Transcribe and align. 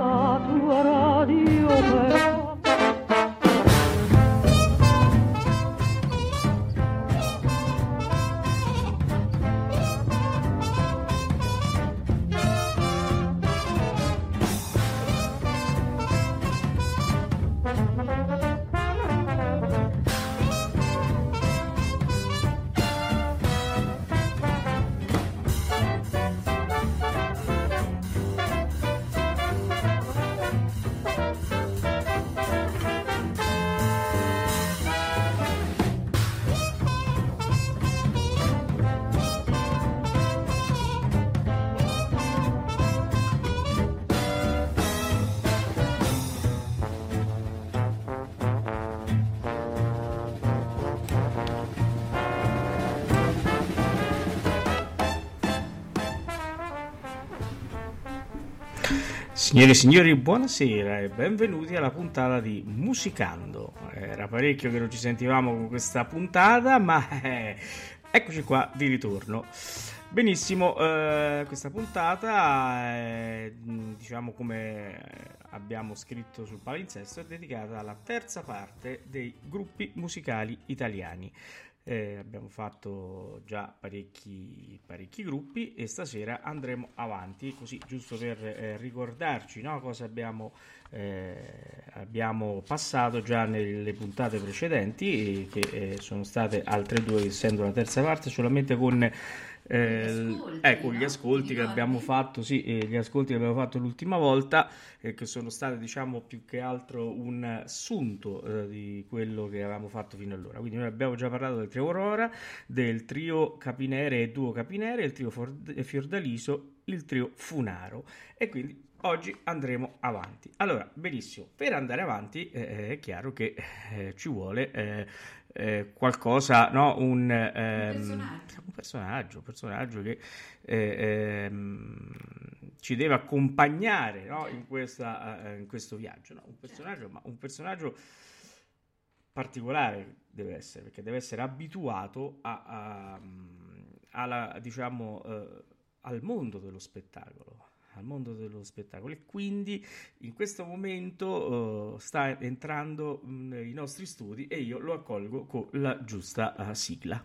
La 0.00 0.40
tua 0.46 0.82
radio 0.82 2.39
Signore 59.50 59.72
e 59.72 59.74
signori, 59.74 60.14
buonasera 60.14 61.00
e 61.00 61.08
benvenuti 61.08 61.74
alla 61.74 61.90
puntata 61.90 62.38
di 62.38 62.62
Musicando. 62.64 63.72
Era 63.92 64.28
parecchio 64.28 64.70
che 64.70 64.78
non 64.78 64.88
ci 64.88 64.96
sentivamo 64.96 65.50
con 65.50 65.66
questa 65.66 66.04
puntata, 66.04 66.78
ma 66.78 67.20
eh, 67.20 67.56
eccoci 68.12 68.44
qua 68.44 68.70
di 68.76 68.86
ritorno. 68.86 69.44
Benissimo, 70.08 70.76
eh, 70.78 71.42
questa 71.48 71.68
puntata, 71.68 72.94
è, 72.94 73.52
diciamo 73.96 74.30
come 74.30 75.02
abbiamo 75.50 75.96
scritto 75.96 76.44
sul 76.44 76.60
palinsesto, 76.62 77.18
è 77.18 77.24
dedicata 77.24 77.80
alla 77.80 77.98
terza 78.00 78.42
parte 78.42 79.02
dei 79.08 79.34
gruppi 79.42 79.90
musicali 79.94 80.56
italiani. 80.66 81.28
Eh, 81.82 82.16
abbiamo 82.16 82.48
fatto 82.48 83.40
già 83.46 83.74
parecchi, 83.78 84.78
parecchi, 84.84 85.22
gruppi 85.22 85.74
e 85.74 85.86
stasera 85.86 86.42
andremo 86.42 86.90
avanti, 86.96 87.54
così 87.54 87.80
giusto 87.86 88.16
per 88.16 88.36
eh, 88.44 88.76
ricordarci 88.76 89.62
no, 89.62 89.80
cosa 89.80 90.04
abbiamo, 90.04 90.52
eh, 90.90 91.84
abbiamo, 91.92 92.62
passato 92.66 93.22
già 93.22 93.44
nelle 93.46 93.94
puntate 93.94 94.38
precedenti, 94.38 95.48
che 95.50 95.60
eh, 95.92 95.96
sono 96.00 96.22
state 96.22 96.62
altre 96.62 97.02
due, 97.02 97.24
essendo 97.24 97.62
la 97.62 97.72
terza 97.72 98.02
parte, 98.02 98.28
solamente 98.28 98.76
con 98.76 99.10
eh, 99.72 100.36
ecco 100.62 100.92
gli 100.92 101.04
ascolti 101.04 101.54
che 101.54 101.60
abbiamo 101.60 102.00
fatto, 102.00 102.42
sì, 102.42 102.64
eh, 102.64 102.88
gli 102.88 102.96
ascolti 102.96 103.28
che 103.28 103.36
abbiamo 103.36 103.54
fatto 103.54 103.78
l'ultima 103.78 104.16
volta, 104.16 104.68
eh, 104.98 105.14
che 105.14 105.26
sono 105.26 105.48
stati 105.48 105.78
diciamo 105.78 106.22
più 106.22 106.44
che 106.44 106.58
altro 106.58 107.08
un 107.08 107.44
assunto 107.44 108.42
eh, 108.42 108.68
di 108.68 109.06
quello 109.08 109.46
che 109.46 109.62
avevamo 109.62 109.86
fatto 109.86 110.16
fino 110.16 110.34
allora. 110.34 110.58
Quindi 110.58 110.76
noi 110.76 110.88
abbiamo 110.88 111.14
già 111.14 111.28
parlato 111.28 111.54
del 111.54 111.68
trio 111.68 111.84
Aurora, 111.84 112.28
del 112.66 113.04
trio 113.04 113.56
Capinere 113.58 114.22
e 114.22 114.32
duo 114.32 114.50
Capinere, 114.50 115.04
il 115.04 115.12
trio 115.12 115.30
Fiordaliso, 115.30 116.78
il 116.86 117.04
trio 117.04 117.30
Funaro 117.34 118.04
e 118.36 118.48
quindi 118.48 118.88
oggi 119.02 119.34
andremo 119.44 119.98
avanti. 120.00 120.50
Allora, 120.56 120.90
benissimo, 120.92 121.46
per 121.54 121.74
andare 121.74 122.02
avanti 122.02 122.50
eh, 122.50 122.88
è 122.88 122.98
chiaro 122.98 123.32
che 123.32 123.54
eh, 123.92 124.14
ci 124.16 124.28
vuole 124.28 124.70
eh, 124.72 125.06
eh, 125.52 125.92
qualcosa, 125.92 126.70
no? 126.70 126.96
un, 126.98 127.30
ehm, 127.30 127.88
un, 127.88 127.92
personaggio. 127.92 128.62
un 128.64 128.72
personaggio, 128.72 129.38
un 129.38 129.44
personaggio 129.44 130.02
che 130.02 130.18
eh, 130.62 131.46
ehm, 131.46 132.12
ci 132.80 132.96
deve 132.96 133.14
accompagnare 133.14 134.24
no? 134.24 134.46
in, 134.48 134.66
questa, 134.66 135.40
uh, 135.42 135.58
in, 135.58 135.66
questo 135.66 135.96
viaggio. 135.96 136.34
No? 136.34 136.42
Un 136.46 136.58
personaggio, 136.58 137.00
certo. 137.00 137.12
ma 137.12 137.20
un 137.24 137.38
personaggio 137.38 137.96
particolare 139.32 140.16
deve 140.30 140.56
essere, 140.56 140.84
perché 140.84 141.02
deve 141.02 141.16
essere 141.16 141.42
abituato 141.42 142.38
a, 142.42 142.62
a, 142.64 143.20
alla, 144.10 144.58
diciamo, 144.60 145.22
uh, 145.24 145.64
al 146.02 146.22
mondo 146.22 146.58
dello 146.58 146.78
spettacolo 146.78 147.69
al 147.94 148.04
mondo 148.04 148.34
dello 148.34 148.62
spettacolo 148.62 149.12
e 149.12 149.24
quindi 149.24 149.84
in 150.18 150.32
questo 150.32 150.64
momento 150.64 151.94
uh, 151.94 151.98
sta 151.98 152.38
entrando 152.40 153.20
mh, 153.22 153.48
nei 153.48 153.72
nostri 153.72 154.06
studi 154.06 154.46
e 154.46 154.60
io 154.60 154.78
lo 154.78 154.92
accolgo 154.92 155.46
con 155.46 155.68
la 155.72 156.02
giusta 156.04 156.54
uh, 156.56 156.72
sigla. 156.74 157.24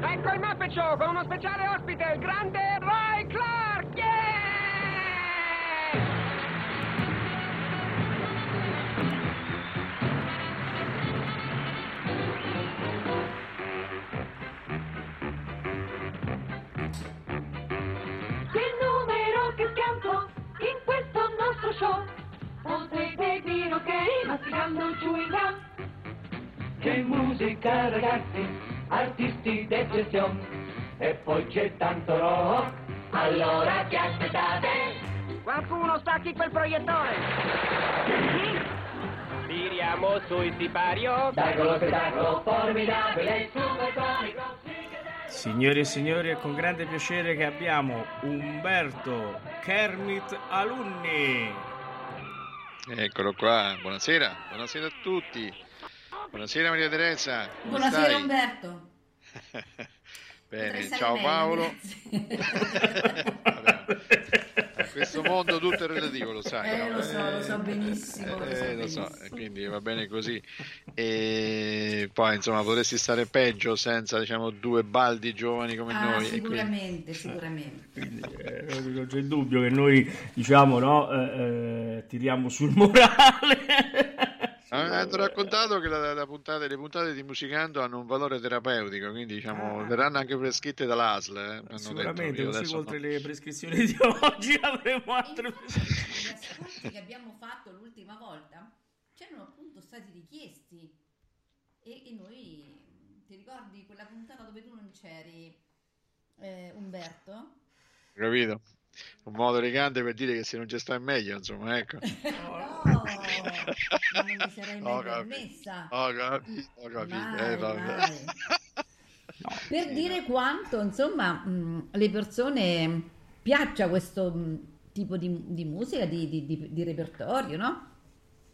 Ecco 0.00 0.32
il 0.32 0.40
Muppet 0.40 0.70
Show 0.70 0.96
con 0.96 1.08
uno 1.10 1.22
speciale 1.24 1.68
ospite, 1.68 2.12
il 2.14 2.18
grande 2.20 2.78
Roy 2.78 3.26
Clark! 3.26 3.96
Yeah! 3.96 4.27
Show 21.78 22.04
Potete 22.62 23.40
dire 23.44 23.72
ok 23.72 23.90
masticando 24.26 24.88
il 24.88 24.96
chewing 24.98 25.30
gum 25.30 25.54
C'è 26.80 26.96
musica 27.02 27.88
ragazzi, 27.88 28.48
artisti 28.88 29.66
d'eccezione 29.66 30.38
E 30.98 31.14
poi 31.22 31.46
c'è 31.46 31.76
tanto 31.76 32.18
rock. 32.18 32.72
Allora 33.10 33.86
che 33.88 33.96
aspettate? 33.96 34.68
Qualcuno 35.44 35.98
stacchi 36.00 36.34
quel 36.34 36.50
proiettore. 36.50 37.14
Tiriamo 39.46 40.20
su 40.26 40.42
il 40.42 40.54
sipario. 40.58 41.30
Dai 41.32 41.56
con 41.56 41.66
lo 41.66 41.76
spettacolo 41.76 42.42
formidabile 42.44 43.48
Super 43.52 43.92
comico 43.94 44.42
Signori 45.28 45.80
e 45.80 45.84
signori, 45.84 46.30
è 46.30 46.38
con 46.38 46.54
grande 46.54 46.86
piacere 46.86 47.36
che 47.36 47.44
abbiamo 47.44 48.04
Umberto 48.22 49.38
Kermit 49.62 50.36
Alunni. 50.48 51.67
Eccolo 52.90 53.34
qua, 53.34 53.76
buonasera, 53.82 54.46
buonasera 54.48 54.86
a 54.86 54.92
tutti. 55.02 55.52
Buonasera 56.30 56.70
Maria 56.70 56.88
Teresa. 56.88 57.46
Buonasera 57.64 58.04
stai? 58.04 58.14
Umberto. 58.14 58.88
Bene, 60.48 60.88
ciao 60.88 61.20
Paolo. 61.20 61.74
questo 64.98 65.22
mondo 65.22 65.58
tutto 65.58 65.84
è 65.84 65.86
relativo, 65.86 66.32
lo 66.32 66.42
sai. 66.42 66.70
Eh, 66.70 66.88
no? 66.88 66.96
lo 66.96 67.02
so, 67.02 67.30
lo 67.30 67.42
so 67.42 67.58
benissimo. 67.58 68.38
Lo, 68.38 68.54
so, 68.54 68.64
eh, 68.64 68.74
lo 68.74 68.86
so, 68.88 69.10
quindi 69.30 69.64
va 69.66 69.80
bene 69.80 70.06
così. 70.08 70.40
E 70.94 72.10
poi 72.12 72.36
insomma 72.36 72.62
potresti 72.62 72.98
stare 72.98 73.26
peggio 73.26 73.76
senza 73.76 74.18
diciamo 74.18 74.50
due 74.50 74.82
baldi 74.82 75.32
giovani 75.34 75.76
come 75.76 75.94
ah, 75.94 76.10
noi. 76.10 76.24
Sicuramente, 76.26 77.12
quindi... 77.12 77.14
sicuramente. 77.14 77.88
Quindi, 77.92 78.20
eh, 78.38 78.80
non 78.80 79.06
c'è 79.08 79.20
dubbio 79.22 79.62
che 79.62 79.70
noi 79.70 80.12
diciamo 80.34 80.78
no, 80.78 81.10
eh, 81.10 81.96
eh 81.96 82.06
tiriamo 82.08 82.48
sul 82.48 82.72
morale. 82.74 83.87
Hanno 84.78 85.16
raccontato 85.16 85.80
che 85.80 85.88
la, 85.88 86.14
la 86.14 86.26
puntata, 86.26 86.66
le 86.66 86.76
puntate 86.76 87.14
di 87.14 87.22
Musicando 87.22 87.82
hanno 87.82 87.98
un 87.98 88.06
valore 88.06 88.40
terapeutico, 88.40 89.10
quindi 89.10 89.34
diciamo, 89.34 89.80
ah. 89.80 89.84
verranno 89.84 90.18
anche 90.18 90.36
prescritte 90.36 90.86
dall'ASL. 90.86 91.66
Eh, 91.70 91.78
Sicuramente, 91.78 92.44
così 92.44 92.74
oltre 92.74 92.98
no. 92.98 93.06
le 93.06 93.20
prescrizioni 93.20 93.84
di 93.84 93.96
oggi 94.00 94.54
avremo 94.60 95.12
altre 95.12 95.52
prescrizioni. 95.52 96.08
Gli 96.08 96.44
ascolti 96.44 96.90
che 96.90 96.98
abbiamo 96.98 97.36
fatto 97.38 97.70
l'ultima 97.70 98.16
volta 98.16 98.70
c'erano 99.14 99.42
appunto 99.42 99.80
stati 99.80 100.12
richiesti 100.12 100.94
e, 101.80 102.02
e 102.06 102.12
noi, 102.12 103.24
ti 103.26 103.34
ricordi 103.34 103.84
quella 103.86 104.04
puntata 104.04 104.42
dove 104.42 104.62
tu 104.62 104.74
non 104.74 104.90
c'eri, 104.92 105.56
eh, 106.40 106.72
Umberto? 106.74 107.54
Capito? 108.12 108.60
Un 109.28 109.34
modo 109.34 109.58
elegante 109.58 110.02
per 110.02 110.14
dire 110.14 110.34
che 110.34 110.44
se 110.44 110.56
non 110.56 110.66
c'è 110.66 110.78
sta 110.78 110.94
è 110.94 110.98
meglio, 110.98 111.36
insomma, 111.36 111.78
ecco. 111.78 111.98
no, 112.02 113.02
non 114.12 114.24
mi 114.24 114.50
sarei 114.50 114.80
mai 114.80 115.02
permessa. 115.02 115.88
Ho 115.90 116.12
capito, 116.12 116.68
ho 116.74 116.88
capito. 116.88 117.16
Mai, 117.16 117.52
eh, 117.52 117.56
mai. 117.56 118.24
No, 119.40 119.50
per 119.68 119.92
dire 119.92 120.18
no. 120.18 120.26
quanto, 120.26 120.80
insomma, 120.80 121.32
mh, 121.32 121.90
le 121.92 122.10
persone 122.10 123.02
piaccia 123.40 123.88
questo 123.88 124.32
mh, 124.32 124.58
tipo 124.90 125.16
di, 125.16 125.54
di 125.54 125.64
musica, 125.64 126.06
di, 126.06 126.28
di, 126.28 126.68
di 126.72 126.82
repertorio, 126.82 127.56
no? 127.56 127.87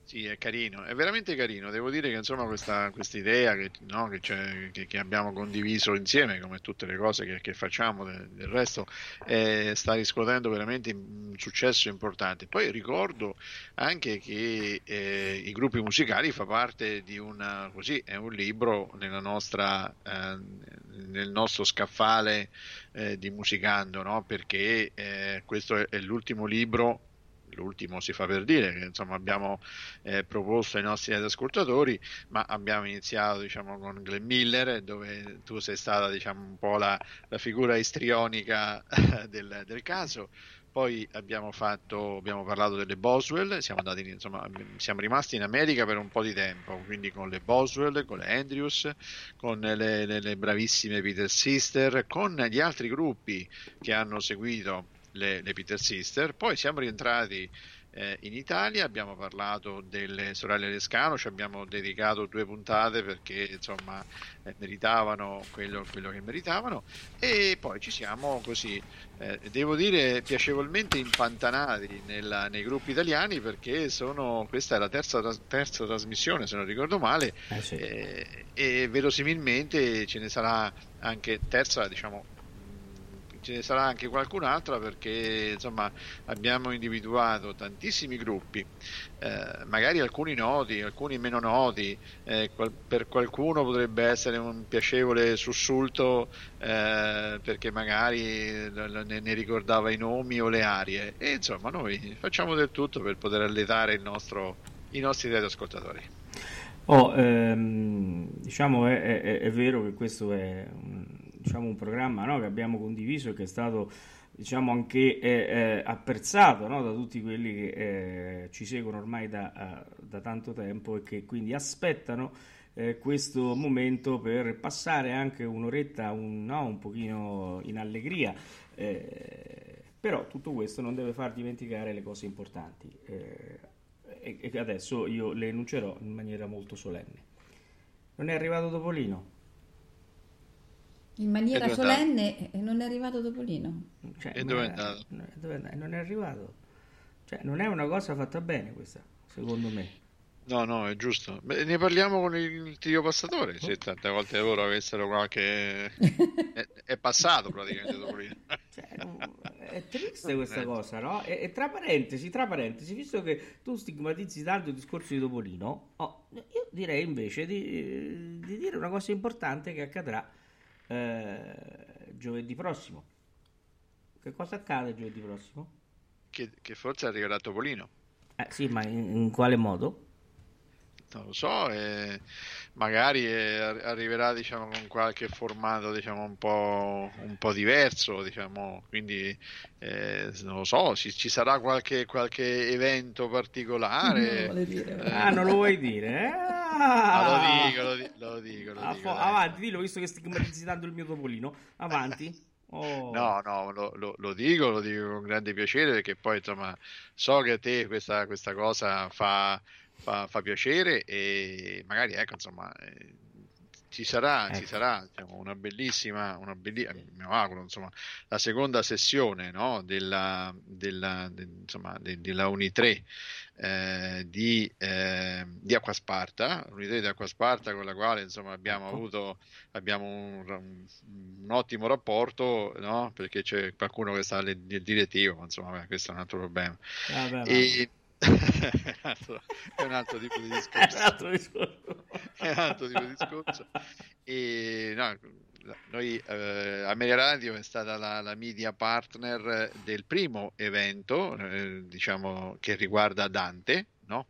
Sì, 0.06 0.26
è 0.26 0.36
carino, 0.36 0.84
è 0.84 0.94
veramente 0.94 1.34
carino. 1.34 1.70
Devo 1.70 1.88
dire 1.88 2.10
che 2.10 2.16
insomma 2.16 2.44
questa 2.44 2.90
idea 3.16 3.56
che, 3.56 3.70
no, 3.86 4.06
che, 4.08 4.20
che, 4.20 4.86
che, 4.86 4.98
abbiamo 4.98 5.32
condiviso 5.32 5.94
insieme, 5.94 6.38
come 6.40 6.58
tutte 6.58 6.84
le 6.84 6.98
cose 6.98 7.40
che, 7.40 7.54
facciamo 7.54 8.04
del, 8.04 8.28
del 8.28 8.48
resto, 8.48 8.86
eh, 9.24 9.72
sta 9.74 9.94
riscuotendo 9.94 10.50
veramente 10.50 10.92
un 10.92 11.32
successo 11.38 11.88
importante. 11.88 12.46
Poi 12.46 12.70
ricordo 12.70 13.36
anche 13.76 14.18
che 14.18 14.82
eh, 14.84 15.42
i 15.42 15.52
gruppi 15.52 15.80
musicali 15.80 16.32
fa 16.32 16.44
parte 16.44 17.02
di 17.02 17.16
una, 17.16 17.70
così, 17.72 18.02
è 18.04 18.16
un 18.16 18.32
libro 18.32 18.92
nostra, 19.22 19.90
eh, 20.02 20.38
nel 21.06 21.30
nostro 21.30 21.64
scaffale 21.64 22.50
eh, 22.92 23.18
di 23.18 23.30
Musicando, 23.30 24.02
no? 24.02 24.22
perché 24.22 24.90
eh, 24.94 25.42
questo 25.46 25.76
è, 25.76 25.86
è 25.88 25.98
l'ultimo 26.00 26.44
libro 26.44 27.12
l'ultimo 27.54 28.00
si 28.00 28.12
fa 28.12 28.26
per 28.26 28.44
dire, 28.44 28.72
che 28.72 28.84
insomma 28.86 29.14
abbiamo 29.14 29.60
eh, 30.02 30.24
proposto 30.24 30.76
ai 30.76 30.82
nostri 30.82 31.14
ascoltatori, 31.14 31.98
ma 32.28 32.44
abbiamo 32.46 32.86
iniziato 32.86 33.40
diciamo, 33.40 33.78
con 33.78 34.02
Glenn 34.02 34.24
Miller, 34.24 34.82
dove 34.82 35.40
tu 35.44 35.58
sei 35.58 35.76
stata 35.76 36.10
diciamo, 36.10 36.44
un 36.44 36.58
po' 36.58 36.76
la, 36.78 36.98
la 37.28 37.38
figura 37.38 37.76
istrionica 37.76 38.82
del, 39.28 39.62
del 39.66 39.82
caso. 39.82 40.28
Poi 40.74 41.08
abbiamo, 41.12 41.52
fatto, 41.52 42.16
abbiamo 42.16 42.42
parlato 42.42 42.74
delle 42.74 42.96
Boswell, 42.96 43.58
siamo, 43.58 43.78
andati, 43.78 44.08
insomma, 44.08 44.44
siamo 44.76 44.98
rimasti 44.98 45.36
in 45.36 45.42
America 45.42 45.86
per 45.86 45.98
un 45.98 46.08
po' 46.08 46.20
di 46.20 46.32
tempo, 46.32 46.76
quindi 46.84 47.12
con 47.12 47.28
le 47.28 47.38
Boswell, 47.38 48.04
con 48.04 48.18
le 48.18 48.26
Andrews, 48.26 48.90
con 49.36 49.60
le, 49.60 49.76
le, 49.76 50.18
le 50.18 50.36
bravissime 50.36 51.00
Peter 51.00 51.30
Sister, 51.30 52.08
con 52.08 52.34
gli 52.50 52.58
altri 52.58 52.88
gruppi 52.88 53.48
che 53.80 53.92
hanno 53.92 54.18
seguito 54.18 54.88
le, 55.14 55.42
le 55.42 55.52
Peter 55.52 55.80
Sister. 55.80 56.34
Poi 56.34 56.56
siamo 56.56 56.80
rientrati 56.80 57.48
eh, 57.96 58.16
in 58.22 58.34
Italia, 58.34 58.84
abbiamo 58.84 59.14
parlato 59.14 59.80
delle 59.88 60.34
sorelle 60.34 60.68
Lescano, 60.68 61.16
ci 61.16 61.28
abbiamo 61.28 61.64
dedicato 61.64 62.26
due 62.26 62.44
puntate 62.44 63.04
perché 63.04 63.50
insomma 63.52 64.04
eh, 64.42 64.54
meritavano 64.58 65.42
quello, 65.52 65.84
quello, 65.92 66.10
che 66.10 66.20
meritavano 66.20 66.82
e 67.20 67.56
poi 67.60 67.78
ci 67.78 67.92
siamo 67.92 68.40
così, 68.44 68.82
eh, 69.18 69.38
devo 69.50 69.76
dire, 69.76 70.22
piacevolmente 70.22 70.98
impantanati 70.98 72.02
nella, 72.06 72.48
nei 72.48 72.64
gruppi 72.64 72.90
italiani 72.90 73.40
perché 73.40 73.88
sono, 73.88 74.44
questa 74.48 74.74
è 74.74 74.78
la 74.80 74.88
terza, 74.88 75.22
terza 75.46 75.86
trasmissione 75.86 76.48
se 76.48 76.56
non 76.56 76.64
ricordo 76.64 76.98
male 76.98 77.32
eh 77.48 77.62
sì. 77.62 77.76
e 77.76 78.88
verosimilmente 78.88 80.04
ce 80.06 80.18
ne 80.18 80.28
sarà 80.28 80.72
anche 80.98 81.38
terza 81.48 81.86
diciamo 81.86 82.33
ce 83.44 83.52
ne 83.52 83.62
sarà 83.62 83.82
anche 83.82 84.08
qualcun'altra 84.08 84.78
perché 84.78 85.50
insomma 85.52 85.90
abbiamo 86.24 86.72
individuato 86.72 87.54
tantissimi 87.54 88.16
gruppi, 88.16 88.64
eh, 89.18 89.64
magari 89.66 90.00
alcuni 90.00 90.34
noti, 90.34 90.80
alcuni 90.80 91.18
meno 91.18 91.38
noti, 91.38 91.96
eh, 92.24 92.50
qual- 92.54 92.72
per 92.72 93.06
qualcuno 93.06 93.62
potrebbe 93.62 94.04
essere 94.04 94.38
un 94.38 94.66
piacevole 94.66 95.36
sussulto 95.36 96.28
eh, 96.58 97.38
perché 97.42 97.70
magari 97.70 98.70
ne, 98.72 99.20
ne, 99.20 99.34
ricordava 99.34 99.90
i 99.90 99.96
nomi 99.98 100.40
o 100.40 100.48
le 100.48 100.62
arie 100.62 101.14
e 101.18 101.32
insomma 101.32 101.68
noi 101.68 102.16
facciamo 102.18 102.54
del 102.54 102.70
tutto 102.70 103.00
per 103.00 103.18
poter 103.18 103.42
alletare 103.42 103.98
nostro, 103.98 104.56
i 104.90 105.00
nostri 105.00 105.30
radioascoltatori. 105.30 106.00
Oh, 106.86 107.14
ehm, 107.14 108.28
diciamo 108.30 108.86
è, 108.86 109.00
è, 109.00 109.38
è, 109.40 109.50
vero 109.50 109.82
che 109.84 109.94
questo 109.94 110.32
è 110.32 110.66
un, 110.70 111.06
diciamo, 111.44 111.68
un 111.68 111.76
programma 111.76 112.24
no, 112.24 112.40
che 112.40 112.46
abbiamo 112.46 112.78
condiviso 112.78 113.30
e 113.30 113.34
che 113.34 113.42
è 113.42 113.46
stato 113.46 113.90
diciamo, 114.30 114.72
anche 114.72 115.18
eh, 115.18 115.28
eh, 115.28 115.82
apprezzato 115.84 116.66
no, 116.66 116.82
da 116.82 116.92
tutti 116.92 117.20
quelli 117.22 117.54
che 117.54 117.68
eh, 118.44 118.48
ci 118.50 118.64
seguono 118.64 118.96
ormai 118.96 119.28
da, 119.28 119.86
da, 120.00 120.20
tanto 120.20 120.54
tempo 120.54 120.96
e 120.96 121.02
che 121.02 121.24
quindi 121.26 121.52
aspettano 121.52 122.32
eh, 122.72 122.98
questo 122.98 123.54
momento 123.54 124.18
per 124.18 124.58
passare 124.58 125.12
anche 125.12 125.44
un'oretta 125.44 126.10
un, 126.12 126.46
no, 126.46 126.64
un 126.64 126.78
pochino 126.78 127.60
in 127.64 127.78
allegria. 127.78 128.34
Eh, 128.74 129.82
però 130.00 130.26
tutto 130.26 130.52
questo 130.52 130.80
non 130.82 130.94
deve 130.94 131.12
far 131.12 131.32
dimenticare 131.32 131.92
le 131.92 132.02
cose 132.02 132.26
importanti 132.26 132.90
eh, 133.04 133.58
e, 134.20 134.38
e 134.40 134.58
adesso 134.58 135.06
io 135.06 135.32
le 135.32 135.48
enuncerò 135.48 135.96
in 136.00 136.12
maniera 136.12 136.46
molto 136.46 136.74
solenne. 136.74 137.32
Non 138.16 138.28
è 138.28 138.34
arrivato 138.34 138.70
Topolino? 138.70 139.33
In 141.16 141.30
maniera 141.30 141.68
solenne 141.68 142.50
e 142.50 142.58
non 142.58 142.80
è 142.80 142.84
arrivato 142.84 143.22
Topolino. 143.22 143.82
Cioè, 144.18 144.32
e 144.34 144.44
dove 144.44 144.64
è 144.64 144.68
andato? 144.68 145.04
Non 145.08 145.94
è 145.94 145.98
arrivato. 145.98 146.54
Cioè, 147.24 147.40
non 147.42 147.60
è 147.60 147.66
una 147.66 147.86
cosa 147.86 148.14
fatta 148.14 148.40
bene 148.40 148.72
questa, 148.72 149.00
secondo 149.26 149.68
me. 149.68 150.02
No, 150.46 150.64
no, 150.64 150.86
è 150.86 150.94
giusto. 150.94 151.40
Beh, 151.42 151.64
ne 151.64 151.78
parliamo 151.78 152.20
con 152.20 152.36
il 152.36 152.76
trio 152.78 153.00
passatore. 153.00 153.58
Se 153.58 153.76
tante 153.76 154.10
volte 154.10 154.38
loro 154.38 154.64
avessero 154.64 155.06
qualche. 155.06 155.90
è, 156.52 156.68
è 156.84 156.96
passato 156.98 157.48
praticamente 157.48 157.96
dopo 157.96 158.16
lì. 158.16 158.28
Cioè, 158.74 158.88
è 159.70 159.88
triste 159.88 160.34
questa 160.34 160.64
cosa, 160.64 161.00
no? 161.00 161.22
E, 161.22 161.38
e, 161.40 161.52
tra 161.52 161.70
parentesi, 161.70 162.28
tra 162.28 162.46
parentesi, 162.46 162.92
visto 162.92 163.22
che 163.22 163.58
tu 163.62 163.76
stigmatizzi 163.76 164.42
tanto 164.42 164.68
il 164.68 164.74
discorso 164.74 165.14
di 165.14 165.20
Topolino, 165.20 165.92
oh, 165.96 166.26
io 166.32 166.68
direi 166.70 167.02
invece 167.02 167.46
di, 167.46 168.40
di, 168.40 168.58
dire 168.58 168.76
una 168.76 168.90
cosa 168.90 169.12
importante 169.12 169.72
che 169.72 169.80
accadrà 169.80 170.28
eh, 170.86 172.12
giovedì 172.12 172.54
prossimo. 172.54 173.04
Che 174.20 174.32
cosa 174.32 174.56
accade 174.56 174.94
giovedì 174.94 175.20
prossimo? 175.20 175.70
Che, 176.30 176.50
che 176.60 176.74
forse 176.74 177.06
arriverà 177.06 177.38
Topolino. 177.38 177.88
Eh, 178.36 178.46
sì, 178.50 178.66
ma 178.68 178.82
in, 178.84 179.14
in 179.14 179.30
quale 179.30 179.56
modo? 179.56 180.03
Non 181.14 181.26
lo 181.26 181.32
so, 181.32 181.70
e 181.70 182.20
magari 182.74 183.26
eh, 183.26 183.58
arriverà 183.58 184.32
diciamo, 184.32 184.68
con 184.68 184.86
qualche 184.88 185.28
formato 185.28 185.92
diciamo, 185.92 186.22
un, 186.22 186.36
po', 186.36 187.10
un 187.16 187.36
po' 187.38 187.52
diverso, 187.52 188.22
diciamo, 188.22 188.84
quindi 188.88 189.36
eh, 189.78 190.30
non 190.42 190.56
lo 190.56 190.64
so, 190.64 190.94
ci, 190.94 191.12
ci 191.12 191.28
sarà 191.28 191.60
qualche, 191.60 192.04
qualche, 192.04 192.70
evento 192.70 193.28
particolare. 193.28 194.46
Non 194.48 194.58
eh, 194.58 195.10
ah, 195.10 195.30
non 195.30 195.46
lo 195.46 195.54
vuoi 195.54 195.78
dire? 195.78 196.52
Ah, 196.76 197.62
lo 197.62 197.68
dico, 197.68 197.82
lo, 197.82 197.94
di- 197.94 198.10
lo 198.16 198.40
dico. 198.40 198.72
Lo 198.72 198.80
ah, 198.80 198.94
dico 198.94 199.14
avanti, 199.14 199.60
dillo, 199.60 199.78
visto 199.78 200.00
che 200.00 200.08
stigmatizzi 200.08 200.64
tanto 200.64 200.86
il 200.86 200.92
mio 200.92 201.04
topolino, 201.04 201.54
avanti. 201.76 202.34
Oh. 202.76 203.12
No, 203.12 203.40
no, 203.44 203.70
lo, 203.70 203.92
lo, 203.94 204.14
lo, 204.18 204.34
dico, 204.34 204.68
lo 204.68 204.80
dico 204.80 205.06
con 205.06 205.22
grande 205.22 205.54
piacere 205.54 205.92
perché 205.92 206.16
poi 206.16 206.38
insomma 206.38 206.76
so 207.14 207.40
che 207.40 207.52
a 207.52 207.58
te 207.58 207.86
questa, 207.86 208.26
questa 208.26 208.52
cosa 208.52 209.08
fa, 209.10 209.62
fa, 209.96 210.26
fa 210.26 210.42
piacere 210.42 211.04
e 211.04 211.84
magari 211.86 212.12
ecco 212.14 212.34
insomma 212.34 212.72
eh, 212.74 213.14
ci 213.94 214.02
sarà, 214.02 214.48
ecco. 214.48 214.58
ci 214.58 214.66
sarà 214.66 215.06
diciamo, 215.08 215.36
una 215.36 215.54
bellissima, 215.54 216.36
una 216.36 216.56
bellissima, 216.56 216.94
mi 216.94 217.22
auguro, 217.22 217.62
insomma, 217.62 217.88
la 218.26 218.38
seconda 218.38 218.82
sessione 218.82 219.52
no, 219.52 219.82
della, 219.84 220.52
della, 220.64 221.28
de, 221.30 221.46
insomma, 221.60 221.96
de, 222.00 222.20
della 222.20 222.48
Uni 222.48 222.72
3 222.72 223.04
eh, 223.54 224.24
di, 224.26 224.68
eh, 224.78 225.44
di 225.46 225.76
Acquasparta, 225.76 226.66
l'Uni 226.70 226.88
di 226.88 227.06
Acquasparta 227.06 227.72
con 227.72 227.84
la 227.84 227.94
quale 227.94 228.22
insomma, 228.22 228.50
abbiamo 228.50 228.88
ecco. 228.88 228.96
avuto 228.96 229.38
abbiamo 229.70 230.04
un, 230.06 230.44
un, 230.48 230.86
un 231.44 231.50
ottimo 231.50 231.86
rapporto 231.86 232.74
no? 232.78 233.12
perché 233.14 233.42
c'è 233.42 233.76
qualcuno 233.76 234.12
che 234.12 234.24
sta 234.24 234.42
nel 234.42 234.58
direttivo, 234.58 235.36
ma 235.36 235.44
insomma, 235.44 235.78
beh, 235.78 235.86
questo 235.86 236.10
è 236.10 236.14
un 236.14 236.20
altro 236.20 236.38
problema. 236.38 236.76
Ah, 237.12 237.28
beh, 237.28 237.42
e, 237.42 237.90
è 239.76 239.82
un 239.82 239.92
altro 239.92 240.18
tipo 240.18 240.38
di 240.40 240.48
discorso. 240.48 240.96
È 240.96 241.00
un 241.00 241.02
altro 241.02 241.30
discorso. 241.30 242.04
è 242.38 242.50
un 242.50 242.58
altro 242.58 242.86
tipo 242.86 243.00
di 243.00 243.08
discorso. 243.08 243.66
E, 244.24 244.92
no, 244.96 245.16
noi, 245.90 246.20
eh, 246.26 246.82
Ameria 246.86 247.16
Radio 247.16 247.54
è 247.54 247.62
stata 247.62 247.96
la, 247.96 248.20
la, 248.20 248.34
media 248.34 248.72
partner 248.72 249.70
del 249.84 250.04
primo 250.04 250.52
evento, 250.56 251.36
eh, 251.36 251.82
diciamo, 251.86 252.56
che 252.60 252.74
riguarda 252.74 253.28
Dante, 253.28 253.86
no? 254.06 254.26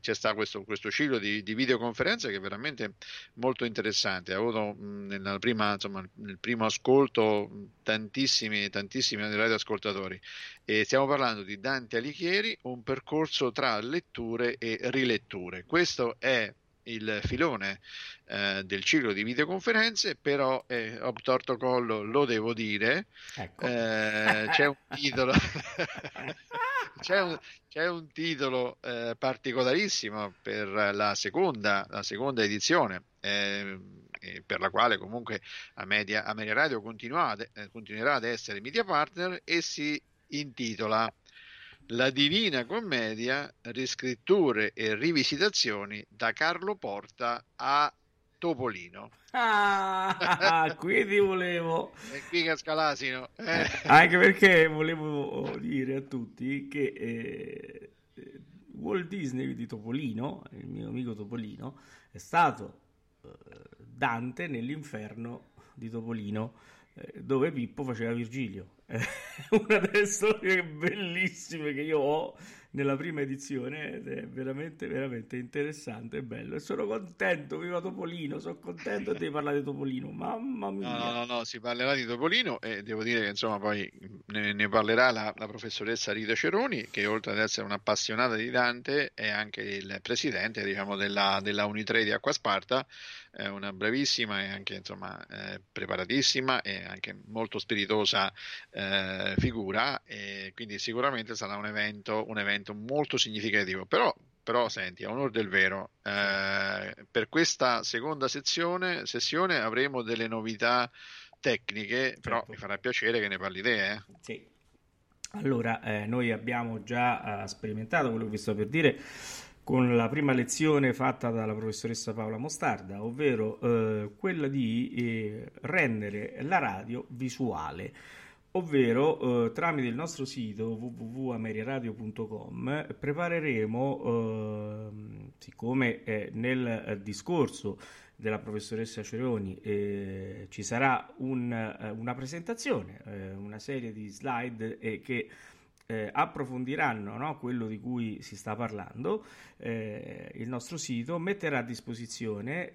c'è 0.00 0.14
stato 0.14 0.34
questo, 0.34 0.64
questo 0.64 0.90
ciclo 0.90 1.18
di, 1.18 1.42
di, 1.42 1.54
videoconferenze 1.54 2.30
che 2.30 2.36
è 2.36 2.40
veramente 2.40 2.94
molto 3.34 3.64
interessante. 3.64 4.32
Ha 4.32 4.36
avuto 4.36 4.74
mh, 4.74 5.38
prima, 5.38 5.72
insomma, 5.72 6.06
nel 6.14 6.38
primo 6.38 6.64
ascolto 6.64 7.70
tantissimi, 7.82 8.68
tantissimi 8.68 9.22
radioascoltatori. 9.22 10.20
E 10.64 10.84
stiamo 10.84 11.06
parlando 11.06 11.42
di 11.42 11.58
Dante 11.60 11.96
Alighieri, 11.96 12.56
un 12.62 12.82
percorso 12.82 13.52
tra 13.52 13.80
letture 13.80 14.56
e 14.58 14.78
riletture. 14.90 15.64
Questo 15.64 16.16
è 16.18 16.52
il 16.88 17.20
filone 17.22 17.80
eh, 18.26 18.62
del 18.64 18.82
ciclo 18.82 19.12
di 19.12 19.22
videoconferenze, 19.22 20.16
però 20.16 20.62
eh, 20.66 20.98
ho 21.00 21.12
torto 21.22 21.56
collo, 21.56 22.02
lo 22.02 22.24
devo 22.24 22.52
dire, 22.52 23.06
ecco. 23.36 23.66
eh, 23.66 24.48
c'è 24.50 24.66
un 24.66 24.76
titolo, 24.88 25.32
c'è, 27.00 27.20
un, 27.20 27.38
c'è 27.68 27.88
un, 27.88 28.10
titolo 28.12 28.78
eh, 28.80 29.14
particolarissimo 29.18 30.34
per 30.42 30.68
la 30.68 31.14
seconda, 31.14 31.86
la 31.90 32.02
seconda 32.02 32.42
edizione. 32.42 33.02
Ehm, 33.20 34.06
per 34.44 34.58
la 34.58 34.70
quale 34.70 34.98
comunque 34.98 35.40
a 35.74 35.84
Media, 35.84 36.24
a 36.24 36.34
Media 36.34 36.54
Radio 36.54 36.78
eh, 36.78 37.68
continuerà 37.70 38.14
ad 38.14 38.24
essere 38.24 38.60
media 38.60 38.84
partner 38.84 39.40
e 39.44 39.62
si 39.62 40.00
intitola 40.28 41.10
la 41.92 42.10
Divina 42.10 42.66
Commedia, 42.66 43.50
riscritture 43.62 44.72
e 44.74 44.94
rivisitazioni 44.94 46.04
da 46.08 46.32
Carlo 46.32 46.74
Porta 46.74 47.42
a 47.56 47.92
Topolino. 48.38 49.10
Ah, 49.32 50.74
qui 50.78 51.06
ti 51.06 51.18
volevo. 51.18 51.92
E 52.12 52.22
qui 52.28 52.44
casca 52.44 52.74
l'asino. 52.74 53.28
Eh. 53.36 53.66
Anche 53.84 54.16
perché 54.16 54.66
volevo 54.68 55.56
dire 55.58 55.96
a 55.96 56.00
tutti 56.00 56.68
che 56.68 56.92
eh, 56.96 57.90
Walt 58.78 59.08
Disney 59.08 59.54
di 59.54 59.66
Topolino, 59.66 60.42
il 60.52 60.66
mio 60.66 60.88
amico 60.88 61.14
Topolino, 61.14 61.80
è 62.10 62.18
stato 62.18 62.80
eh, 63.22 63.30
Dante 63.76 64.46
nell'inferno 64.46 65.50
di 65.74 65.90
Topolino, 65.90 66.54
eh, 66.94 67.20
dove 67.22 67.52
Pippo 67.52 67.82
faceva 67.82 68.12
Virgilio. 68.12 68.76
una 69.50 69.78
delle 69.78 70.06
storie 70.06 70.64
bellissime 70.64 71.74
che 71.74 71.82
io 71.82 71.98
ho 71.98 72.38
nella 72.70 72.96
prima 72.96 73.22
edizione 73.22 73.94
ed 73.94 74.08
è 74.08 74.26
veramente 74.26 74.86
veramente 74.86 75.36
interessante 75.36 76.18
e 76.18 76.22
bello. 76.22 76.56
E 76.56 76.60
sono 76.60 76.86
contento 76.86 77.58
viva 77.58 77.80
Topolino 77.80 78.38
sono 78.38 78.58
contento 78.58 79.14
di 79.14 79.30
parlare 79.30 79.58
di 79.58 79.64
Topolino 79.64 80.10
mamma 80.10 80.70
mia. 80.70 80.98
no 80.98 81.12
no 81.12 81.24
no 81.24 81.44
si 81.44 81.60
parlerà 81.60 81.94
di 81.94 82.04
Topolino 82.04 82.60
e 82.60 82.82
devo 82.82 83.02
dire 83.02 83.22
che 83.22 83.28
insomma 83.28 83.58
poi 83.58 83.90
ne, 84.26 84.52
ne 84.52 84.68
parlerà 84.68 85.10
la, 85.10 85.32
la, 85.36 85.46
professoressa 85.46 86.12
Rita 86.12 86.34
Ceroni 86.34 86.88
che 86.90 87.06
oltre 87.06 87.32
ad 87.32 87.38
essere 87.38 87.64
un'appassionata 87.66 88.34
di 88.34 88.50
Dante 88.50 89.12
è 89.14 89.28
anche 89.28 89.62
il 89.62 89.98
presidente 90.02 90.62
diciamo 90.62 90.96
della, 90.96 91.40
della 91.42 91.64
Unitre 91.64 92.04
di 92.04 92.10
Acquasparta 92.10 92.86
è 93.30 93.46
una 93.46 93.72
bravissima 93.72 94.42
e 94.42 94.48
anche 94.48 94.74
insomma 94.74 95.24
eh, 95.26 95.60
preparatissima 95.70 96.62
e 96.62 96.84
anche 96.84 97.16
molto 97.26 97.58
spiritosa 97.58 98.32
eh, 98.70 99.34
figura 99.38 100.02
e 100.04 100.52
quindi 100.54 100.78
sicuramente 100.78 101.34
sarà 101.34 101.56
un 101.56 101.66
evento, 101.66 102.24
un 102.28 102.38
evento 102.38 102.74
molto 102.74 103.16
significativo 103.16 103.86
però 103.86 104.14
però 104.48 104.70
senti, 104.70 105.04
a 105.04 105.10
onore 105.10 105.30
del 105.30 105.50
vero, 105.50 105.90
eh, 106.02 106.94
per 107.10 107.28
questa 107.28 107.82
seconda 107.82 108.28
sezione, 108.28 109.04
sessione 109.04 109.58
avremo 109.58 110.00
delle 110.00 110.26
novità 110.26 110.90
tecniche, 111.38 112.12
certo. 112.12 112.20
però 112.20 112.44
mi 112.48 112.56
farà 112.56 112.78
piacere 112.78 113.20
che 113.20 113.28
ne 113.28 113.36
parli 113.36 113.60
te. 113.60 113.90
Eh? 113.92 114.02
Sì. 114.22 114.46
Allora, 115.32 115.82
eh, 115.82 116.06
noi 116.06 116.32
abbiamo 116.32 116.82
già 116.82 117.42
eh, 117.42 117.46
sperimentato 117.48 118.08
quello 118.08 118.24
che 118.24 118.30
vi 118.30 118.38
sto 118.38 118.54
per 118.54 118.68
dire 118.68 118.98
con 119.68 119.96
la 119.96 120.08
prima 120.08 120.32
lezione 120.32 120.94
fatta 120.94 121.28
dalla 121.28 121.54
professoressa 121.54 122.14
Paola 122.14 122.38
Mostarda, 122.38 123.04
ovvero 123.04 123.60
eh, 123.60 124.12
quella 124.16 124.48
di 124.48 124.94
eh, 124.96 125.50
rendere 125.60 126.38
la 126.40 126.56
radio 126.56 127.04
visuale. 127.08 127.92
ovvero 128.52 129.44
eh, 129.44 129.52
tramite 129.52 129.88
il 129.88 129.94
nostro 129.94 130.24
sito 130.24 130.70
www.ameriaradio.com 130.70 132.94
prepareremo, 132.98 134.04
eh, 134.04 134.88
siccome 135.36 136.02
eh, 136.02 136.30
nel 136.32 137.00
discorso 137.02 137.78
della 138.16 138.38
professoressa 138.38 139.02
Ceroni 139.02 139.60
eh, 139.60 140.46
ci 140.48 140.62
sarà 140.62 141.12
un, 141.18 141.52
eh, 141.52 141.90
una 141.90 142.14
presentazione, 142.14 143.02
eh, 143.04 143.34
una 143.34 143.58
serie 143.58 143.92
di 143.92 144.08
slide 144.08 144.78
che 145.02 145.28
approfondiranno 146.12 147.16
no, 147.16 147.38
quello 147.38 147.66
di 147.66 147.80
cui 147.80 148.20
si 148.20 148.36
sta 148.36 148.54
parlando, 148.54 149.24
il 149.58 150.46
nostro 150.46 150.76
sito 150.76 151.18
metterà 151.18 151.58
a 151.58 151.62
disposizione 151.62 152.72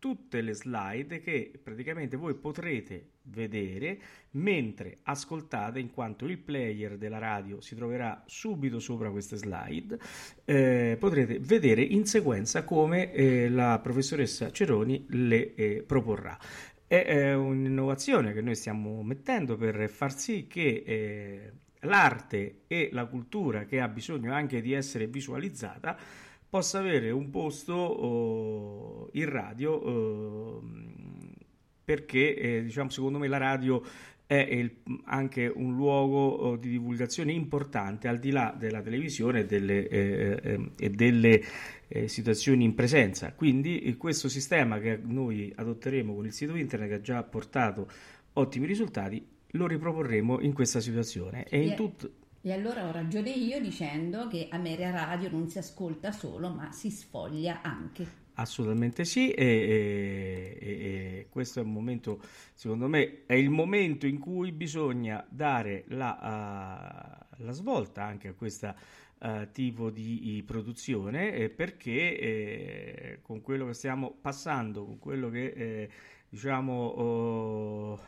tutte 0.00 0.40
le 0.40 0.54
slide 0.54 1.20
che 1.20 1.52
praticamente 1.62 2.16
voi 2.16 2.34
potrete 2.34 3.10
vedere 3.24 3.98
mentre 4.30 4.98
ascoltate 5.02 5.78
in 5.78 5.90
quanto 5.90 6.24
il 6.24 6.38
player 6.38 6.96
della 6.96 7.18
radio 7.18 7.60
si 7.60 7.76
troverà 7.76 8.24
subito 8.26 8.80
sopra 8.80 9.10
queste 9.10 9.36
slide 9.36 9.98
eh, 10.46 10.96
potrete 10.98 11.38
vedere 11.38 11.82
in 11.82 12.06
sequenza 12.06 12.64
come 12.64 13.12
eh, 13.12 13.50
la 13.50 13.78
professoressa 13.80 14.50
Ceroni 14.50 15.04
le 15.10 15.54
eh, 15.54 15.84
proporrà. 15.86 16.36
È, 16.86 17.04
è, 17.04 17.34
un'innovazione 17.34 18.32
che 18.32 18.40
noi 18.40 18.56
stiamo 18.56 19.02
mettendo 19.02 19.56
per 19.56 19.88
far 19.88 20.16
sì 20.16 20.48
che 20.48 20.82
eh, 20.84 21.52
l'arte 21.80 22.62
e 22.66 22.90
la 22.92 23.06
cultura 23.06 23.64
che 23.64 23.80
ha 23.80 23.88
bisogno 23.88 24.32
anche 24.32 24.60
di 24.60 24.72
essere 24.72 25.06
visualizzata 25.06 25.96
possa 26.48 26.80
avere 26.80 27.10
un 27.10 27.30
posto 27.30 27.74
oh, 27.74 29.08
in 29.12 29.28
radio 29.28 29.72
oh, 29.72 30.62
perché 31.84 32.36
eh, 32.36 32.62
diciamo 32.62 32.90
secondo 32.90 33.18
me 33.18 33.28
la 33.28 33.38
radio 33.38 33.82
è 34.26 34.36
il, 34.36 34.76
anche 35.06 35.50
un 35.52 35.74
luogo 35.74 36.18
oh, 36.18 36.56
di 36.56 36.68
divulgazione 36.68 37.32
importante 37.32 38.06
al 38.06 38.18
di 38.18 38.30
là 38.30 38.54
della 38.56 38.80
televisione 38.80 39.40
e 39.40 39.46
delle, 39.46 39.88
eh, 39.88 40.40
eh, 40.42 40.70
e 40.78 40.90
delle 40.90 41.42
situazioni 42.04 42.62
in 42.62 42.76
presenza. 42.76 43.32
Quindi 43.32 43.96
questo 43.98 44.28
sistema 44.28 44.78
che 44.78 44.96
noi 45.02 45.52
adotteremo 45.52 46.14
con 46.14 46.24
il 46.24 46.32
sito 46.32 46.54
internet 46.54 46.88
che 46.88 46.94
ha 46.94 47.00
già 47.00 47.22
portato 47.24 47.90
ottimi 48.34 48.66
risultati 48.66 49.26
lo 49.52 49.66
riproporremo 49.66 50.40
in 50.40 50.52
questa 50.52 50.80
situazione 50.80 51.44
e 51.44 51.62
in 51.62 51.74
tutto 51.74 52.18
e 52.42 52.52
allora 52.52 52.88
ho 52.88 52.90
ragione 52.92 53.28
io 53.28 53.60
dicendo 53.60 54.26
che 54.26 54.48
Ameria 54.50 54.90
Radio 54.90 55.28
non 55.30 55.50
si 55.50 55.58
ascolta 55.58 56.10
solo, 56.10 56.48
ma 56.48 56.72
si 56.72 56.90
sfoglia 56.90 57.60
anche. 57.60 58.18
Assolutamente 58.34 59.04
sì, 59.04 59.30
e, 59.30 59.44
e, 59.44 60.58
e, 60.58 61.26
questo 61.28 61.60
è 61.60 61.62
un 61.62 61.72
momento, 61.72 62.22
secondo 62.54 62.88
me, 62.88 63.26
è 63.26 63.34
il 63.34 63.50
momento 63.50 64.06
in 64.06 64.18
cui 64.18 64.52
bisogna 64.52 65.22
dare 65.28 65.84
la, 65.88 67.26
uh, 67.38 67.44
la 67.44 67.52
svolta 67.52 68.04
anche 68.04 68.28
a 68.28 68.32
questo 68.32 68.74
uh, 69.18 69.50
tipo 69.52 69.90
di 69.90 70.42
produzione, 70.46 71.34
eh, 71.34 71.50
perché 71.50 72.18
eh, 72.18 73.18
con 73.20 73.42
quello 73.42 73.66
che 73.66 73.74
stiamo 73.74 74.16
passando, 74.18 74.86
con 74.86 74.98
quello 74.98 75.28
che 75.28 75.44
eh, 75.44 75.90
diciamo, 76.30 76.72
oh, 76.72 78.00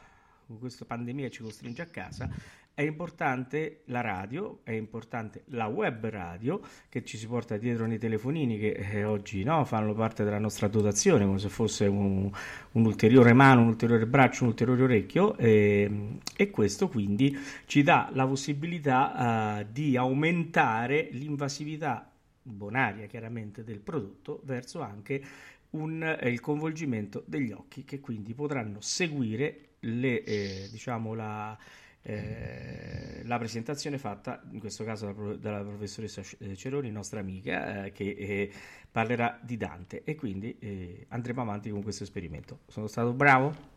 questa 0.58 0.84
pandemia 0.84 1.28
ci 1.28 1.42
costringe 1.42 1.82
a 1.82 1.86
casa, 1.86 2.28
è 2.74 2.82
importante 2.82 3.82
la 3.86 4.00
radio, 4.00 4.60
è 4.62 4.72
importante 4.72 5.42
la 5.48 5.66
web 5.66 6.06
radio 6.06 6.60
che 6.88 7.04
ci 7.04 7.18
si 7.18 7.26
porta 7.26 7.58
dietro 7.58 7.86
nei 7.86 7.98
telefonini 7.98 8.58
che 8.58 8.70
eh, 8.70 9.04
oggi 9.04 9.44
no, 9.44 9.64
fanno 9.64 9.92
parte 9.92 10.24
della 10.24 10.38
nostra 10.38 10.68
dotazione 10.68 11.26
come 11.26 11.38
se 11.38 11.50
fosse 11.50 11.86
un, 11.86 12.30
un'ulteriore 12.72 13.34
mano, 13.34 13.60
un 13.60 13.68
ulteriore 13.68 14.06
braccio, 14.06 14.44
un 14.44 14.50
ulteriore 14.50 14.82
orecchio 14.84 15.36
e, 15.36 16.18
e 16.34 16.50
questo 16.50 16.88
quindi 16.88 17.36
ci 17.66 17.82
dà 17.82 18.08
la 18.14 18.26
possibilità 18.26 19.58
uh, 19.60 19.66
di 19.70 19.96
aumentare 19.96 21.08
l'invasività 21.12 22.10
bonaria 22.42 23.06
chiaramente 23.06 23.64
del 23.64 23.80
prodotto 23.80 24.40
verso 24.44 24.80
anche 24.80 25.22
un, 25.70 26.02
eh, 26.02 26.30
il 26.30 26.40
coinvolgimento 26.40 27.22
degli 27.26 27.52
occhi 27.52 27.84
che 27.84 28.00
quindi 28.00 28.34
potranno 28.34 28.80
seguire 28.80 29.71
le, 29.82 30.24
eh, 30.24 30.68
diciamo 30.70 31.14
la 31.14 31.56
eh, 32.04 33.22
la 33.24 33.38
presentazione 33.38 33.96
fatta 33.96 34.42
in 34.50 34.58
questo 34.58 34.82
caso 34.82 35.12
dalla, 35.38 35.62
professoressa 35.62 36.22
eh, 36.38 36.56
Ceroni, 36.56 36.90
nostra 36.90 37.20
amica, 37.20 37.84
eh, 37.84 37.92
che 37.92 38.16
eh, 38.18 38.52
parlerà 38.90 39.38
di 39.40 39.56
Dante 39.56 40.02
e 40.04 40.16
quindi 40.16 40.56
eh, 40.58 41.06
andremo 41.10 41.42
avanti 41.42 41.70
con 41.70 41.82
questo 41.82 42.02
esperimento. 42.02 42.60
Sono 42.66 42.88
stato 42.88 43.12
bravo? 43.12 43.70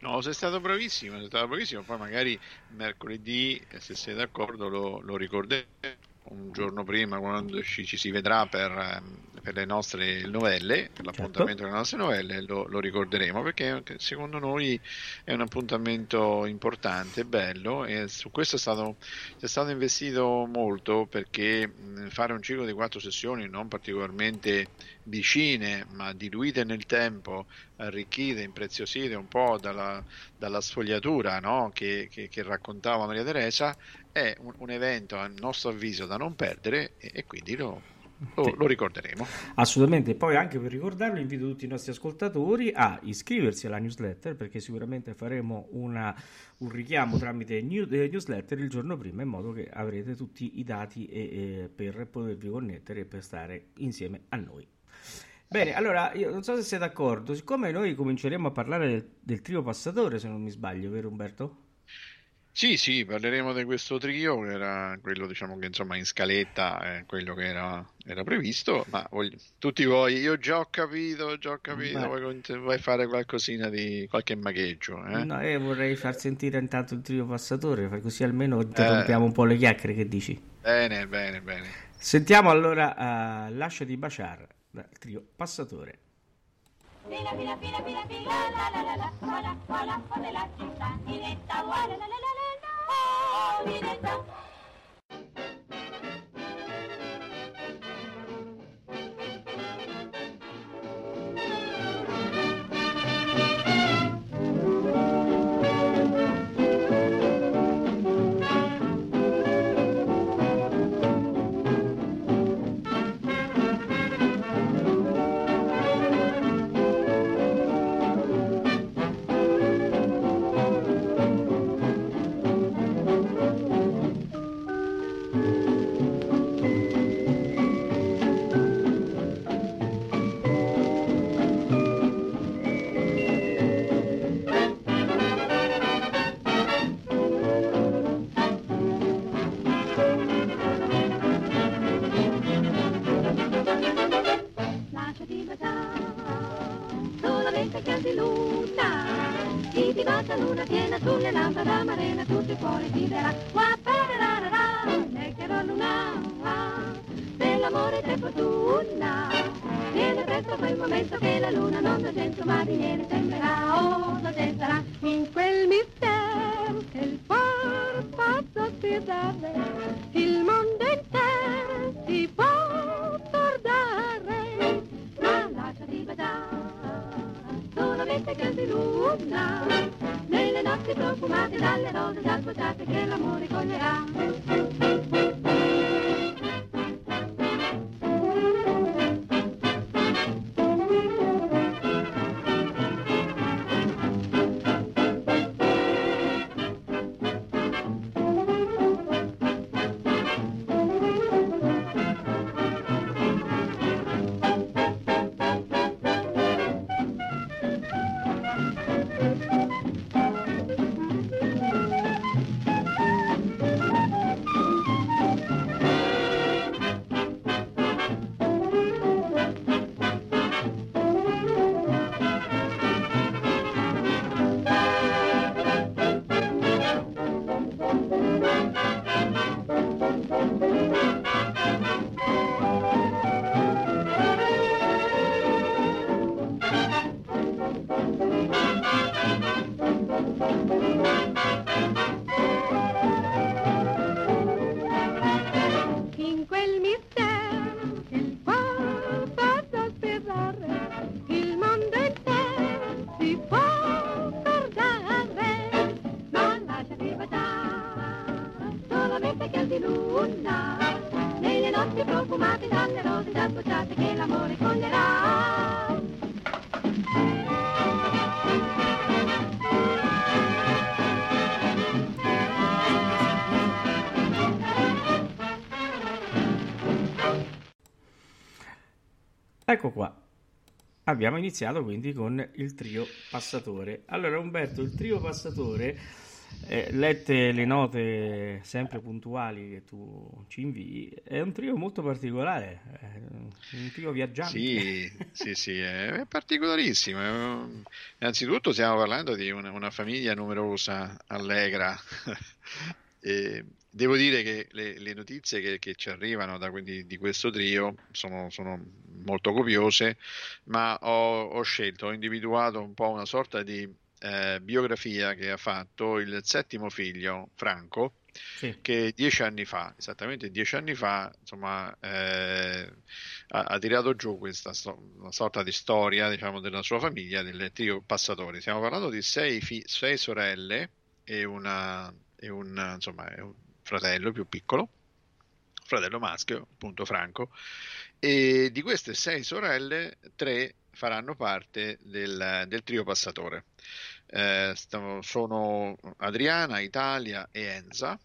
No, 0.00 0.20
sei 0.20 0.34
stato 0.34 0.60
bravissimo, 0.60 1.16
sei 1.16 1.26
stato 1.26 1.48
bravissimo. 1.48 1.82
Poi 1.82 1.98
magari 1.98 2.38
mercoledì, 2.76 3.60
se 3.78 3.94
sei 3.94 4.14
d'accordo, 4.14 4.68
lo, 4.68 5.00
lo 5.00 5.16
ricorderemo 5.16 6.12
un 6.26 6.52
giorno 6.52 6.84
prima 6.84 7.18
quando 7.18 7.62
ci, 7.62 7.84
ci 7.84 7.96
si 7.96 8.10
vedrà 8.10 8.46
per, 8.46 8.70
ehm, 8.70 9.40
per, 9.42 9.54
le 9.54 9.64
nostre 9.66 10.26
novelle, 10.26 10.88
per 10.92 11.04
l'appuntamento 11.04 11.62
certo. 11.62 11.64
delle 11.64 11.76
nostre 11.76 11.98
novelle, 11.98 12.40
lo, 12.42 12.66
lo, 12.66 12.80
ricorderemo 12.80 13.42
perché 13.42 13.82
secondo 13.98 14.38
noi 14.38 14.80
è 15.22 15.32
un 15.34 15.42
appuntamento 15.42 16.46
importante, 16.46 17.24
bello 17.24 17.84
e 17.84 18.08
su 18.08 18.30
questo 18.30 18.56
è 18.56 18.58
stato, 18.58 18.96
è 19.38 19.46
stato 19.46 19.70
investito 19.70 20.48
molto 20.50 21.06
perché 21.06 21.70
fare 22.08 22.32
un 22.32 22.40
ciclo 22.40 22.64
di 22.64 22.72
quattro 22.72 23.00
sessioni 23.00 23.48
non 23.48 23.68
particolarmente 23.68 24.68
vicine 25.04 25.86
ma 25.92 26.14
diluite 26.14 26.64
nel 26.64 26.86
tempo, 26.86 27.46
arricchite, 27.84 28.42
impreziosite 28.42 29.14
un 29.14 29.28
po' 29.28 29.58
dalla, 29.60 30.02
dalla 30.36 30.60
sfogliatura 30.60 31.38
no? 31.40 31.70
che, 31.72 32.08
che, 32.10 32.28
che 32.28 32.42
raccontava 32.42 33.06
Maria 33.06 33.24
Teresa 33.24 33.76
è 34.12 34.36
un, 34.40 34.52
un, 34.58 34.70
evento 34.70 35.16
a 35.16 35.28
nostro 35.28 35.70
avviso 35.70 36.06
da 36.06 36.16
non 36.16 36.34
perdere 36.34 36.92
e, 36.98 37.10
e 37.14 37.24
quindi 37.24 37.56
lo, 37.56 37.80
lo, 38.34 38.54
lo, 38.56 38.66
ricorderemo. 38.66 39.26
Assolutamente, 39.56 40.14
poi 40.14 40.36
anche 40.36 40.58
per 40.58 40.70
ricordarlo 40.70 41.18
invito 41.18 41.48
tutti 41.48 41.64
i 41.64 41.68
nostri 41.68 41.92
ascoltatori 41.92 42.72
a 42.74 42.98
iscriversi 43.02 43.66
alla 43.66 43.78
newsletter 43.78 44.36
perché 44.36 44.60
sicuramente 44.60 45.14
faremo 45.14 45.68
una, 45.70 46.14
un 46.58 46.70
richiamo 46.70 47.18
tramite 47.18 47.60
new, 47.62 47.86
eh, 47.90 48.08
newsletter 48.08 48.58
il 48.58 48.68
giorno 48.68 48.96
prima 48.96 49.22
in 49.22 49.28
modo 49.28 49.52
che 49.52 49.68
avrete 49.70 50.14
tutti 50.14 50.58
i 50.58 50.64
dati 50.64 51.06
e, 51.06 51.20
e 51.20 51.70
per 51.74 52.06
potervi 52.06 52.48
connettere 52.48 53.00
e 53.00 53.04
per 53.04 53.22
stare 53.22 53.66
insieme 53.78 54.22
a 54.28 54.36
noi. 54.36 54.66
Bene, 55.54 55.72
allora 55.72 56.10
io 56.14 56.30
non 56.30 56.42
so 56.42 56.56
se 56.56 56.62
siete 56.62 56.84
d'accordo, 56.84 57.32
siccome 57.32 57.70
noi 57.70 57.94
cominceremo 57.94 58.48
a 58.48 58.50
parlare 58.50 58.88
del, 58.88 59.08
del 59.20 59.40
trio 59.40 59.62
passatore, 59.62 60.18
se 60.18 60.26
non 60.26 60.42
mi 60.42 60.50
sbaglio, 60.50 60.90
vero 60.90 61.06
Umberto? 61.06 61.58
Sì, 62.50 62.76
sì, 62.76 63.04
parleremo 63.04 63.52
di 63.52 63.62
questo 63.62 63.96
trio, 63.98 64.40
che 64.40 64.50
era 64.50 64.98
quello 65.00 65.28
diciamo 65.28 65.56
che 65.56 65.66
insomma 65.66 65.96
in 65.96 66.06
scaletta 66.06 66.80
è 66.80 67.04
quello 67.06 67.34
che 67.34 67.44
era, 67.44 67.88
era 68.04 68.24
previsto, 68.24 68.84
ma 68.90 69.06
voglio, 69.12 69.36
tutti 69.60 69.84
voi, 69.84 70.16
io 70.18 70.36
già 70.38 70.58
ho 70.58 70.66
capito, 70.68 71.38
già 71.38 71.52
ho 71.52 71.58
capito, 71.60 72.00
vuoi, 72.00 72.42
vuoi, 72.58 72.78
fare 72.78 73.06
qualcosina 73.06 73.68
di 73.68 74.08
qualche 74.10 74.34
magheggio? 74.34 75.06
Eh? 75.06 75.22
No, 75.22 75.40
io 75.40 75.60
vorrei 75.60 75.94
far 75.94 76.18
sentire 76.18 76.58
intanto 76.58 76.94
il 76.94 77.02
trio 77.02 77.26
passatore, 77.26 78.00
così 78.00 78.24
almeno 78.24 78.60
interrompiamo 78.60 79.22
eh, 79.22 79.26
un 79.28 79.32
po' 79.32 79.44
le 79.44 79.56
chiacchiere, 79.56 79.94
che 79.94 80.08
dici? 80.08 80.36
Bene, 80.62 81.06
bene, 81.06 81.40
bene. 81.40 81.68
Sentiamo 81.96 82.50
allora 82.50 83.46
uh, 83.48 83.54
Lasciati 83.54 83.96
baciare 83.96 84.53
dal 84.74 84.98
trio 84.98 85.24
passatore. 85.36 85.98
Fila, 87.06 87.30
fila, 87.36 87.56
fila, 87.58 87.82
fila, 87.82 88.04
fila, 88.08 88.30
la 88.50 88.70
la 88.72 88.82
la 88.82 88.96
la, 88.96 89.12
voilà, 89.20 89.56
voilà, 89.66 90.02
della 90.20 90.48
città, 90.56 90.64
diretta, 90.64 90.73
tiene 150.66 150.96
azul, 150.96 151.22
la 151.22 151.32
lámpara 151.32 151.80
amarena, 151.80 152.24
tú 152.24 152.43
Abbiamo 281.24 281.42
iniziato 281.42 281.82
quindi 281.82 282.12
con 282.12 282.50
il 282.56 282.74
trio 282.74 283.06
passatore. 283.30 284.02
Allora, 284.08 284.38
Umberto, 284.38 284.82
il 284.82 284.92
trio 284.92 285.22
passatore, 285.22 285.98
eh, 286.66 286.90
lette 286.92 287.50
le 287.50 287.64
note 287.64 288.60
sempre 288.62 289.00
puntuali 289.00 289.70
che 289.70 289.84
tu 289.84 290.44
ci 290.48 290.60
invii, 290.60 291.22
è 291.24 291.40
un 291.40 291.52
trio 291.52 291.76
molto 291.76 292.02
particolare, 292.02 292.82
è 293.00 293.74
un 293.74 293.90
trio 293.94 294.10
viaggiante. 294.10 294.58
Sì, 294.58 295.10
sì, 295.32 295.54
sì, 295.54 295.78
è 295.78 296.26
particolarissimo. 296.28 297.80
Innanzitutto 298.18 298.72
stiamo 298.72 298.98
parlando 298.98 299.34
di 299.34 299.50
una, 299.50 299.70
una 299.70 299.90
famiglia 299.90 300.34
numerosa, 300.34 301.16
allegra. 301.28 301.96
E 303.26 303.64
devo 303.88 304.16
dire 304.16 304.42
che 304.42 304.66
le, 304.72 304.98
le 304.98 305.14
notizie 305.14 305.58
che, 305.62 305.78
che 305.78 305.94
ci 305.94 306.10
arrivano 306.10 306.58
da, 306.58 306.70
quindi, 306.70 307.06
di 307.06 307.16
questo 307.16 307.48
trio 307.48 307.94
sono, 308.10 308.50
sono 308.50 308.78
molto 309.24 309.52
copiose, 309.52 310.18
ma 310.64 310.96
ho, 311.00 311.42
ho 311.44 311.62
scelto, 311.62 312.06
ho 312.06 312.12
individuato 312.12 312.82
un 312.82 312.94
po' 312.94 313.10
una 313.10 313.24
sorta 313.24 313.62
di 313.62 313.88
eh, 314.18 314.60
biografia 314.62 315.34
che 315.34 315.50
ha 315.50 315.56
fatto 315.56 316.18
il 316.18 316.40
settimo 316.42 316.88
figlio, 316.90 317.50
Franco, 317.54 318.16
Sì. 318.56 318.76
che 318.80 319.12
dieci 319.14 319.42
anni 319.42 319.64
fa, 319.64 319.94
esattamente 319.96 320.50
dieci 320.50 320.76
anni 320.76 320.94
fa, 320.94 321.32
insomma, 321.38 321.94
eh, 322.00 322.92
ha, 323.48 323.60
ha 323.62 323.78
tirato 323.78 324.14
giù 324.14 324.38
questa 324.38 324.72
sto- 324.72 324.98
una 325.16 325.32
sorta 325.32 325.62
di 325.62 325.72
storia, 325.72 326.28
diciamo, 326.30 326.60
della 326.60 326.82
sua 326.82 326.98
famiglia, 326.98 327.42
del 327.42 327.70
trio 327.72 328.02
Passatori. 328.02 328.60
Stiamo 328.60 328.80
parlando 328.80 329.08
di 329.10 329.22
sei, 329.22 329.60
fi- 329.60 329.82
sei 329.86 330.16
sorelle 330.16 330.92
e, 331.22 331.44
una, 331.44 332.12
e 332.36 332.48
un, 332.48 332.92
insomma, 332.94 333.32
un 333.38 333.54
fratello 333.82 334.32
più 334.32 334.46
piccolo, 334.48 334.90
fratello 335.86 336.18
maschio, 336.18 336.68
appunto 336.72 337.04
Franco, 337.04 337.50
e 338.18 338.70
di 338.72 338.82
queste 338.82 339.14
sei 339.14 339.42
sorelle, 339.42 340.18
tre 340.36 340.74
faranno 340.90 341.34
parte 341.34 341.98
del, 342.02 342.64
del 342.68 342.82
trio 342.82 343.04
Passatore. 343.04 343.64
Eh, 344.26 344.74
sono 345.20 345.96
Adriana, 346.18 346.80
Italia 346.80 347.48
e 347.52 347.62
Enza 347.62 348.18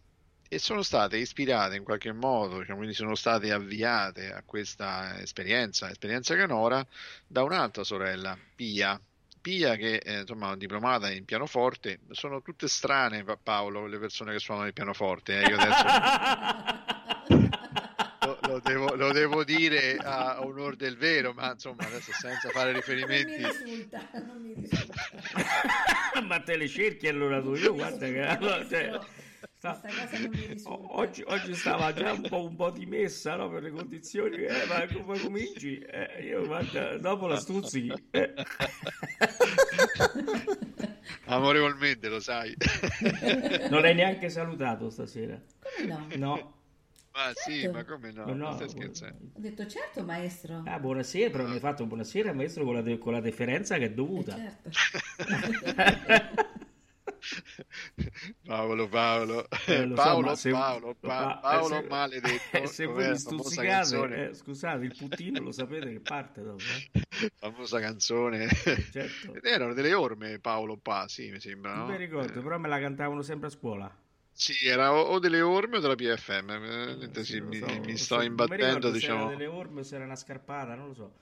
e 0.52 0.58
sono 0.58 0.82
state 0.82 1.16
ispirate 1.16 1.76
in 1.76 1.84
qualche 1.84 2.12
modo, 2.12 2.58
diciamo, 2.58 2.78
quindi 2.78 2.94
sono 2.94 3.14
state 3.14 3.52
avviate 3.52 4.32
a 4.32 4.42
questa 4.44 5.20
esperienza, 5.20 5.88
esperienza 5.90 6.34
canora, 6.34 6.84
da 7.26 7.44
un'altra 7.44 7.84
sorella, 7.84 8.36
Pia. 8.56 9.00
Pia 9.40 9.76
che 9.76 10.00
è 10.00 10.18
insomma 10.20 10.56
diplomata 10.56 11.10
in 11.10 11.24
pianoforte, 11.24 12.00
sono 12.10 12.42
tutte 12.42 12.68
strane 12.68 13.22
Pa- 13.22 13.38
Paolo 13.40 13.86
le 13.86 13.98
persone 13.98 14.32
che 14.32 14.38
suonano 14.40 14.66
il 14.66 14.72
pianoforte, 14.72 15.40
eh, 15.40 15.48
io 15.48 15.56
adesso 15.56 15.84
lo, 18.50 18.60
devo, 18.60 18.94
lo 18.96 19.12
devo 19.12 19.44
dire 19.44 19.96
a 19.96 20.42
onor 20.42 20.74
del 20.74 20.96
vero, 20.96 21.32
ma 21.32 21.52
insomma 21.52 21.86
adesso 21.86 22.12
senza 22.12 22.48
fare 22.50 22.72
Non 22.72 22.80
mi 22.86 22.86
riferimenti 22.86 23.36
risulta, 23.36 24.08
non 24.12 24.42
mi 24.42 24.54
risulta. 24.54 24.94
Ma 26.26 26.40
te 26.40 26.56
le 26.56 26.68
cerchi 26.68 27.06
allora 27.08 27.40
tu, 27.40 27.54
io 27.54 27.74
guarda 27.74 28.06
che... 28.06 28.20
allora, 28.20 28.66
cioè, 28.66 28.98
sta- 29.56 29.80
Oggi, 30.64 31.22
oggi 31.26 31.54
stava 31.54 31.92
già 31.92 32.12
un 32.12 32.22
po', 32.28 32.44
un 32.44 32.56
po' 32.56 32.70
dimessa 32.70 33.36
no, 33.36 33.48
per 33.48 33.62
le 33.62 33.70
condizioni, 33.70 34.36
eh, 34.36 34.66
ma 34.66 34.86
come 34.92 35.18
cominci? 35.20 35.78
Eh, 35.78 36.24
io 36.24 36.44
guarda, 36.46 36.98
dopo 36.98 37.26
la 37.26 37.36
stuzzichi. 37.36 37.92
eh. 38.10 38.34
amorevolmente, 41.26 42.08
lo 42.08 42.20
sai. 42.20 42.56
Non 43.70 43.84
hai 43.84 43.94
neanche 43.94 44.28
salutato 44.28 44.90
stasera. 44.90 45.40
Come 45.76 46.16
no? 46.16 46.36
No. 46.36 46.59
Ma 47.12 47.32
sì, 47.34 47.60
Certo. 47.62 47.76
ma 47.76 47.84
come 47.84 48.12
no? 48.12 48.20
No, 48.24 48.26
Non 48.34 48.38
no. 48.38 48.52
stai 48.54 48.68
scherzando? 48.68 49.24
Ho 49.34 49.40
detto 49.40 49.66
certo 49.66 50.04
maestro. 50.04 50.62
Ah, 50.64 50.78
buonasera, 50.78 51.30
però 51.30 51.46
mi 51.46 51.54
hai 51.54 51.58
fatto 51.60 51.84
buonasera 51.84 52.32
maestro 52.32 52.64
con 52.64 52.74
la, 52.74 52.82
de- 52.82 52.98
con 52.98 53.12
la 53.12 53.20
deferenza 53.20 53.76
che 53.78 53.86
è 53.86 53.88
Eh, 53.88 53.94
dovuta. 53.94 54.36
certo. 54.36 54.70
Paolo, 58.46 58.88
Paolo, 58.88 59.46
Eh, 59.66 59.84
lo 59.84 59.96
so, 59.96 60.02
Paolo, 60.02 60.34
se- 60.36 60.50
Paolo, 60.50 60.94
Pa- 60.98 61.08
pa- 61.08 61.38
Paolo 61.42 61.78
eh, 61.78 61.82
se- 61.82 61.86
maledetto. 61.88 62.56
eh, 62.62 62.66
se 62.66 62.84
voi 62.86 63.08
mi 63.10 63.18
stuzzicate, 63.18 63.66
canzone, 63.68 64.28
eh, 64.28 64.34
scusate, 64.34 64.84
il 64.84 64.94
puttino 64.96 65.40
lo 65.40 65.52
sapete 65.52 65.92
che 65.92 66.00
parte 66.00 66.42
dopo. 66.42 66.62
eh? 66.62 67.00
famosa 67.36 67.80
canzone. 67.80 68.48
Certo. 68.48 69.34
Ed 69.34 69.44
erano 69.44 69.74
delle 69.74 69.92
orme 69.94 70.38
Paolo 70.38 70.76
Pa, 70.78 71.06
sì, 71.08 71.30
mi 71.30 71.40
sembra, 71.40 71.74
Non 71.74 71.86
no? 71.86 71.92
mi 71.92 71.98
ricordo, 71.98 72.38
Eh, 72.38 72.42
però 72.42 72.58
me 72.58 72.68
la 72.68 72.78
cantavano 72.80 73.22
sempre 73.22 73.48
a 73.48 73.50
scuola. 73.50 73.94
Sì, 74.40 74.66
era 74.66 74.92
o, 74.94 75.02
o 75.02 75.18
delle 75.18 75.40
orme 75.42 75.76
o 75.76 75.80
della 75.80 75.94
PFM. 75.94 76.50
eh, 76.50 76.96
Eh, 77.02 77.24
sì, 77.24 77.40
mi, 77.40 77.62
so, 77.62 77.76
mi 77.80 77.96
sto 77.96 78.20
mi 78.20 78.22
imbattendo, 78.22 78.90
se 78.94 78.98
diciamo. 78.98 79.24
era 79.24 79.24
delle 79.26 79.46
orme 79.46 79.80
o 79.80 79.82
se 79.82 79.94
era 79.96 80.04
una 80.04 80.16
scarpata, 80.16 80.74
non 80.74 80.88
lo 80.88 80.94
so. 80.94 81.12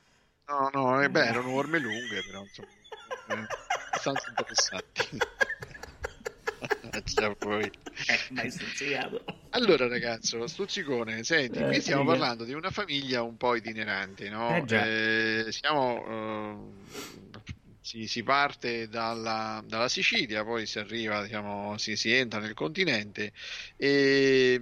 No, 0.48 0.70
no, 0.72 1.02
eh, 1.02 1.10
beh, 1.10 1.26
erano 1.26 1.50
orme 1.52 1.78
lunghe, 1.78 2.22
però, 2.22 2.42
insomma, 2.42 2.68
eh, 3.26 3.48
abbastanza 3.90 4.28
interessanti. 4.30 5.22
Già 7.04 7.34
poi. 7.36 7.70
Eh, 8.36 8.50
stuzzicato. 8.50 9.24
Allora, 9.50 9.88
ragazzo, 9.88 10.46
stuzzicone, 10.46 11.24
senti, 11.24 11.64
Eh, 11.64 11.64
qui 11.64 11.80
stiamo 11.80 12.04
parlando 12.04 12.44
di 12.44 12.52
una 12.52 12.70
famiglia 12.70 13.22
un 13.22 13.36
po' 13.38 13.54
itinerante, 13.54 14.28
no? 14.28 14.66
Eh. 14.68 14.68
Eh, 14.68 15.46
siamo, 15.50 16.04
eh, 16.06 17.17
si, 17.88 18.06
si 18.06 18.22
parte 18.22 18.86
dalla, 18.88 19.62
dalla 19.66 19.88
Sicilia, 19.88 20.44
poi 20.44 20.66
si 20.66 20.78
arriva, 20.78 21.22
diciamo, 21.22 21.78
si, 21.78 21.96
si 21.96 22.12
entra 22.12 22.38
nel 22.38 22.52
continente 22.52 23.32
e 23.76 24.60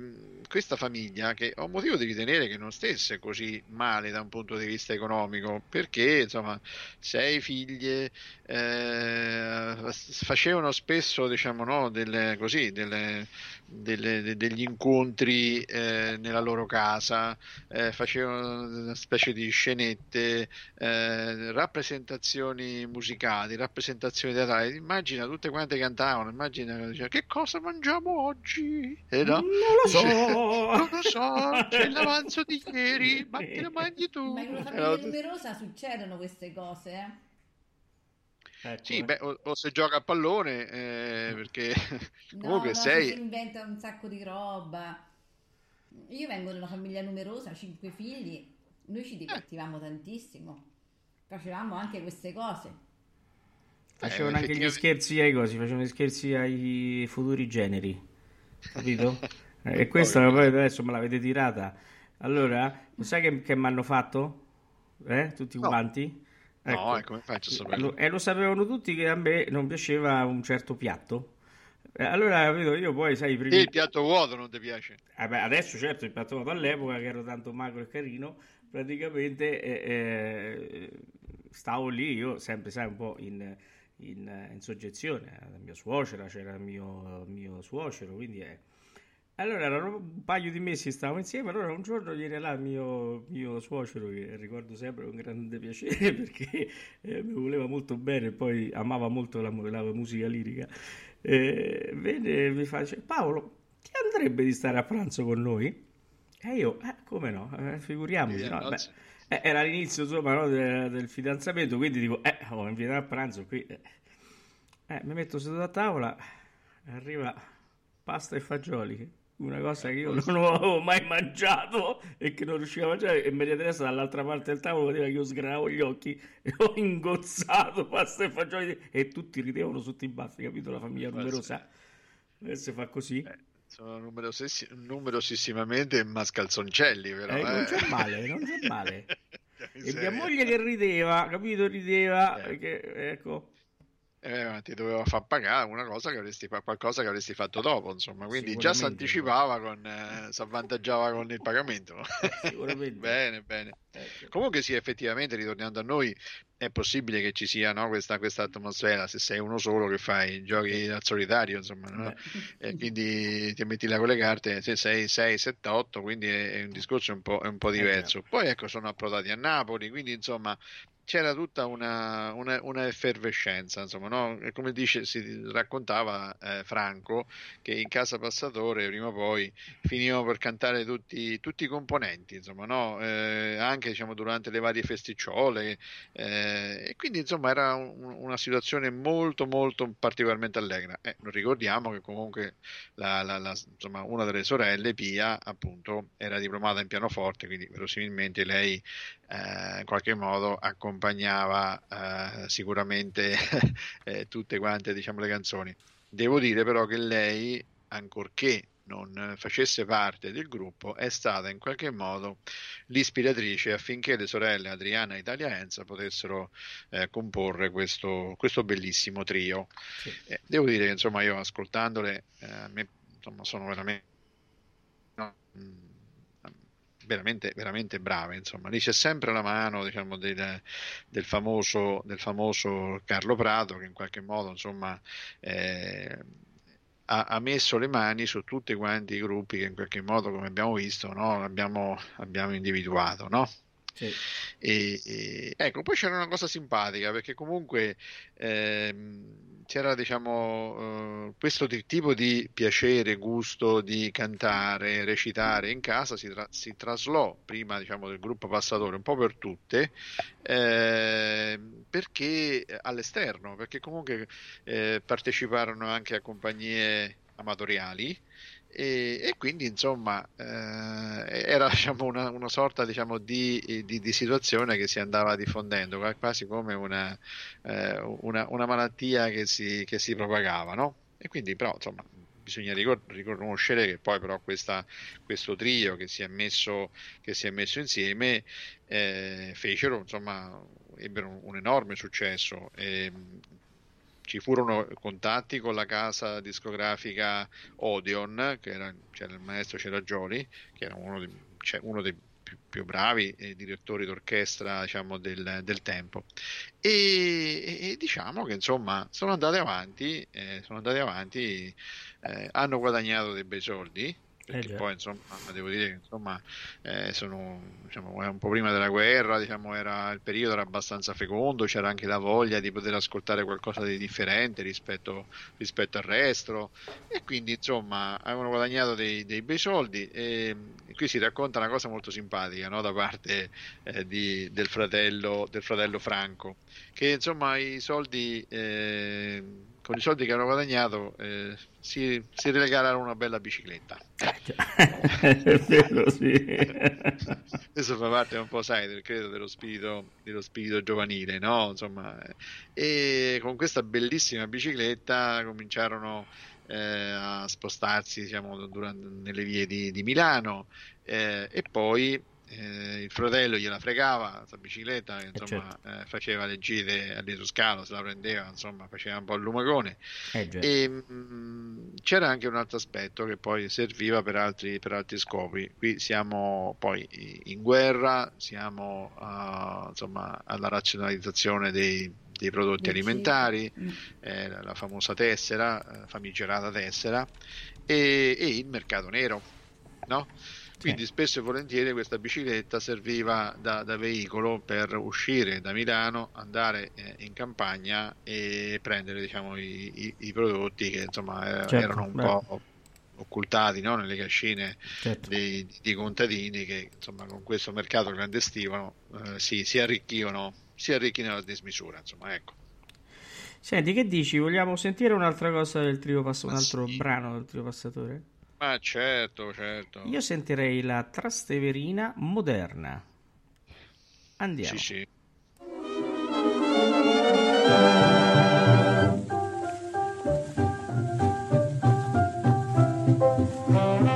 questa 0.49 0.77
famiglia 0.77 1.35
che 1.35 1.53
ho 1.57 1.69
motivo 1.69 1.97
di 1.97 2.05
ritenere 2.05 2.49
che 2.49 2.57
non 2.59 2.71
stesse 2.73 3.19
così 3.19 3.63
male 3.69 4.11
da 4.11 4.21
un 4.21 4.29
punto 4.29 4.57
di 4.57 4.67
vista 4.67 4.93
economico 4.93 5.65
perché 5.69 6.21
insomma 6.23 6.61
sei 6.99 7.41
figlie 7.41 8.11
eh, 8.43 9.77
facevano 9.93 10.73
spesso 10.73 11.27
diciamo 11.29 11.65
no, 11.65 11.91
delle, 11.91 12.37
così, 12.39 12.71
delle, 12.73 13.29
delle- 13.65 14.23
de- 14.23 14.37
degli 14.37 14.63
incontri 14.63 15.63
eh, 15.63 16.17
nella 16.19 16.41
loro 16.41 16.67
casa 16.67 17.37
eh, 17.69 17.93
facevano 17.93 18.63
una 18.67 18.95
specie 18.95 19.33
di 19.33 19.49
scenette 19.51 20.49
eh, 20.75 21.53
rappresentazioni 21.53 22.87
musicali 22.87 23.57
rappresentazioni 23.57 24.35
teatrali 24.35 24.77
immagina 24.77 25.25
tutte 25.27 25.51
quante 25.51 25.79
cantavano 25.79 26.31
immagina 26.31 26.87
diceva, 26.89 27.09
che 27.09 27.25
cosa 27.27 27.61
mangiamo 27.61 28.23
oggi 28.27 29.05
e 29.09 29.25
no? 29.25 29.35
Non 29.41 29.75
lo 29.83 29.89
so. 29.89 30.03
Non 30.77 30.89
lo 30.91 31.03
so 31.03 31.65
c'è 31.69 31.89
l'avanzo 31.89 32.43
di 32.45 32.63
ieri 32.73 33.27
ma 33.31 33.43
te 33.43 33.61
lo 33.63 33.71
mangi 33.71 34.09
tu 34.11 34.21
Ma 34.35 34.41
in 34.43 34.49
una 34.51 34.63
Era 34.63 34.65
famiglia 34.65 34.97
tutto- 34.97 35.07
numerosa 35.07 35.55
succedono 35.55 36.17
queste 36.17 36.53
cose, 36.53 36.91
eh? 36.93 37.11
Ecco, 38.63 38.85
Sì, 38.85 38.99
eh. 38.99 39.05
beh, 39.05 39.19
o, 39.21 39.39
o 39.45 39.55
se 39.55 39.71
gioca 39.71 39.97
a 39.97 40.01
pallone, 40.01 40.67
eh, 40.69 41.33
perché 41.35 41.73
No, 42.33 42.41
comunque 42.41 42.69
no, 42.69 42.75
sei... 42.75 43.07
si 43.07 43.21
inventa 43.21 43.63
un 43.65 43.79
sacco 43.79 44.09
di 44.09 44.23
roba. 44.23 44.99
Io 46.09 46.27
vengo 46.29 46.51
da 46.53 46.59
una 46.59 46.67
famiglia 46.67 47.01
numerosa, 47.03 47.55
cinque 47.55 47.91
figli, 47.91 48.47
noi 48.87 49.05
ci 49.05 49.17
divertivamo 49.17 49.79
tantissimo. 49.79 50.65
Facevamo 51.27 51.75
anche 51.75 52.01
queste 52.03 52.33
cose. 52.33 52.85
Facevano 53.97 54.37
Eh, 54.37 54.41
anche 54.41 54.55
gli 54.57 54.69
scherzi 54.69 55.21
ai 55.21 55.33
cosi, 55.33 55.57
facevano 55.57 55.83
gli 55.83 55.89
scherzi 55.89 56.35
ai 56.35 57.07
futuri 57.09 57.49
generi, 57.49 57.99
capito? 58.73 59.19
Eh, 59.67 59.81
e 59.81 59.89
questa 59.89 60.21
Ovvio. 60.21 60.33
poi 60.39 60.47
adesso 60.47 60.83
me 60.83 60.93
l'avete 60.93 61.19
tirata. 61.19 61.75
Allora, 62.19 62.73
sai 63.01 63.21
che, 63.21 63.43
che 63.43 63.57
mi 63.57 63.67
hanno 63.67 63.83
fatto? 63.83 64.45
Eh? 65.07 65.33
Tutti 65.35 65.59
No. 65.59 65.69
quanti? 65.69 66.25
No, 66.63 66.73
Ecco. 66.93 67.01
come 67.07 67.21
faccio 67.21 67.51
a 67.51 67.53
saperlo? 67.53 67.87
Lo- 67.91 67.97
e 67.97 68.09
lo 68.09 68.19
sapevano 68.19 68.67
tutti 68.67 68.95
che 68.95 69.09
a 69.09 69.15
me 69.15 69.47
non 69.51 69.67
piaceva 69.67 70.25
un 70.25 70.43
certo 70.43 70.75
piatto. 70.75 71.35
Eh, 71.93 72.05
Allora, 72.05 72.45
capito, 72.45 72.75
io 72.75 72.93
poi, 72.93 73.17
sai, 73.17 73.33
i 73.33 73.37
primi... 73.37 73.57
il 73.57 73.69
piatto 73.71 74.03
vuoto 74.03 74.37
non 74.37 74.51
ti 74.51 74.59
piace? 74.59 74.97
Eh 75.17 75.29
beh, 75.29 75.41
adesso 75.41 75.79
certo 75.79 76.05
il 76.05 76.11
piatto 76.11 76.35
vuoto 76.37 76.51
all'epoca 76.51 76.99
che 76.99 77.05
ero 77.05 77.23
tanto 77.23 77.53
magro 77.53 77.81
e 77.81 77.87
carino, 77.87 78.37
praticamente 78.71 79.63
eh, 79.63 80.69
eh, 80.71 80.91
stavo 81.51 81.89
lì, 81.89 82.13
io 82.15 82.39
sempre 82.39 82.71
sai 82.71 82.87
un 82.87 82.97
po' 82.97 83.17
in, 83.19 83.57
in, 83.97 84.49
in 84.53 84.61
soggezione, 84.61 85.39
la 85.51 85.59
mia 85.59 85.75
suocera, 85.75 86.27
c'era 86.27 86.55
il 86.55 86.61
mio, 86.61 87.25
mio 87.29 87.63
suocero, 87.63 88.15
quindi 88.15 88.41
eh. 88.41 88.59
Allora 89.39 89.65
erano 89.67 89.97
un 89.99 90.25
paio 90.25 90.51
di 90.51 90.61
mesi 90.61 90.85
che 90.85 90.91
stavamo 90.93 91.19
insieme, 91.19 91.51
allora 91.51 91.71
un 91.71 91.83
giorno 91.83 92.15
viene 92.15 92.39
là 92.39 92.57
mio, 92.57 93.27
mio 93.29 93.61
suocero 93.61 94.09
che 94.09 94.35
ricordo 94.37 94.75
sempre 94.77 95.05
con 95.05 95.15
grande 95.15 95.59
piacere 95.59 96.15
perché 96.17 96.69
eh, 97.03 97.23
mi 97.23 97.33
voleva 97.35 97.67
molto 97.67 97.97
bene 97.99 98.29
e 98.29 98.33
poi 98.33 98.71
amava 98.73 99.09
molto 99.09 99.43
la, 99.43 99.51
la 99.51 99.83
musica 99.93 100.27
lirica. 100.27 100.67
Eh, 101.21 101.93
venne 101.95 102.47
e 102.47 102.51
mi 102.51 102.65
fa, 102.65 102.81
dice, 102.81 102.97
Paolo, 103.03 103.57
ti 103.83 103.91
andrebbe 104.11 104.43
di 104.43 104.53
stare 104.55 104.79
a 104.79 104.85
pranzo 104.85 105.25
con 105.25 105.43
noi? 105.43 105.85
E 106.41 106.55
io, 106.55 106.81
eh, 106.81 106.95
come 107.05 107.31
no, 107.31 107.51
eh, 107.59 107.79
figuriamoci. 107.79 108.49
No, 108.49 108.65
beh, 108.67 108.81
eh, 109.29 109.41
era 109.45 109.63
l'inizio 109.63 110.05
insomma, 110.05 110.33
no, 110.35 110.49
de- 110.49 110.89
del 110.89 111.09
fidanzamento, 111.09 111.77
quindi 111.77 112.01
dico, 112.01 112.23
eh, 112.23 112.39
ho 112.51 112.67
invitato 112.69 112.99
a 112.99 113.03
pranzo 113.03 113.45
qui. 113.45 113.67
Eh, 113.67 113.81
Eh, 114.89 115.01
mi 115.05 115.15
metto 115.15 115.39
seduto 115.39 115.63
a 115.63 115.69
tavola, 115.69 116.17
arriva 116.87 117.35
pasta 118.05 118.37
e 118.37 118.41
fagioli, 118.41 119.11
una 119.39 119.61
cosa 119.61 119.89
che 119.91 119.97
io 119.99 120.15
non 120.15 120.45
avevo 120.45 120.81
mai 120.81 121.05
mangiato 121.05 122.01
e 122.17 122.33
che 122.33 122.45
non 122.45 122.57
riuscivo 122.57 122.87
a 122.87 122.89
mangiare 122.91 123.23
e 123.23 123.31
Maria 123.31 123.57
Teresa 123.57 123.85
dall'altra 123.85 124.25
parte 124.25 124.51
del 124.53 124.61
tavolo 124.61 124.87
vedeva 124.87 125.07
che 125.07 125.13
io 125.13 125.25
sgranavo 125.25 125.69
gli 125.69 125.81
occhi 125.81 126.21
e 126.43 126.55
ho 126.57 126.73
ingozzato 126.77 127.87
pasta 127.87 128.25
e 128.25 128.31
fagioli 128.31 128.79
e 128.91 129.09
tutti 129.09 129.41
ridevano 129.41 129.81
sotto 129.81 130.05
i 130.05 130.09
baffi, 130.09 130.43
capito? 130.43 130.71
La 130.71 130.81
famiglia 130.81 131.11
numerosa. 131.11 131.69
Si 132.53 132.73
fa 132.73 132.87
così. 132.89 133.19
Eh, 133.21 133.37
sono 133.67 133.99
numerosissi- 133.99 134.69
numerosissimamente 134.71 136.03
mascalzoncelli, 136.05 137.13
però. 137.13 137.37
Eh, 137.37 137.43
non 137.43 137.61
eh. 137.61 137.65
c'è 137.65 137.89
male, 137.89 138.27
non 138.27 138.39
c'è 138.39 138.67
male. 138.67 139.07
E 139.73 139.95
mia 139.95 140.11
moglie 140.11 140.45
che 140.45 140.63
rideva, 140.63 141.27
capito? 141.31 141.67
Rideva, 141.67 142.43
Eh. 142.45 142.59
che, 142.59 143.11
ecco. 143.11 143.53
Eh, 144.27 144.61
ti 144.63 144.75
doveva 144.75 145.05
far 145.05 145.25
pagare 145.25 145.71
una 145.71 145.85
cosa 145.85 146.11
che 146.11 146.17
avresti 146.17 146.49
qualcosa 146.49 147.03
che 147.03 147.07
avresti 147.07 147.33
fatto 147.33 147.61
dopo, 147.61 147.93
insomma, 147.93 148.27
quindi 148.27 148.57
già 148.57 148.75
si 148.75 148.85
anticipava 148.85 149.61
con, 149.61 149.87
eh, 149.87 150.33
si 150.33 150.43
avvantaggiava 150.43 151.13
con 151.13 151.31
il 151.31 151.41
pagamento. 151.41 151.95
Sicuramente. 152.43 152.99
bene, 152.99 153.43
bene. 153.43 153.77
Ecco. 153.93 154.27
Comunque 154.31 154.63
sì, 154.63 154.75
effettivamente, 154.75 155.37
ritornando 155.37 155.79
a 155.79 155.85
noi, 155.85 156.13
è 156.57 156.71
possibile 156.71 157.21
che 157.21 157.31
ci 157.31 157.47
sia 157.47 157.73
no, 157.73 157.87
questa, 157.87 158.19
questa 158.19 158.43
atmosfera, 158.43 159.07
se 159.07 159.21
sei 159.21 159.39
uno 159.39 159.59
solo 159.59 159.87
che 159.87 159.99
fai 159.99 160.43
giochi 160.43 160.89
al 160.89 161.05
solitario, 161.05 161.59
insomma, 161.59 161.89
no? 161.91 162.13
E 162.59 162.77
quindi 162.77 163.55
ti 163.55 163.65
metti 163.65 163.87
là 163.87 163.97
con 163.97 164.09
le 164.09 164.17
carte, 164.17 164.61
se 164.61 164.75
sei 164.75 165.07
6, 165.07 165.39
7, 165.39 165.69
8, 165.69 166.03
quindi 166.03 166.27
è, 166.27 166.51
è 166.51 166.65
un 166.65 166.71
discorso 166.71 167.13
un 167.13 167.23
po', 167.23 167.39
è 167.43 167.47
un 167.47 167.59
po' 167.59 167.71
diverso. 167.71 168.23
Poi 168.29 168.49
ecco, 168.49 168.67
sono 168.67 168.89
approdati 168.89 169.31
a 169.31 169.37
Napoli, 169.37 169.89
quindi 169.89 170.11
insomma 170.11 170.59
c'era 171.07 171.33
tutta 171.35 171.67
una, 171.67 172.33
una, 172.35 172.59
una 172.63 172.87
effervescenza, 172.89 173.81
insomma, 173.83 174.09
no? 174.09 174.39
Come 174.53 174.73
dice, 174.73 175.05
si 175.05 175.23
raccontava 175.53 176.37
eh, 176.39 176.65
Franco 176.65 177.27
che 177.63 177.75
in 177.75 177.87
casa 177.89 178.19
Passatore 178.19 178.89
prima 178.89 179.07
o 179.07 179.13
poi 179.13 179.53
finivano 179.83 180.25
per 180.25 180.39
cantare 180.39 180.85
tutti, 180.85 181.39
tutti 181.41 181.65
i 181.65 181.69
componenti, 181.69 182.35
insomma, 182.37 182.67
no? 182.67 183.01
Eh, 183.01 183.57
anche 183.57 183.91
diciamo, 183.91 184.15
durante 184.15 184.51
le 184.51 184.59
varie 184.59 184.83
festicciole, 184.83 185.79
eh, 186.13 186.85
e 186.89 186.95
quindi 186.97 187.21
insomma 187.21 187.51
era 187.51 187.75
un- 187.75 188.13
una 188.19 188.37
situazione 188.37 188.91
molto 188.91 189.47
molto 189.47 189.95
particolarmente 189.99 190.59
allegra. 190.59 190.99
Eh, 191.01 191.17
ricordiamo 191.31 191.91
che 191.93 192.01
comunque 192.01 192.57
la- 192.95 193.23
la- 193.23 193.39
la- 193.39 193.55
insomma, 193.73 194.03
una 194.03 194.25
delle 194.25 194.43
sorelle, 194.45 194.93
Pia, 194.95 195.39
appunto, 195.41 196.11
era 196.17 196.39
diplomata 196.41 196.81
in 196.81 196.89
pianoforte, 196.89 197.47
quindi 197.47 197.67
verosimilmente 197.69 198.45
lei 198.45 198.83
eh, 199.29 199.79
in 199.81 199.85
qualche 199.85 200.15
modo 200.15 200.55
accompagnava 200.97 202.45
eh, 202.45 202.49
sicuramente 202.49 203.37
eh, 204.05 204.27
tutte 204.29 204.59
quante 204.59 204.95
diciamo, 204.95 205.21
le 205.21 205.29
canzoni. 205.29 205.75
Devo 206.09 206.41
dire 206.41 206.65
però 206.65 206.87
che 206.87 206.97
lei, 206.97 207.65
ancorché 207.89 208.69
non 208.85 209.35
facesse 209.37 209.85
parte 209.85 210.31
del 210.31 210.47
gruppo, 210.47 210.95
è 210.95 211.09
stata 211.09 211.51
in 211.51 211.59
qualche 211.59 211.91
modo 211.91 212.39
l'ispiratrice 212.87 213.73
affinché 213.73 214.17
le 214.17 214.29
sorelle 214.29 214.69
Adriana, 214.69 215.17
Italia 215.17 215.49
e 215.49 215.61
Enza 215.61 215.85
potessero 215.85 216.51
eh, 216.91 217.11
comporre 217.11 217.71
questo, 217.71 218.35
questo 218.39 218.63
bellissimo 218.63 219.25
trio. 219.25 219.67
Sì. 220.03 220.15
Eh, 220.27 220.41
devo 220.47 220.67
dire 220.67 220.87
che 220.87 220.93
insomma 220.93 221.23
io 221.23 221.37
ascoltandole, 221.37 222.25
eh, 222.39 222.69
me, 222.71 222.89
insomma, 223.17 223.45
sono 223.45 223.67
veramente, 223.67 224.05
no, 225.17 225.35
mh, 225.53 225.86
veramente, 227.07 227.53
veramente 227.55 228.01
brave. 228.01 228.37
Insomma, 228.37 228.69
lì 228.69 228.79
c'è 228.79 228.93
sempre 228.93 229.33
la 229.33 229.43
mano 229.43 229.85
diciamo, 229.85 230.17
del, 230.17 230.63
del 231.09 231.25
famoso, 231.25 232.03
del 232.05 232.19
famoso 232.19 233.01
Carlo 233.05 233.37
Prato 233.37 233.77
che 233.79 233.87
in 233.87 233.93
qualche 233.93 234.21
modo 234.21 234.51
insomma, 234.51 235.01
eh, 235.41 236.19
ha, 237.07 237.25
ha 237.25 237.41
messo 237.41 237.79
le 237.79 237.89
mani 237.89 238.27
su 238.27 238.43
tutti 238.43 238.75
quanti 238.75 239.15
i 239.15 239.21
gruppi 239.21 239.59
che 239.59 239.65
in 239.65 239.75
qualche 239.75 240.03
modo, 240.03 240.31
come 240.31 240.47
abbiamo 240.49 240.75
visto, 240.75 241.13
no, 241.13 241.43
abbiamo, 241.43 241.99
individuato. 242.53 243.29
No? 243.29 243.49
E, 244.59 245.01
e- 245.05 245.55
ecco, 245.57 245.83
poi 245.83 245.95
c'era 245.97 246.17
una 246.17 246.29
cosa 246.29 246.47
simpatica 246.47 247.11
perché 247.13 247.35
comunque 247.35 247.97
ehm, 248.35 249.63
c'era 249.65 249.95
diciamo 249.95 251.29
eh, 251.31 251.35
questo 251.39 251.67
ti- 251.67 251.85
tipo 251.87 252.15
di 252.15 252.49
piacere, 252.53 253.17
gusto 253.17 253.81
di 253.81 254.11
cantare, 254.11 255.05
recitare 255.05 255.71
in 255.71 255.81
casa 255.81 256.17
si, 256.17 256.29
tra- 256.29 256.47
si 256.51 256.75
traslò 256.77 257.39
prima 257.45 257.79
diciamo 257.79 258.09
del 258.09 258.19
gruppo 258.19 258.49
passatore 258.49 258.97
un 258.97 259.03
po' 259.03 259.17
per 259.17 259.37
tutte 259.39 259.93
ehm, 260.43 261.85
perché 261.89 262.65
all'esterno, 262.83 263.57
perché 263.57 263.81
comunque 263.81 264.27
eh, 264.65 265.03
parteciparono 265.05 265.89
anche 265.89 266.17
a 266.17 266.21
compagnie 266.21 267.19
amatoriali 267.37 268.19
e, 268.77 269.21
e 269.23 269.35
quindi 269.39 269.67
insomma 269.67 270.23
eh, 270.37 270.45
era 270.45 271.69
diciamo, 271.71 272.05
una, 272.05 272.31
una 272.31 272.49
sorta 272.49 272.85
diciamo, 272.85 273.19
di, 273.19 273.61
di- 273.85 273.99
di 274.01 274.13
situazione 274.13 274.77
che 274.77 274.87
si 274.89 274.99
andava 275.01 275.37
diffondendo, 275.37 275.99
qua- 275.99 276.15
quasi 276.17 276.47
come 276.47 276.75
una, 276.75 277.17
eh, 277.63 277.99
una- 278.21 278.47
una 278.51 278.67
malattia 278.67 279.29
che 279.29 279.47
si, 279.47 279.83
che 279.85 279.99
si 279.99 280.15
propagava, 280.15 280.75
no? 280.75 280.99
E 281.19 281.29
quindi 281.29 281.57
però 281.57 281.73
insomma 281.75 282.05
bisogna 282.13 282.75
riconoscere 283.07 283.87
che 283.87 283.99
poi 283.99 284.21
però 284.21 284.39
questa, 284.41 284.85
questo 285.23 285.57
trio 285.57 285.97
che 285.97 286.09
si 286.09 286.23
è 286.23 286.27
messo, 286.29 286.91
si 287.23 287.47
è 287.47 287.51
messo 287.51 287.79
insieme 287.81 288.45
eh, 288.85 289.53
fecero, 289.55 289.99
insomma, 289.99 290.63
ebbero 290.99 291.29
un, 291.29 291.41
un 291.43 291.57
enorme 291.57 291.97
successo. 291.97 292.71
E, 292.75 293.11
ci 294.27 294.41
furono 294.41 294.87
contatti 294.95 295.61
con 295.61 295.75
la 295.75 295.87
casa 295.87 296.41
discografica 296.41 297.49
Odeon, 297.77 298.59
che 298.61 298.71
era, 298.71 298.93
c'era 299.13 299.33
il 299.33 299.41
maestro 299.41 299.79
Ceragioli, 299.79 300.47
che 300.75 300.85
era 300.85 300.97
uno, 300.97 301.21
di, 301.21 301.29
cioè 301.59 301.81
uno 301.83 302.03
dei 302.03 302.15
più, 302.43 302.59
più 302.69 302.85
bravi 302.85 303.31
eh, 303.31 303.55
direttori 303.55 304.05
d'orchestra 304.05 304.83
diciamo, 304.83 305.17
del, 305.19 305.61
del 305.63 305.81
tempo. 305.83 306.25
E, 306.81 307.91
e, 307.93 307.97
diciamo 307.97 308.45
che 308.45 308.55
insomma 308.55 309.07
sono 309.11 309.33
andati 309.33 309.59
avanti, 309.59 310.27
eh, 310.31 310.61
sono 310.65 310.79
andati 310.79 310.99
avanti, 310.99 311.75
eh, 312.21 312.49
hanno 312.51 312.79
guadagnato 312.79 313.33
dei 313.33 313.45
bei 313.45 313.61
soldi 313.61 314.15
perché 314.47 314.75
eh 314.75 314.77
poi 314.77 314.93
insomma 314.93 315.19
devo 315.53 315.69
dire 315.69 315.89
che 315.89 315.95
insomma 315.95 316.41
eh, 316.83 317.13
sono 317.13 317.61
diciamo, 317.83 318.15
un 318.15 318.39
po' 318.39 318.49
prima 318.49 318.71
della 318.71 318.89
guerra 318.89 319.41
diciamo 319.41 319.75
era 319.75 320.13
il 320.13 320.21
periodo 320.21 320.53
era 320.53 320.63
abbastanza 320.63 321.15
fecondo 321.15 321.65
c'era 321.65 321.89
anche 321.89 322.07
la 322.07 322.19
voglia 322.19 322.61
di 322.61 322.71
poter 322.71 322.95
ascoltare 322.95 323.43
qualcosa 323.43 323.83
di 323.83 323.99
differente 323.99 324.63
rispetto, 324.63 325.27
rispetto 325.57 325.99
al 325.99 326.05
resto 326.05 326.71
e 327.09 327.25
quindi 327.25 327.55
insomma 327.55 328.21
avevano 328.23 328.51
guadagnato 328.51 328.95
dei, 328.95 329.25
dei 329.27 329.43
bei 329.43 329.59
soldi 329.59 330.07
e, 330.09 330.55
e, 330.87 330.95
qui 330.95 331.09
si 331.09 331.19
racconta 331.19 331.59
una 331.59 331.69
cosa 331.69 331.89
molto 331.89 332.13
simpatica 332.13 332.69
no? 332.69 332.81
da 332.83 332.93
parte 332.93 333.51
eh, 333.83 334.07
di, 334.07 334.49
del, 334.53 334.69
fratello, 334.69 335.49
del 335.51 335.63
fratello 335.65 335.99
Franco 335.99 336.55
che 336.93 337.09
insomma 337.09 337.57
i 337.57 337.81
soldi 337.81 338.47
eh, 338.49 339.43
con 339.87 339.97
i 339.97 340.01
soldi 340.01 340.27
che 340.27 340.33
hanno 340.33 340.47
guadagnato 340.47 341.15
eh, 341.19 341.57
si, 341.79 342.21
si 342.35 342.51
regalarono 342.51 343.05
una 343.05 343.15
bella 343.15 343.39
bicicletta. 343.39 343.97
È 345.21 345.59
vero, 345.61 346.11
sì. 346.11 346.33
Questo 347.73 347.97
fa 347.97 348.09
parte 348.09 348.37
un 348.37 348.49
po', 348.49 348.63
sai, 348.63 349.01
credo, 349.03 349.29
dello 349.29 349.47
spirito, 349.47 350.11
dello 350.25 350.41
spirito 350.41 350.83
giovanile, 350.83 351.39
no? 351.39 351.71
Insomma, 351.71 352.21
eh, 352.21 353.35
e 353.35 353.39
con 353.41 353.55
questa 353.55 353.85
bellissima 353.85 354.49
bicicletta 354.49 355.45
cominciarono 355.45 356.27
eh, 356.67 357.11
a 357.13 357.47
spostarsi 357.47 358.23
diciamo, 358.23 358.67
durante, 358.67 359.07
nelle 359.07 359.45
vie 359.45 359.67
di, 359.67 359.93
di 359.93 360.03
Milano 360.03 360.67
eh, 361.05 361.49
e 361.49 361.63
poi 361.63 362.21
eh, 362.49 363.03
il 363.03 363.11
fratello 363.11 363.57
gliela 363.57 363.79
fregava 363.79 364.31
questa 364.39 364.57
bicicletta 364.57 365.19
che 365.19 365.31
insomma 365.35 365.79
certo. 365.83 365.89
eh, 365.89 366.07
faceva 366.07 366.47
le 366.47 366.59
gite 366.59 367.17
all'Etoscalo 367.17 367.85
se 367.85 367.93
la 367.93 368.03
prendeva 368.03 368.47
insomma 368.49 368.87
faceva 368.87 369.19
un 369.19 369.25
po' 369.25 369.35
il 369.35 369.43
lumagone 369.43 369.97
eh, 370.33 370.49
e 370.61 370.89
mh, 370.89 371.05
mm, 371.13 371.95
c'era 372.03 372.29
anche 372.29 372.47
un 372.47 372.57
altro 372.57 372.77
aspetto 372.77 373.25
che 373.25 373.37
poi 373.37 373.69
serviva 373.69 374.23
per 374.23 374.37
altri, 374.37 374.79
per 374.79 374.93
altri 374.93 375.19
scopi 375.19 375.71
qui 375.77 375.99
siamo 375.99 376.77
poi 376.79 377.07
in 377.45 377.63
guerra 377.63 378.33
siamo 378.37 379.13
uh, 379.19 379.89
insomma 379.89 380.41
alla 380.45 380.69
razionalizzazione 380.69 381.73
dei, 381.73 382.13
dei 382.31 382.51
prodotti 382.51 382.91
alimentari 382.91 383.71
mm. 383.77 383.89
eh, 384.21 384.49
la 384.49 384.75
famosa 384.75 385.15
tessera 385.15 386.05
eh, 386.05 386.07
famigerata 386.07 386.71
tessera 386.71 387.27
e, 387.85 388.37
e 388.39 388.47
il 388.57 388.67
mercato 388.67 389.09
nero 389.09 389.43
no? 390.07 390.29
Quindi 390.79 391.03
sì. 391.03 391.07
spesso 391.07 391.39
e 391.39 391.43
volentieri 391.43 391.93
questa 391.93 392.19
bicicletta 392.19 392.79
serviva 392.81 393.57
da, 393.59 393.83
da, 393.83 393.97
veicolo 393.97 394.61
per 394.61 394.95
uscire 394.97 395.61
da 395.61 395.73
Milano, 395.73 396.31
andare 396.33 396.91
eh, 396.95 397.15
in 397.19 397.33
campagna 397.33 398.15
e 398.23 398.79
prendere 398.83 399.21
diciamo, 399.21 399.57
i, 399.57 399.91
i, 399.95 400.15
i, 400.19 400.33
prodotti 400.33 400.91
che 400.91 401.03
insomma 401.05 401.63
eh, 401.65 401.67
certo, 401.67 401.77
erano 401.77 402.05
un 402.05 402.13
beh. 402.13 402.23
po' 402.23 402.61
occultati 403.17 403.81
no? 403.81 403.97
nelle 403.97 404.17
cascine 404.17 404.77
certo. 405.01 405.31
dei, 405.31 405.67
dei, 405.81 405.95
contadini 405.95 406.67
che 406.67 406.91
insomma 406.95 407.25
con 407.25 407.43
questo 407.43 407.73
mercato 407.73 408.11
clandestino 408.11 408.95
eh, 409.15 409.39
si, 409.39 409.65
si, 409.65 409.79
arricchivano 409.79 410.53
si 410.75 410.93
arricchivano 410.93 411.37
a 411.37 411.43
dismisura 411.43 411.99
insomma 411.99 412.35
ecco 412.35 412.53
Senti, 413.59 413.93
che 413.95 414.07
dici? 414.07 414.39
Vogliamo 414.39 414.77
sentire 414.77 415.13
un'altra 415.13 415.51
cosa 415.51 415.81
del 415.81 415.99
trio 415.99 416.23
passo, 416.23 416.47
un 416.47 416.55
altro 416.55 416.87
sì. 416.87 416.97
brano 416.99 417.33
del 417.33 417.47
trio 417.47 417.65
passatore? 417.65 418.23
Ma 418.59 418.79
certo, 418.79 419.53
certo. 419.53 420.03
Io 420.07 420.21
sentirei 420.21 420.81
la 420.83 421.03
Trasteverina 421.03 422.15
moderna. 422.17 423.05
Andiamo. 424.37 424.79
Sì, 424.79 424.85
sì. 424.85 425.07
Oh, 433.73 433.99
Moretti. 433.99 434.16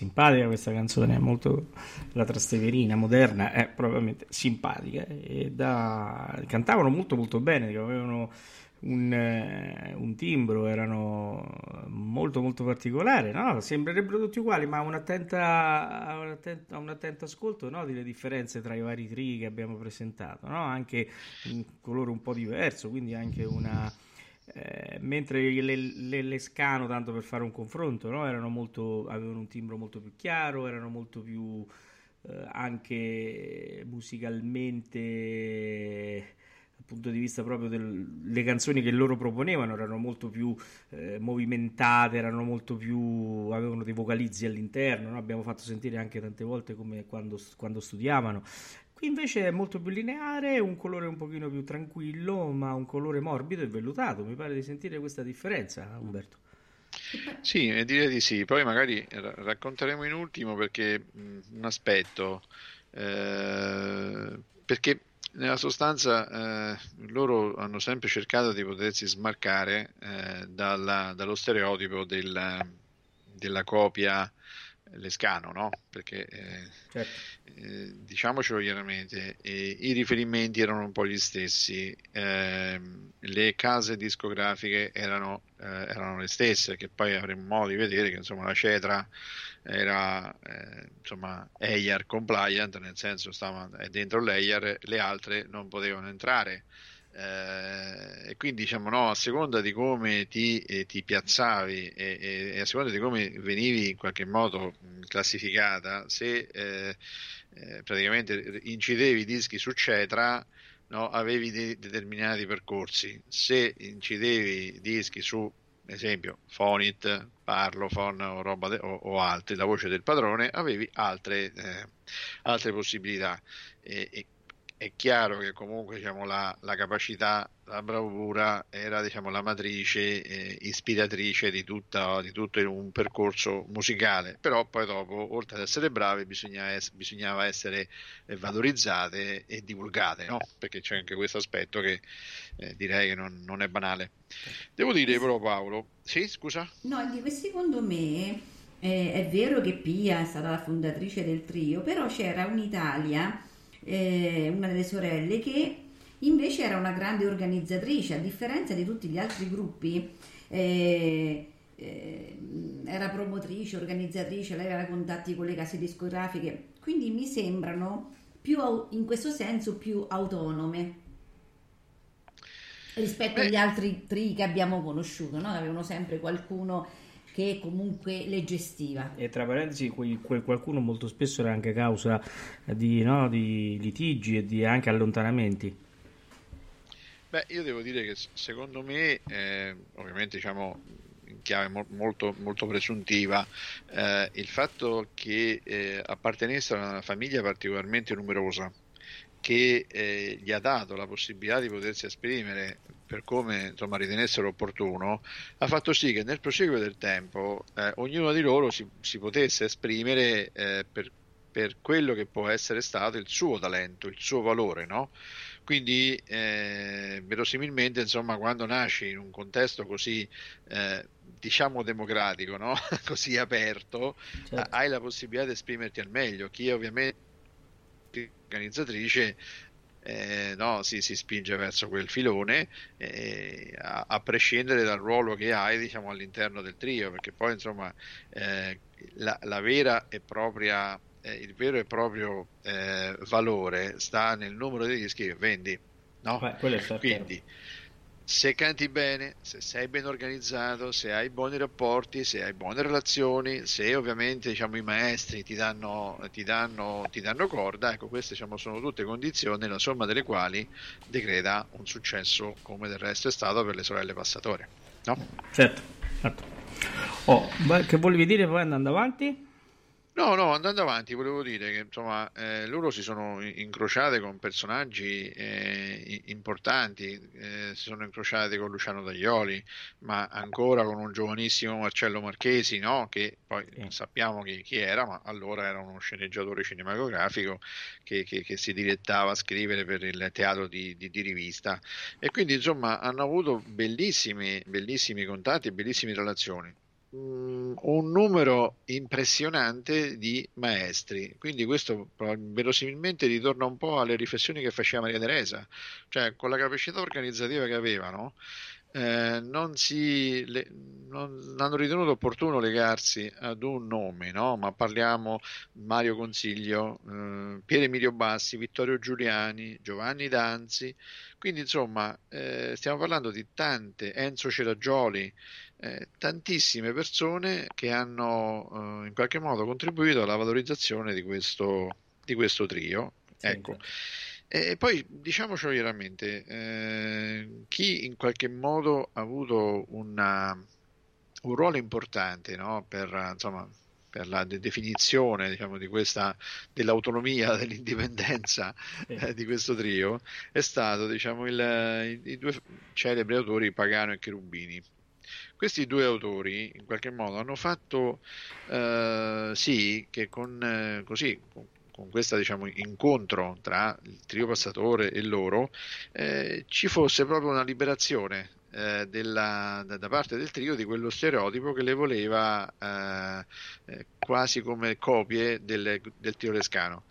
Simpatica 0.00 0.46
questa 0.46 0.72
canzone, 0.72 1.16
è 1.16 1.18
molto 1.18 1.66
la 2.12 2.24
Trasteverina 2.24 2.96
moderna, 2.96 3.52
è 3.52 3.68
probabilmente 3.68 4.26
simpatica 4.30 5.04
e 5.06 5.50
da... 5.52 6.42
cantavano 6.46 6.88
molto 6.88 7.16
molto 7.16 7.38
bene, 7.38 7.66
avevano 7.66 8.30
un, 8.80 9.12
eh, 9.12 9.92
un, 9.94 10.14
timbro, 10.14 10.66
erano 10.66 11.46
molto 11.88 12.40
molto 12.40 12.64
particolari, 12.64 13.30
no? 13.30 13.60
sembrerebbero 13.60 14.18
tutti 14.18 14.38
uguali, 14.38 14.64
ma 14.64 14.80
un, 14.80 14.94
attenta, 14.94 16.16
un, 16.70 16.88
attento, 16.88 17.26
ascolto 17.26 17.68
no? 17.68 17.84
delle 17.84 18.02
differenze 18.02 18.62
tra 18.62 18.74
i 18.74 18.80
vari 18.80 19.06
tri 19.06 19.36
che 19.36 19.44
abbiamo 19.44 19.76
presentato, 19.76 20.48
no? 20.48 20.62
anche 20.62 21.10
un 21.50 21.62
colore 21.82 22.08
un 22.10 22.22
po' 22.22 22.32
diverso, 22.32 22.88
quindi 22.88 23.14
anche 23.14 23.44
una... 23.44 23.92
Eh, 24.52 24.98
mentre 25.00 25.48
le, 25.50 25.76
le, 25.76 26.22
le, 26.22 26.38
Scano, 26.38 26.86
tanto 26.86 27.12
per 27.12 27.22
fare 27.22 27.42
un 27.44 27.52
confronto, 27.52 28.10
no? 28.10 28.48
molto, 28.48 29.06
avevano 29.08 29.38
un 29.40 29.48
timbro 29.48 29.76
molto 29.76 30.00
più 30.00 30.12
chiaro, 30.16 30.66
erano 30.66 30.88
molto 30.88 31.20
più 31.20 31.64
eh, 32.22 32.48
anche 32.52 33.84
musicalmente 33.88 34.58
punto 36.90 37.10
di 37.10 37.20
vista 37.20 37.44
proprio 37.44 37.68
delle 37.68 38.42
canzoni 38.42 38.82
che 38.82 38.90
loro 38.90 39.16
proponevano 39.16 39.74
erano 39.74 39.96
molto 39.96 40.28
più 40.28 40.56
eh, 40.88 41.18
movimentate, 41.20 42.16
erano 42.16 42.42
molto 42.42 42.74
più 42.74 43.48
avevano 43.52 43.84
dei 43.84 43.92
vocalizzi 43.92 44.44
all'interno, 44.44 45.10
no? 45.10 45.16
abbiamo 45.16 45.42
fatto 45.42 45.62
sentire 45.62 45.98
anche 45.98 46.20
tante 46.20 46.42
volte 46.42 46.74
come 46.74 47.06
quando, 47.06 47.38
quando 47.56 47.78
studiavano. 47.78 48.42
Qui 49.00 49.08
invece 49.08 49.46
è 49.46 49.50
molto 49.50 49.80
più 49.80 49.90
lineare, 49.90 50.58
un 50.58 50.76
colore 50.76 51.06
un 51.06 51.16
pochino 51.16 51.48
più 51.48 51.64
tranquillo, 51.64 52.48
ma 52.48 52.74
un 52.74 52.84
colore 52.84 53.18
morbido 53.20 53.62
e 53.62 53.66
vellutato. 53.66 54.22
Mi 54.22 54.34
pare 54.34 54.52
di 54.52 54.62
sentire 54.62 54.98
questa 54.98 55.22
differenza, 55.22 55.96
Umberto. 55.98 56.36
Sì, 57.40 57.82
direi 57.86 58.08
di 58.08 58.20
sì. 58.20 58.44
Poi 58.44 58.62
magari 58.62 59.02
racconteremo 59.08 60.04
in 60.04 60.12
ultimo 60.12 60.54
perché 60.54 61.02
un 61.14 61.64
aspetto, 61.64 62.42
eh, 62.90 64.38
perché 64.66 65.00
nella 65.32 65.56
sostanza 65.56 66.74
eh, 66.74 66.78
loro 67.06 67.54
hanno 67.54 67.78
sempre 67.78 68.10
cercato 68.10 68.52
di 68.52 68.62
potersi 68.62 69.06
smarcare 69.06 69.94
eh, 69.98 70.46
dalla, 70.46 71.14
dallo 71.16 71.36
stereotipo 71.36 72.04
della, 72.04 72.62
della 73.32 73.64
copia 73.64 74.30
lescano, 74.92 75.52
no? 75.52 75.70
Perché 75.88 76.24
eh, 76.24 76.68
certo. 76.90 77.10
eh, 77.44 77.92
diciamocelo 78.04 78.60
chiaramente, 78.60 79.36
eh, 79.40 79.76
i 79.80 79.92
riferimenti 79.92 80.60
erano 80.60 80.84
un 80.84 80.92
po' 80.92 81.06
gli 81.06 81.18
stessi, 81.18 81.94
ehm, 82.12 83.10
le 83.20 83.54
case 83.54 83.96
discografiche 83.96 84.90
erano, 84.92 85.42
eh, 85.58 85.66
erano, 85.66 86.18
le 86.18 86.28
stesse, 86.28 86.76
che 86.76 86.88
poi 86.88 87.14
avremo 87.14 87.42
modo 87.42 87.68
di 87.68 87.76
vedere 87.76 88.10
che 88.10 88.16
insomma 88.16 88.44
la 88.44 88.54
Cetra 88.54 89.06
era 89.62 90.34
eh, 90.40 90.88
insomma 90.98 91.48
EIAR 91.58 92.06
compliant, 92.06 92.78
nel 92.78 92.96
senso 92.96 93.32
stava 93.32 93.68
dentro 93.90 94.20
l'EIAR, 94.22 94.78
le 94.80 94.98
altre 94.98 95.46
non 95.48 95.68
potevano 95.68 96.08
entrare. 96.08 96.64
Eh, 97.12 98.30
e 98.30 98.36
quindi 98.36 98.62
diciamo 98.62 98.88
no, 98.88 99.10
a 99.10 99.14
seconda 99.14 99.60
di 99.60 99.72
come 99.72 100.26
ti, 100.28 100.60
eh, 100.60 100.86
ti 100.86 101.02
piazzavi 101.02 101.88
e, 101.88 102.18
e, 102.20 102.52
e, 102.54 102.60
a 102.60 102.64
seconda 102.66 102.90
di 102.90 102.98
come 102.98 103.30
venivi 103.30 103.90
in 103.90 103.96
qualche 103.96 104.24
modo 104.24 104.72
classificata, 105.08 106.08
se 106.08 106.48
eh, 106.52 106.96
eh, 107.50 107.82
praticamente 107.82 108.60
incidevi 108.64 109.24
dischi 109.24 109.58
su 109.58 109.72
Cetra, 109.72 110.44
no, 110.88 111.08
avevi 111.08 111.50
de- 111.50 111.78
determinati 111.78 112.46
percorsi, 112.46 113.20
se 113.28 113.74
incidevi 113.78 114.80
dischi 114.80 115.20
su 115.20 115.52
esempio 115.86 116.38
Fonit, 116.46 117.30
Parlophone 117.42 118.22
o, 118.24 118.42
roba 118.42 118.68
de- 118.68 118.78
o, 118.80 118.94
o 118.94 119.20
altri, 119.20 119.56
la 119.56 119.64
voce 119.64 119.88
del 119.88 120.02
padrone, 120.02 120.48
avevi 120.48 120.88
altre, 120.92 121.52
eh, 121.52 121.86
altre 122.42 122.72
possibilità. 122.72 123.40
E, 123.80 124.08
è 124.80 124.92
chiaro 124.96 125.36
che 125.36 125.52
comunque 125.52 125.96
diciamo, 125.96 126.24
la, 126.24 126.56
la, 126.62 126.74
capacità, 126.74 127.46
la 127.64 127.82
bravura 127.82 128.64
era 128.70 129.02
diciamo, 129.02 129.28
la 129.28 129.42
matrice 129.42 130.22
eh, 130.22 130.56
ispiratrice 130.62 131.50
di, 131.50 131.64
tutta, 131.64 132.22
di, 132.22 132.32
tutto 132.32 132.60
un 132.60 132.90
percorso 132.90 133.66
musicale, 133.68 134.38
però 134.40 134.64
poi 134.64 134.86
dopo, 134.86 135.34
oltre 135.34 135.56
ad 135.56 135.62
essere 135.64 135.90
brave, 135.90 136.24
bisognava, 136.24 136.72
ess- 136.72 136.92
bisognava 136.92 137.44
essere 137.44 137.88
eh, 138.24 138.36
valorizzate 138.36 139.44
e 139.44 139.60
divulgate, 139.62 140.24
no? 140.24 140.38
perché 140.58 140.80
c'è 140.80 140.96
anche 140.96 141.14
questo 141.14 141.36
aspetto 141.36 141.82
che 141.82 142.00
eh, 142.56 142.74
direi 142.74 143.10
che 143.10 143.14
non, 143.14 143.42
non, 143.44 143.60
è 143.60 143.68
banale. 143.68 144.12
Devo 144.74 144.94
dire 144.94 145.18
però 145.18 145.38
Paolo, 145.38 145.88
sì 146.02 146.26
scusa? 146.26 146.66
No, 146.84 147.20
secondo 147.26 147.82
me 147.82 148.40
eh, 148.80 149.12
è 149.12 149.28
vero 149.30 149.60
che 149.60 149.74
Pia 149.74 150.20
è 150.20 150.24
stata 150.24 150.48
la 150.48 150.62
fondatrice 150.62 151.22
del 151.22 151.44
trio, 151.44 151.82
però 151.82 152.06
c'era 152.06 152.46
un'Italia 152.46 153.44
eh, 153.84 154.52
una 154.54 154.68
delle 154.68 154.84
sorelle, 154.84 155.38
che 155.38 155.76
invece 156.20 156.64
era 156.64 156.76
una 156.76 156.92
grande 156.92 157.26
organizzatrice, 157.26 158.14
a 158.14 158.18
differenza 158.18 158.74
di 158.74 158.84
tutti 158.84 159.08
gli 159.08 159.18
altri 159.18 159.48
gruppi. 159.48 160.10
Eh, 160.48 161.46
eh, 161.76 162.38
era 162.84 163.08
promotrice, 163.08 163.76
organizzatrice, 163.76 164.56
lei 164.56 164.66
aveva 164.66 164.84
contatti 164.84 165.34
con 165.34 165.46
le 165.46 165.54
case 165.54 165.78
discografiche, 165.78 166.72
quindi 166.80 167.10
mi 167.10 167.24
sembrano 167.24 168.12
più 168.40 168.58
in 168.90 169.04
questo 169.06 169.30
senso 169.30 169.76
più 169.76 170.04
autonome 170.08 171.08
rispetto 172.94 173.40
Beh. 173.40 173.46
agli 173.46 173.56
altri 173.56 174.06
tri 174.06 174.34
che 174.34 174.42
abbiamo 174.42 174.82
conosciuto, 174.82 175.40
no? 175.40 175.48
avevano 175.48 175.82
sempre 175.82 176.18
qualcuno 176.18 176.86
che 177.32 177.58
comunque 177.60 178.24
le 178.26 178.44
gestiva. 178.44 179.14
E 179.16 179.28
tra 179.28 179.44
parentesi, 179.44 179.88
quel, 179.88 180.20
quel 180.20 180.42
qualcuno 180.42 180.80
molto 180.80 181.08
spesso 181.08 181.40
era 181.42 181.52
anche 181.52 181.72
causa 181.72 182.22
di, 182.64 183.02
no, 183.02 183.28
di 183.28 183.78
litigi 183.80 184.36
e 184.38 184.44
di 184.44 184.64
anche 184.64 184.88
allontanamenti. 184.88 185.76
Beh, 187.30 187.44
io 187.48 187.62
devo 187.62 187.80
dire 187.80 188.02
che 188.02 188.16
secondo 188.32 188.82
me, 188.82 189.20
eh, 189.28 189.76
ovviamente 189.94 190.36
diciamo 190.36 190.80
in 191.26 191.42
chiave 191.42 191.68
mo- 191.68 191.86
molto, 191.90 192.34
molto 192.40 192.66
presuntiva, 192.66 193.46
eh, 193.92 194.28
il 194.32 194.48
fatto 194.48 195.10
che 195.14 195.60
eh, 195.62 196.02
appartenesse 196.04 196.74
a 196.74 196.78
una 196.78 197.02
famiglia 197.02 197.40
particolarmente 197.40 198.14
numerosa, 198.14 198.72
che 199.40 199.86
eh, 199.88 200.38
gli 200.42 200.50
ha 200.50 200.58
dato 200.58 200.96
la 200.96 201.06
possibilità 201.06 201.60
di 201.60 201.68
potersi 201.68 202.06
esprimere 202.06 202.78
per 203.10 203.24
come 203.24 203.70
insomma, 203.70 203.96
ritenessero 203.96 204.46
opportuno, 204.46 205.20
ha 205.58 205.66
fatto 205.66 205.92
sì 205.92 206.12
che 206.12 206.22
nel 206.22 206.38
proseguo 206.38 206.78
del 206.78 206.96
tempo 206.96 207.64
eh, 207.74 207.90
ognuno 207.96 208.32
di 208.32 208.40
loro 208.40 208.70
si, 208.70 208.88
si 209.00 209.18
potesse 209.18 209.64
esprimere 209.64 210.52
eh, 210.52 210.86
per, 210.90 211.10
per, 211.50 211.78
quello 211.80 212.14
che 212.14 212.26
può 212.26 212.48
essere 212.48 212.80
stato 212.80 213.18
il 213.18 213.26
suo 213.26 213.58
talento, 213.58 214.06
il 214.06 214.14
suo 214.16 214.42
valore, 214.42 214.86
no? 214.86 215.10
Quindi 215.64 216.14
eh, 216.24 217.20
verosimilmente, 217.24 218.00
insomma, 218.00 218.36
quando 218.36 218.64
nasci 218.64 219.08
in 219.08 219.18
un 219.18 219.32
contesto 219.32 219.86
così 219.86 220.28
eh, 220.68 221.04
diciamo 221.36 221.82
democratico, 221.82 222.56
no? 222.58 222.74
così 223.04 223.36
aperto, 223.36 224.14
certo. 224.48 224.70
hai 224.70 224.88
la 224.88 225.00
possibilità 225.00 225.46
di 225.46 225.52
esprimerti 225.52 225.98
al 225.98 226.10
meglio. 226.10 226.48
Chi 226.48 226.70
ovviamente 226.70 227.18
organizzatrice 228.44 229.36
eh, 230.02 230.54
no, 230.56 230.82
si, 230.82 231.02
si, 231.02 231.14
spinge 231.14 231.56
verso 231.56 231.88
quel 231.88 232.08
filone 232.08 232.68
eh, 232.96 233.74
a, 233.76 234.06
a, 234.08 234.20
prescindere 234.20 234.82
dal 234.82 234.98
ruolo 234.98 235.34
che 235.34 235.52
hai 235.52 235.78
diciamo, 235.78 236.10
all'interno 236.10 236.62
del 236.62 236.76
trio 236.76 237.10
perché 237.10 237.32
poi 237.32 237.52
insomma 237.52 237.92
eh, 238.30 238.78
la, 239.16 239.38
la, 239.42 239.60
vera 239.60 240.06
e 240.08 240.20
propria 240.20 240.98
eh, 241.20 241.34
il 241.34 241.54
vero 241.54 241.76
e 241.76 241.84
proprio 241.84 242.46
eh, 242.62 243.14
valore 243.28 243.98
sta 243.98 244.36
nel 244.36 244.54
numero 244.54 244.86
di 244.86 244.96
dischi 244.96 245.26
che 245.26 245.34
vendi 245.34 245.78
no? 246.22 246.38
Beh, 246.38 246.54
quindi 246.98 247.42
se 248.30 248.54
canti 248.54 248.88
bene, 248.88 249.34
se 249.40 249.60
sei 249.60 249.88
ben 249.88 250.06
organizzato, 250.06 250.92
se 250.92 251.12
hai 251.12 251.30
buoni 251.30 251.58
rapporti, 251.58 252.22
se 252.22 252.44
hai 252.44 252.52
buone 252.52 252.80
relazioni, 252.80 253.66
se 253.66 253.92
ovviamente 253.96 254.50
diciamo, 254.50 254.76
i 254.76 254.82
maestri 254.82 255.42
ti 255.42 255.56
danno, 255.56 256.16
ti, 256.30 256.44
danno, 256.44 257.04
ti 257.10 257.20
danno, 257.20 257.48
corda, 257.48 257.92
ecco 257.92 258.06
queste 258.06 258.34
diciamo, 258.34 258.56
sono 258.56 258.80
tutte 258.80 259.02
condizioni, 259.02 259.66
la 259.66 259.80
somma 259.80 260.06
delle 260.06 260.22
quali 260.22 260.66
decreta 261.08 261.66
un 261.72 261.86
successo 261.86 262.54
come 262.62 262.86
del 262.86 262.98
resto 262.98 263.26
è 263.26 263.32
stato 263.32 263.64
per 263.64 263.74
le 263.74 263.82
sorelle 263.82 264.14
passatore. 264.14 264.68
No? 265.06 265.26
Certo, 265.52 265.82
certo. 266.20 266.44
Oh, 267.24 267.48
che 267.84 267.96
volevi 267.96 268.26
dire 268.26 268.46
poi 268.46 268.60
andando 268.60 268.90
avanti? 268.90 269.49
No, 270.20 270.34
no, 270.34 270.52
andando 270.52 270.82
avanti, 270.82 271.14
volevo 271.14 271.42
dire 271.42 271.72
che 271.72 271.78
insomma, 271.78 272.30
eh, 272.34 272.66
loro 272.66 272.90
si 272.90 273.00
sono 273.00 273.42
incrociate 273.42 274.20
con 274.20 274.38
personaggi 274.38 275.30
eh, 275.30 276.20
importanti, 276.26 277.18
eh, 277.32 277.72
si 277.74 277.84
sono 277.84 278.04
incrociate 278.04 278.58
con 278.58 278.70
Luciano 278.70 279.02
Daglioli, 279.02 279.64
ma 280.00 280.26
ancora 280.26 280.84
con 280.84 280.98
un 280.98 281.10
giovanissimo 281.10 281.78
Marcello 281.78 282.20
Marchesi, 282.20 282.78
no? 282.80 283.06
che 283.08 283.38
poi 283.46 283.64
sì. 283.74 283.86
sappiamo 283.88 284.42
chi, 284.42 284.60
chi, 284.60 284.76
era, 284.76 285.06
ma 285.06 285.22
allora 285.24 285.66
era 285.66 285.80
uno 285.80 285.98
sceneggiatore 286.00 286.64
cinematografico 286.64 287.58
che, 288.04 288.22
che, 288.22 288.42
che, 288.42 288.58
si 288.58 288.74
direttava 288.74 289.30
a 289.30 289.34
scrivere 289.34 289.86
per 289.86 290.04
il 290.04 290.28
teatro 290.34 290.66
di, 290.66 290.98
di, 290.98 291.08
di 291.08 291.22
rivista. 291.22 291.80
E 292.18 292.30
quindi 292.30 292.52
insomma 292.52 293.00
hanno 293.00 293.22
avuto 293.22 293.62
bellissimi, 293.64 294.62
bellissimi 294.66 295.24
contatti 295.24 295.68
e 295.68 295.72
bellissime 295.72 296.12
relazioni 296.12 296.74
un 297.12 298.10
numero 298.12 298.78
impressionante 298.86 300.16
di 300.16 300.48
maestri. 300.54 301.34
Quindi 301.38 301.64
questo 301.64 302.10
verosimilmente 302.16 303.26
ritorna 303.26 303.64
un 303.64 303.76
po' 303.76 303.98
alle 304.00 304.16
riflessioni 304.16 304.62
che 304.62 304.70
faceva 304.70 305.02
Maria 305.02 305.18
Teresa, 305.18 305.66
cioè 306.08 306.36
con 306.36 306.50
la 306.50 306.56
capacità 306.56 307.00
organizzativa 307.00 307.66
che 307.66 307.74
avevano. 307.74 308.34
eh, 308.92 309.40
non, 309.42 309.76
si, 309.76 310.44
le- 310.46 310.66
non 311.08 311.54
hanno 311.58 311.76
ritenuto 311.76 312.10
opportuno 312.10 312.58
legarsi 312.58 313.30
ad 313.38 313.62
un 313.62 313.86
nome, 313.86 314.32
no? 314.32 314.56
ma 314.56 314.72
parliamo 314.72 315.38
Mario 315.74 316.16
Consiglio, 316.16 316.98
eh, 317.08 317.60
Pier 317.64 317.82
Emilio 317.84 318.10
Bassi, 318.12 318.56
Vittorio 318.56 318.98
Giuliani, 318.98 319.78
Giovanni 319.80 320.26
Danzi, 320.28 320.94
quindi 321.38 321.60
insomma 321.60 322.16
eh, 322.28 322.72
stiamo 322.76 322.98
parlando 322.98 323.30
di 323.30 323.46
tante, 323.54 324.12
Enzo 324.12 324.50
Ceragioli, 324.50 325.32
eh, 325.80 326.08
tantissime 326.18 326.92
persone 326.92 327.66
che 327.74 327.90
hanno 327.90 329.02
eh, 329.02 329.06
in 329.08 329.12
qualche 329.14 329.38
modo 329.38 329.64
contribuito 329.64 330.22
alla 330.22 330.36
valorizzazione 330.36 331.14
di 331.14 331.22
questo, 331.22 331.88
di 332.24 332.34
questo 332.34 332.66
trio. 332.66 333.14
Sì, 333.36 333.46
Ecco. 333.46 333.76
E 334.52 334.76
poi 334.76 335.04
diciamocelo 335.08 335.72
chiaramente, 335.72 336.44
eh, 336.44 337.48
chi 337.68 338.04
in 338.04 338.16
qualche 338.16 338.48
modo 338.48 339.10
ha 339.12 339.20
avuto 339.20 339.84
una- 339.90 340.52
un 341.42 341.54
ruolo 341.54 341.76
importante 341.76 342.56
no, 342.56 342.84
per, 342.86 343.28
insomma, 343.32 343.66
per 344.10 344.26
la 344.26 344.42
de- 344.44 344.58
definizione 344.58 345.48
diciamo, 345.50 345.78
di 345.78 345.86
questa, 345.86 346.36
dell'autonomia, 346.72 347.54
dell'indipendenza 347.56 348.74
Sì. 349.06 349.14
eh, 349.14 349.34
di 349.34 349.44
questo 349.44 349.74
trio 349.76 350.18
è 350.50 350.60
stato 350.60 351.06
diciamo, 351.06 351.46
il- 351.46 352.20
i, 352.24 352.30
i 352.32 352.36
due 352.38 352.54
celebri 352.92 353.36
autori 353.36 353.72
Pagano 353.72 354.12
e 354.12 354.18
Cherubini. 354.18 354.82
Questi 355.60 355.86
due 355.86 356.04
autori 356.04 356.70
in 356.74 356.84
qualche 356.86 357.10
modo 357.10 357.36
hanno 357.38 357.54
fatto 357.54 358.20
eh, 358.66 359.52
sì 359.54 360.06
che 360.10 360.28
con, 360.30 360.62
eh, 360.62 361.02
così, 361.04 361.44
con, 361.52 361.68
con 361.90 362.08
questo 362.08 362.36
diciamo, 362.38 362.66
incontro 362.66 363.58
tra 363.60 363.94
il 364.04 364.24
trio 364.24 364.46
passatore 364.46 365.10
e 365.10 365.20
loro 365.22 365.68
eh, 366.12 366.64
ci 366.66 366.86
fosse 366.88 367.26
proprio 367.26 367.50
una 367.50 367.62
liberazione 367.62 368.52
eh, 368.70 369.04
della- 369.08 369.82
da, 369.86 369.98
da 369.98 370.08
parte 370.08 370.36
del 370.38 370.50
trio 370.50 370.74
di 370.74 370.84
quello 370.84 371.10
stereotipo 371.10 371.72
che 371.74 371.82
le 371.82 371.92
voleva 371.92 372.66
eh, 372.78 373.44
eh, 373.92 374.06
quasi 374.18 374.62
come 374.62 374.96
copie 374.96 375.62
del, 375.62 376.00
del 376.16 376.36
trio 376.36 376.52
Lescano. 376.52 377.04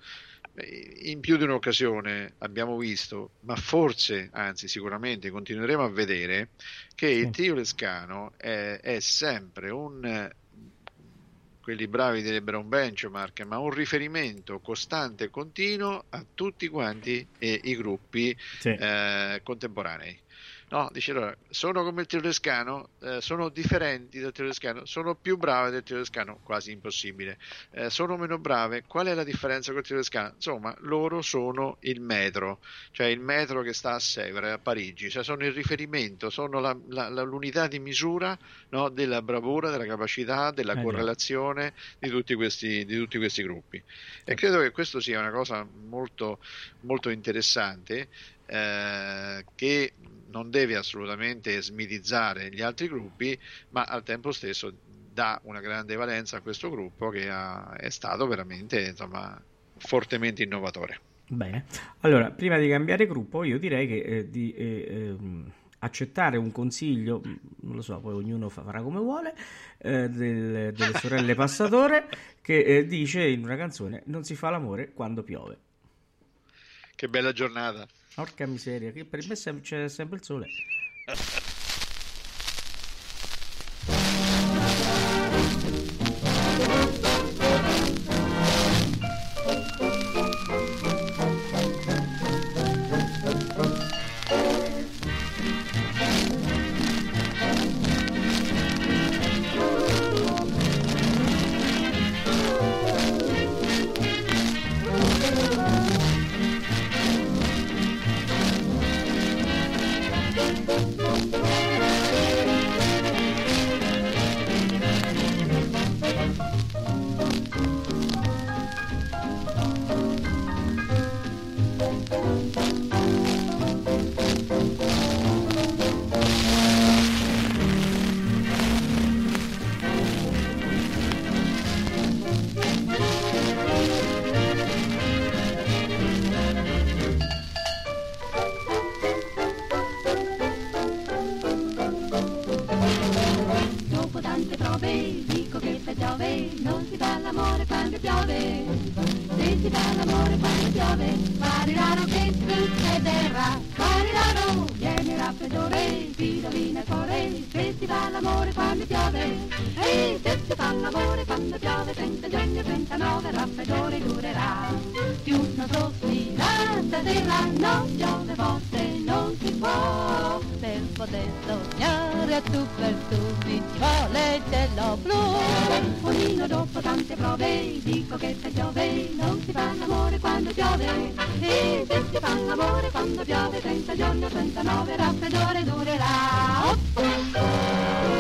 Eh, 0.60 1.10
In 1.10 1.20
più 1.22 1.38
di 1.38 1.44
un'occasione 1.44 2.36
abbiamo 2.40 2.78
visto, 2.78 3.32
ma 3.42 3.56
forse, 3.56 4.30
anzi 4.32 4.68
sicuramente 4.68 5.30
continueremo 5.30 5.84
a 5.84 5.90
vedere, 5.90 6.52
che 6.96 7.08
il 7.10 7.30
trio 7.32 7.56
Lescano 7.56 8.32
è, 8.38 8.80
è 8.82 9.00
sempre 9.00 9.70
un, 9.72 10.30
quelli 11.62 11.88
bravi 11.88 12.22
direbbero 12.22 12.60
un 12.60 12.68
benchmark, 12.68 13.42
ma 13.42 13.60
un 13.60 13.70
riferimento 13.72 14.60
costante 14.60 15.26
e 15.26 15.30
continuo 15.30 16.06
a 16.10 16.26
tutti 16.34 16.68
quanti 16.68 17.28
i 17.40 17.76
gruppi 17.76 18.36
Sì. 18.60 18.70
eh, 18.70 19.40
contemporanei. 19.44 20.20
No, 20.72 20.88
dice 20.92 21.10
allora, 21.12 21.36
sono 21.50 21.84
come 21.84 22.02
il 22.02 22.08
trio 22.08 22.22
Lescano, 22.22 22.92
eh, 23.00 23.22
sono 23.22 23.50
differenti 23.50 24.20
dal 24.20 24.32
trio 24.32 24.46
Lescano, 24.46 24.86
sono 24.86 25.16
più 25.16 25.36
brave 25.36 25.72
del 25.72 25.82
trio 25.82 25.98
Lescano, 25.98 26.42
quasi 26.44 26.72
impossibile. 26.72 27.40
Eh, 27.72 27.90
sono 27.90 28.18
meno 28.18 28.38
brave, 28.38 28.86
qual 28.86 29.08
è 29.08 29.16
la 29.16 29.24
differenza 29.24 29.74
col 29.74 29.82
trio 29.82 29.98
Lescano? 29.98 30.34
Insomma, 30.36 30.72
loro 30.82 31.24
sono 31.24 31.78
il 31.82 32.02
metro, 32.02 32.60
cioè 32.92 33.08
il 33.08 33.20
metro 33.20 33.64
che 33.64 33.74
sta 33.74 33.96
a 33.96 34.00
Sevres, 34.00 34.52
a 34.54 34.60
Parigi, 34.60 35.10
cioè 35.10 35.24
sono 35.24 35.44
il 35.44 35.54
riferimento, 35.54 36.30
sono 36.30 36.60
la- 36.60 36.80
la- 36.90 37.10
la- 37.10 37.24
l'unità 37.24 37.68
di 37.68 37.80
misura 37.80 38.38
no, 38.70 38.90
della 38.90 39.24
bravura, 39.24 39.72
della 39.72 39.88
capacità, 39.88 40.52
della 40.52 40.74
Eh, 40.74 40.82
correlazione 40.82 41.74
di 41.98 42.10
tutti 42.10 42.36
questi, 42.36 42.86
di 42.86 42.96
tutti 42.96 43.18
questi 43.18 43.42
gruppi. 43.42 43.84
E 44.24 44.36
credo 44.36 44.60
che 44.62 44.70
questo 44.70 45.00
sia 45.00 45.18
una 45.20 45.32
cosa 45.32 45.64
molto, 45.64 46.40
molto 46.82 47.10
interessante 47.10 48.10
eh, 48.46 49.48
che 49.56 49.94
non 50.32 50.50
deve 50.50 50.76
assolutamente 50.76 51.62
smitizzare 51.62 52.50
gli 52.50 52.62
altri 52.62 52.88
gruppi, 52.88 53.38
ma 53.70 53.84
al 53.84 54.04
tempo 54.04 54.32
stesso 54.32 54.74
dà 54.84 55.40
una 55.44 55.60
grande 55.60 55.96
valenza 55.96 56.38
a 56.38 56.42
questo 56.42 56.70
gruppo 56.70 57.10
che 57.10 57.30
ha- 57.30 57.76
è 57.76 57.90
stato 57.90 58.28
veramente 58.28 58.82
insomma, 58.82 59.42
fortemente 59.78 60.44
innovatore. 60.44 61.02
Bene, 61.28 61.66
allora 62.00 62.32
prima 62.32 62.58
di 62.58 62.68
cambiare 62.68 63.06
gruppo 63.06 63.44
io 63.44 63.60
direi 63.60 63.88
che 63.88 63.98
eh, 64.00 64.30
di 64.30 64.52
eh, 64.54 64.86
ehm, 64.88 65.52
accettare 65.80 66.38
un 66.38 66.52
consiglio, 66.52 67.22
mh, 67.24 67.40
non 67.62 67.76
lo 67.76 67.82
so, 67.82 68.00
poi 68.00 68.14
ognuno 68.14 68.50
fa- 68.50 68.64
farà 68.64 68.82
come 68.82 69.00
vuole, 69.00 69.36
eh, 69.78 70.10
del- 70.10 70.74
delle 70.74 70.94
sorelle 70.96 71.36
Passatore 71.36 72.10
che 72.42 72.64
eh, 72.64 72.86
dice 72.88 73.28
in 73.28 73.44
una 73.44 73.56
canzone 73.58 74.02
non 74.06 74.24
si 74.24 74.36
fa 74.36 74.50
l'amore 74.50 74.92
quando 74.94 75.22
piove. 75.24 75.58
Che 76.96 77.08
bella 77.08 77.32
giornata! 77.32 77.88
Porca 78.20 78.46
miseria, 78.46 78.92
che 78.92 79.06
per 79.06 79.26
me 79.30 79.62
c'è 79.62 79.88
sempre 79.88 80.18
il 80.18 80.24
sole. 80.26 80.48
l'amore 147.40 147.66
quando 147.66 147.98
piove. 148.00 148.66
Se 149.38 149.58
si 149.62 149.70
fa 149.70 149.94
l'amore 149.96 150.38
quando 150.38 150.70
piove, 150.72 151.18
parirano 151.38 152.06
che 152.06 152.34
succederà. 152.34 153.60
Parirano, 153.76 154.66
viene 154.74 155.14
il 155.14 155.18
raffreddore, 155.18 156.12
ti 156.16 156.42
rovina 156.42 156.80
il 156.80 156.86
cuore. 156.86 157.44
Se 157.52 157.76
si 157.80 157.86
fa 157.86 158.10
l'amore 158.10 158.54
quando 158.54 158.86
piove, 158.86 159.38
e 159.80 160.20
se 160.22 160.40
si 160.46 160.54
fa 160.56 160.74
l'amore 160.74 161.26
quando 161.26 161.58
piove, 161.58 161.94
30 161.94 162.30
giorni 162.30 162.60
e 162.60 162.64
39 162.64 163.30
il 163.30 163.36
raffreddore 163.36 164.04
durerà. 164.04 164.74
Più 165.24 165.38
non 165.56 165.68
soffrirà 165.72 166.82
stasera, 166.88 167.46
non 167.58 167.96
piove 167.96 168.34
forte, 168.36 168.82
non 169.06 169.38
si 169.42 169.52
può. 169.54 170.42
Per 170.60 170.82
poter 170.94 171.28
sognare 171.46 172.36
a 172.36 172.42
tu 172.42 172.68
per 172.76 172.94
tu 173.10 173.29
il 174.18 174.42
cielo 174.50 174.98
blu. 175.02 175.38
Ognuno 176.02 176.48
dopo 176.48 176.80
tante 176.80 177.16
prove 177.16 177.80
dico 177.84 178.18
che 178.18 178.36
se 178.42 178.50
piove 178.50 179.10
non 179.16 179.42
si 179.46 179.52
fa 179.52 179.74
l'amore 179.78 180.20
quando 180.20 180.52
piove. 180.52 181.14
E 181.42 181.86
se 181.88 182.04
si 182.12 182.18
fa 182.20 182.34
l'amore 182.34 182.90
quando 182.92 183.24
piove 183.24 183.62
30 183.62 183.96
giorni 183.96 184.24
o 184.24 184.28
39 184.28 184.92
il 184.92 184.98
raffreddore 184.98 185.64
durerà. 185.64 186.78
Thank 187.00 188.19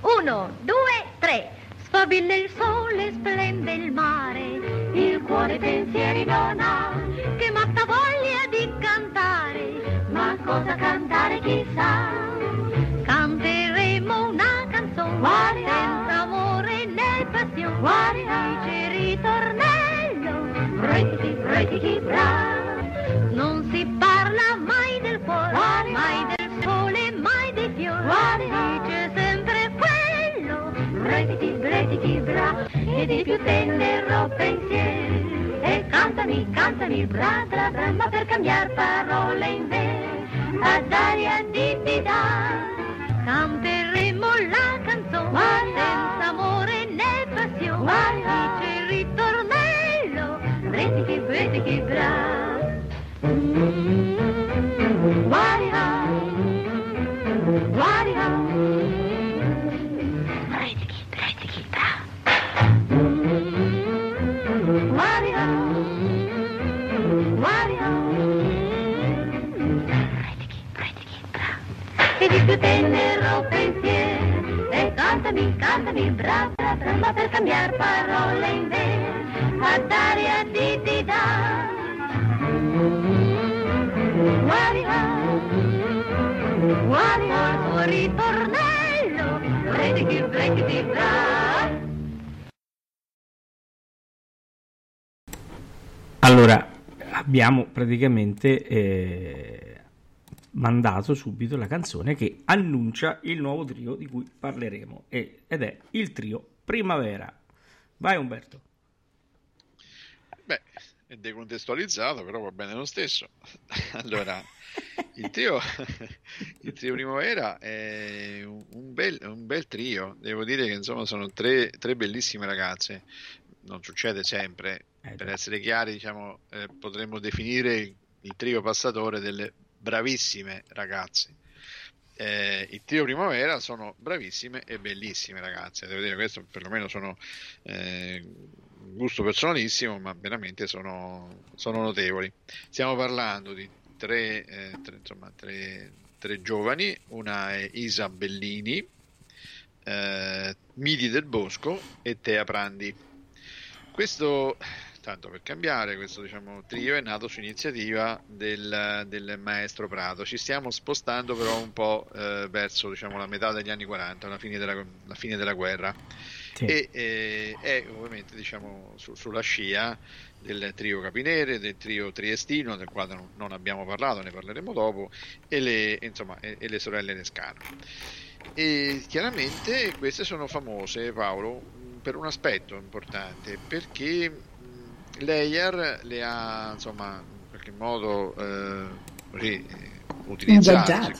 Uno, 0.00 0.50
due, 0.62 1.04
tre. 1.18 1.50
Sfavilla 1.84 2.34
il 2.34 2.50
sole, 2.56 3.12
splende 3.12 3.72
il 3.72 3.92
mare, 3.92 4.40
il 4.92 5.20
cuore 5.26 5.58
pensieri 5.58 6.24
non 6.24 6.58
ha, 6.60 6.92
che 7.36 7.50
matta 7.50 7.84
voglia 7.84 8.46
di 8.48 8.72
cantare, 8.78 10.06
ma 10.10 10.36
cosa 10.44 10.74
cantare 10.76 11.40
chissà. 11.40 12.12
Canteremo 13.02 14.28
una 14.28 14.66
canzone. 14.70 15.18
Senza 15.66 16.22
amore 16.22 16.86
né 16.86 17.26
passione, 17.30 18.24
dice 18.62 18.88
ritornello, 18.88 20.80
retichi, 20.80 21.36
retichi, 21.42 22.00
bra. 22.00 22.58
Non 23.32 23.68
si 23.72 23.84
parla 23.98 24.09
retichi, 31.20 31.56
retichi, 31.60 32.20
bra, 32.20 32.66
e 32.72 33.06
di 33.06 33.22
più 33.22 33.36
tenero 33.44 34.28
pensieri. 34.36 35.58
E 35.62 35.84
cantami, 35.88 36.48
cantami, 36.50 37.06
bra, 37.06 37.44
bra, 37.48 37.70
bra, 37.70 37.92
ma 37.92 38.08
per 38.08 38.24
cambiar 38.26 38.72
parole 38.72 39.46
in 39.46 39.68
ve, 39.68 39.86
a 40.62 40.80
daria 40.88 41.44
di 41.50 42.02
da. 42.02 42.68
Canteremo 43.24 44.26
la 44.48 44.80
canzone 44.84 45.40
senza 45.74 46.28
amore 46.28 46.86
né 46.86 47.26
passione, 47.34 48.22
dice 48.24 48.78
il 48.78 48.86
ritornello, 48.88 50.40
retichi, 50.70 51.20
retichi, 51.26 51.80
bra. 51.82 52.48
Guarda, 53.20 54.09
più 72.50 72.58
tenero 72.58 73.46
pensiero, 73.48 74.70
e 74.72 74.92
cantami, 74.94 75.54
cantami, 75.56 76.10
bra, 76.10 76.50
bra, 76.56 76.74
bra, 76.74 76.92
ma 76.94 77.12
per 77.12 77.28
cambiar 77.28 77.76
parole 77.76 78.50
in 78.50 78.68
ve, 78.68 78.98
a 79.60 79.78
dare 79.78 80.28
a 80.28 80.44
di 80.44 80.80
di 80.82 81.04
da. 81.04 81.68
Guarda 86.86 87.38
il 87.52 87.58
tuo 87.68 87.82
ritornello, 87.84 89.38
retichi, 89.70 90.24
retichi, 90.28 90.82
bra. 90.82 91.78
Allora, 96.18 96.68
abbiamo 97.12 97.66
praticamente 97.72 98.66
eh, 98.66 99.69
mandato 100.52 101.14
subito 101.14 101.56
la 101.56 101.66
canzone 101.66 102.14
che 102.14 102.42
annuncia 102.46 103.20
il 103.22 103.40
nuovo 103.40 103.64
trio 103.64 103.94
di 103.94 104.06
cui 104.06 104.24
parleremo 104.38 105.04
e- 105.08 105.42
ed 105.46 105.62
è 105.62 105.78
il 105.90 106.12
trio 106.12 106.44
Primavera. 106.64 107.32
Vai 107.98 108.16
Umberto. 108.16 108.60
Beh, 110.44 110.60
è 111.06 111.16
decontestualizzato, 111.16 112.24
però 112.24 112.40
va 112.40 112.50
bene 112.50 112.74
lo 112.74 112.84
stesso. 112.84 113.28
Allora, 113.92 114.42
il 115.14 115.30
trio, 115.30 115.58
il 116.62 116.72
trio 116.72 116.92
Primavera 116.94 117.58
è 117.58 118.42
un 118.44 118.92
bel, 118.94 119.18
un 119.22 119.46
bel 119.46 119.66
trio. 119.66 120.16
Devo 120.18 120.44
dire 120.44 120.66
che 120.66 120.72
insomma 120.72 121.04
sono 121.04 121.28
tre, 121.30 121.70
tre 121.70 121.96
bellissime 121.96 122.46
ragazze. 122.46 123.02
Non 123.62 123.82
succede 123.82 124.22
sempre. 124.22 124.84
Eh, 125.02 125.14
Per 125.14 125.28
essere 125.28 125.60
chiari, 125.60 125.92
diciamo, 125.92 126.40
eh, 126.50 126.68
potremmo 126.78 127.18
definire 127.18 127.94
il 128.20 128.32
trio 128.36 128.62
passatore 128.62 129.18
delle 129.20 129.52
bravissime 129.80 130.62
ragazze. 130.68 131.34
Eh, 132.14 132.68
il 132.70 132.82
trio 132.84 133.04
Primavera 133.04 133.60
sono 133.60 133.94
bravissime 133.96 134.62
e 134.66 134.78
bellissime 134.78 135.40
ragazze. 135.40 135.86
Devo 135.86 136.02
dire, 136.02 136.14
questo 136.16 136.44
perlomeno 136.50 136.86
sono 136.86 137.16
eh, 137.62 138.22
gusto 138.92 139.22
personalissimo, 139.22 139.98
ma 139.98 140.14
veramente 140.18 140.66
sono, 140.66 141.44
sono 141.54 141.80
notevoli. 141.80 142.30
Stiamo 142.68 142.94
parlando 142.94 143.54
di 143.54 143.66
tre, 143.96 144.44
eh, 144.44 144.72
tre, 144.82 144.96
insomma, 144.96 145.32
tre, 145.34 145.92
tre 146.18 146.42
giovani, 146.42 146.94
una 147.08 147.54
è 147.54 147.70
Isa 147.72 148.10
Bellini, 148.10 148.86
eh, 149.84 150.56
Midi 150.74 151.08
del 151.08 151.24
Bosco 151.24 151.80
e 152.02 152.20
Tea 152.20 152.44
Prandi. 152.44 152.94
Questo, 153.92 154.58
tanto 155.00 155.30
per 155.30 155.42
cambiare, 155.42 155.96
questo 155.96 156.22
diciamo, 156.22 156.64
trio 156.66 156.94
è 156.96 157.00
nato 157.00 157.26
su 157.28 157.40
iniziativa 157.40 158.22
del, 158.26 159.04
del 159.06 159.38
maestro 159.38 159.88
Prato. 159.88 160.24
Ci 160.24 160.36
stiamo 160.38 160.70
spostando 160.70 161.36
però 161.36 161.58
un 161.60 161.72
po' 161.72 162.06
eh, 162.14 162.46
verso 162.50 162.88
diciamo, 162.90 163.16
la 163.18 163.26
metà 163.26 163.52
degli 163.52 163.70
anni 163.70 163.84
40, 163.84 164.28
la 164.28 164.38
fine 164.38 164.58
della, 164.58 164.74
la 165.04 165.14
fine 165.14 165.36
della 165.36 165.54
guerra 165.54 165.96
Sì. 166.52 166.64
e 166.66 166.88
eh, 166.92 167.58
è 167.60 167.86
ovviamente 167.90 168.36
diciamo, 168.36 168.94
su- 168.98 169.14
sulla 169.14 169.40
scia 169.40 169.98
del 170.38 170.72
trio 170.74 171.00
Capinere, 171.00 171.58
del 171.58 171.76
trio 171.76 172.12
Triestino, 172.12 172.76
del 172.76 172.88
quale 172.88 173.14
non, 173.14 173.30
non 173.34 173.52
abbiamo 173.52 173.84
parlato, 173.86 174.22
ne 174.22 174.30
parleremo 174.30 174.72
dopo, 174.72 175.10
e 175.48 175.60
le, 175.60 175.98
insomma, 176.02 176.38
e, 176.40 176.56
e 176.60 176.68
le 176.68 176.78
sorelle 176.78 177.14
Lescano. 177.14 177.64
E 178.52 179.04
chiaramente 179.06 179.94
queste 179.96 180.24
sono 180.24 180.46
famose, 180.46 181.12
Paolo, 181.12 181.68
per 182.00 182.16
un 182.16 182.26
aspetto 182.26 182.74
importante, 182.76 183.58
perché 183.64 184.49
Leyer 185.20 186.00
le 186.02 186.22
ha 186.24 186.72
insomma 186.72 187.24
in 187.28 187.46
qualche 187.48 187.70
modo 187.72 188.34
eh, 188.36 189.00
così, 189.28 189.62
eh, 189.62 190.06
utilizzate, 190.24 191.16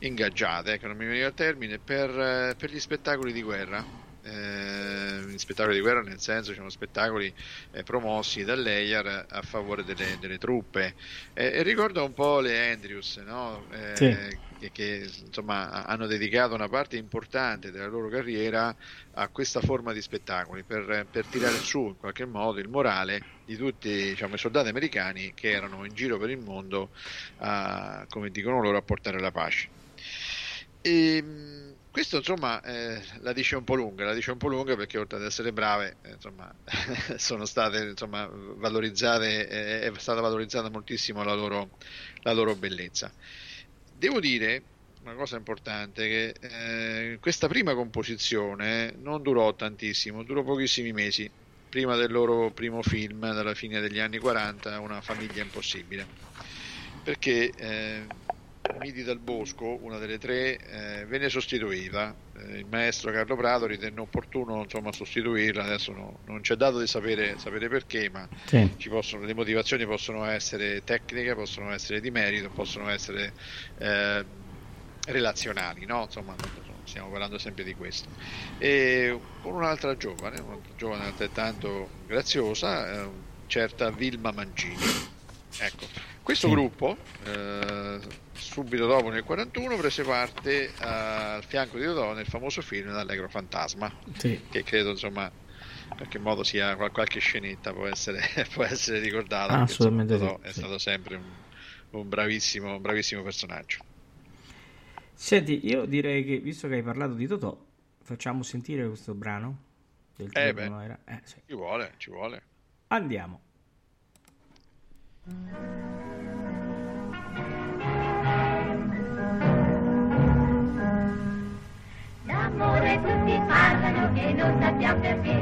Ingaggiate. 0.00 0.72
ecco, 0.74 0.86
non 0.88 0.96
mi 0.96 1.06
veniva 1.06 1.26
il 1.28 1.34
termine, 1.34 1.78
per, 1.78 2.10
eh, 2.10 2.54
per 2.56 2.70
gli 2.70 2.80
spettacoli 2.80 3.32
di 3.32 3.42
guerra. 3.42 3.86
Eh, 4.22 5.22
gli 5.28 5.38
spettacoli 5.38 5.76
di 5.76 5.80
guerra 5.80 6.02
nel 6.02 6.18
senso 6.18 6.50
diciamo 6.50 6.68
spettacoli 6.68 7.32
eh, 7.70 7.84
promossi 7.84 8.42
da 8.42 8.56
Leyer 8.56 9.24
a 9.28 9.42
favore 9.42 9.84
delle, 9.84 10.18
delle 10.18 10.36
truppe 10.38 10.96
Eh, 11.32 11.58
e 11.58 11.62
ricorda 11.62 12.02
un 12.02 12.12
po' 12.12 12.40
le 12.40 12.72
Andrews 12.72 13.18
no? 13.18 13.68
Eh, 13.70 13.78
Sì. 13.92 14.45
Che, 14.58 14.70
che, 14.70 15.10
insomma 15.24 15.84
hanno 15.84 16.06
dedicato 16.06 16.54
una 16.54 16.68
parte 16.68 16.96
importante 16.96 17.70
della 17.70 17.86
loro 17.86 18.08
carriera 18.08 18.74
a 19.12 19.28
questa 19.28 19.60
forma 19.60 19.92
di 19.92 20.00
spettacoli 20.02 20.64
per, 20.64 21.06
per 21.10 21.28
tirare 21.28 21.60
su 21.60 21.86
in 21.86 21.96
qualche 21.96 22.26
modo 22.26 22.58
il 22.60 22.68
morale 22.68 23.26
di 23.44 23.56
tutti 23.56 23.88
diciamo, 23.90 24.34
i 24.34 24.38
soldati 24.38 24.68
americani 24.68 25.32
che 25.34 25.50
erano 25.50 25.84
in 25.84 25.94
giro 25.94 26.18
per 26.18 26.30
il 26.30 26.38
mondo 26.38 26.90
a, 27.36 28.04
come 28.08 28.30
dicono 28.30 28.60
loro 28.60 28.78
a 28.78 28.82
portare 28.82 29.20
la 29.20 29.30
pace 29.30 29.70
e, 30.80 31.20
mh, 31.20 31.78
questo 31.90 32.18
insomma 32.18 32.60
eh, 32.62 33.02
la 33.20 33.32
dice 33.32 33.56
un 33.56 33.64
po' 33.64 33.74
lunga, 33.74 34.04
la 34.04 34.14
dice 34.14 34.30
un 34.30 34.38
po' 34.38 34.46
lunga 34.48 34.76
perché 34.76 34.98
oltre 34.98 35.18
ad 35.18 35.24
essere 35.24 35.52
brave, 35.52 35.98
eh, 36.02 36.10
insomma, 36.12 36.54
sono 37.16 37.44
state 37.44 37.78
insomma, 37.88 38.28
valorizzate, 38.30 39.48
eh, 39.48 39.80
è 39.90 39.98
stata 39.98 40.20
valorizzata 40.20 40.70
moltissimo 40.70 41.24
la 41.24 41.34
loro, 41.34 41.72
la 42.22 42.32
loro 42.32 42.54
bellezza. 42.54 43.12
Devo 43.98 44.20
dire 44.20 44.62
una 45.00 45.14
cosa 45.14 45.36
importante, 45.36 46.06
che 46.06 47.12
eh, 47.12 47.18
questa 47.18 47.48
prima 47.48 47.74
composizione 47.74 48.92
non 48.98 49.22
durò 49.22 49.54
tantissimo, 49.54 50.22
durò 50.22 50.42
pochissimi 50.42 50.92
mesi, 50.92 51.30
prima 51.70 51.96
del 51.96 52.12
loro 52.12 52.50
primo 52.50 52.82
film, 52.82 53.20
dalla 53.20 53.54
fine 53.54 53.80
degli 53.80 53.98
anni 53.98 54.18
40, 54.18 54.80
Una 54.80 55.00
famiglia 55.00 55.42
impossibile, 55.42 56.06
perché 57.04 57.50
eh, 57.50 58.06
Midi 58.80 59.02
dal 59.02 59.18
Bosco, 59.18 59.78
una 59.80 59.98
delle 59.98 60.18
tre, 60.18 60.58
eh, 60.58 61.06
venne 61.06 61.30
sostituita. 61.30 62.25
Eh, 62.38 62.58
il 62.58 62.66
maestro 62.66 63.10
Carlo 63.12 63.36
Prato 63.36 63.66
ritenne 63.66 64.00
opportuno 64.00 64.62
insomma, 64.62 64.92
sostituirla, 64.92 65.64
adesso 65.64 65.92
no- 65.92 66.20
non 66.24 66.40
c'è 66.40 66.54
dato 66.54 66.78
di 66.80 66.86
sapere, 66.86 67.38
sapere 67.38 67.68
perché, 67.68 68.10
ma 68.10 68.28
Sì. 68.44 68.74
ci 68.76 68.88
possono, 68.88 69.24
le 69.24 69.34
motivazioni 69.34 69.86
possono 69.86 70.24
essere 70.26 70.82
tecniche, 70.82 71.34
possono 71.34 71.72
essere 71.72 72.00
di 72.00 72.10
merito, 72.10 72.50
possono 72.50 72.88
essere 72.88 73.32
eh, 73.76 74.24
relazionali, 75.06 75.84
no? 75.86 76.02
Insomma, 76.02 76.36
stiamo 76.84 77.10
parlando 77.10 77.38
sempre 77.38 77.64
di 77.64 77.74
questo. 77.74 78.10
E 78.58 79.18
con 79.38 79.54
un'altra 79.54 79.96
giovane, 79.96 80.38
un'altra 80.40 80.74
giovane 80.74 81.04
altrettanto 81.04 81.90
graziosa, 82.04 83.04
eh, 83.04 83.22
certa 83.46 83.90
Vilma 83.90 84.32
Mancini. 84.32 84.92
Ecco, 85.58 85.86
questo 86.22 86.48
Sì. 86.48 86.54
gruppo, 86.54 86.96
eh, 87.24 88.00
subito 88.36 88.86
dopo 88.86 89.10
nel 89.10 89.22
41, 89.24 89.76
prese 89.76 90.04
parte 90.04 90.74
eh, 90.76 90.84
al 90.84 91.44
fianco 91.44 91.78
di 91.78 91.84
Dodò 91.84 92.12
nel 92.14 92.26
famoso 92.26 92.62
film 92.62 92.90
L'Allegro 92.92 93.28
Fantasma 93.28 93.92
Sì. 94.16 94.46
che 94.48 94.62
credo 94.62 94.90
insomma 94.90 95.24
in 95.24 95.94
qualche 95.96 96.18
modo 96.18 96.42
sia 96.44 96.74
qual- 96.76 96.90
qualche 96.92 97.20
scenetta 97.20 97.72
può 97.72 97.86
essere, 97.86 98.20
può 98.52 98.64
essere 98.64 98.98
ricordata 99.00 99.54
perché, 99.56 99.72
Assolutamente 99.72 100.14
insomma, 100.14 100.16
sì, 100.16 100.36
Totò 100.38 100.40
è 100.40 100.52
sì. 100.52 100.52
stato 100.52 100.78
sempre 100.78 101.16
un, 101.16 101.42
un 101.90 102.08
bravissimo, 102.08 102.74
un 102.76 102.82
bravissimo 102.82 103.22
personaggio 103.22 103.84
Senti, 105.14 105.66
io 105.66 105.86
direi 105.86 106.24
che, 106.24 106.38
visto 106.40 106.68
che 106.68 106.74
hai 106.74 106.82
parlato 106.82 107.14
di 107.14 107.26
Totò, 107.26 107.58
facciamo 108.02 108.42
sentire 108.42 108.86
questo 108.86 109.14
brano? 109.14 109.64
Del 110.16 110.30
Eh, 110.32 110.52
beh. 110.52 110.62
Primavera? 110.62 110.98
Eh, 111.04 111.20
sì. 111.24 111.36
Ci 111.46 111.54
vuole, 111.54 111.94
ci 111.96 112.10
vuole. 112.10 112.42
Andiamo. 112.88 113.40
D'amore 122.46 123.00
tutti 123.02 123.42
parlano 123.48 124.12
che 124.14 124.32
non 124.34 124.56
sappiamo 124.60 125.00
perché, 125.00 125.36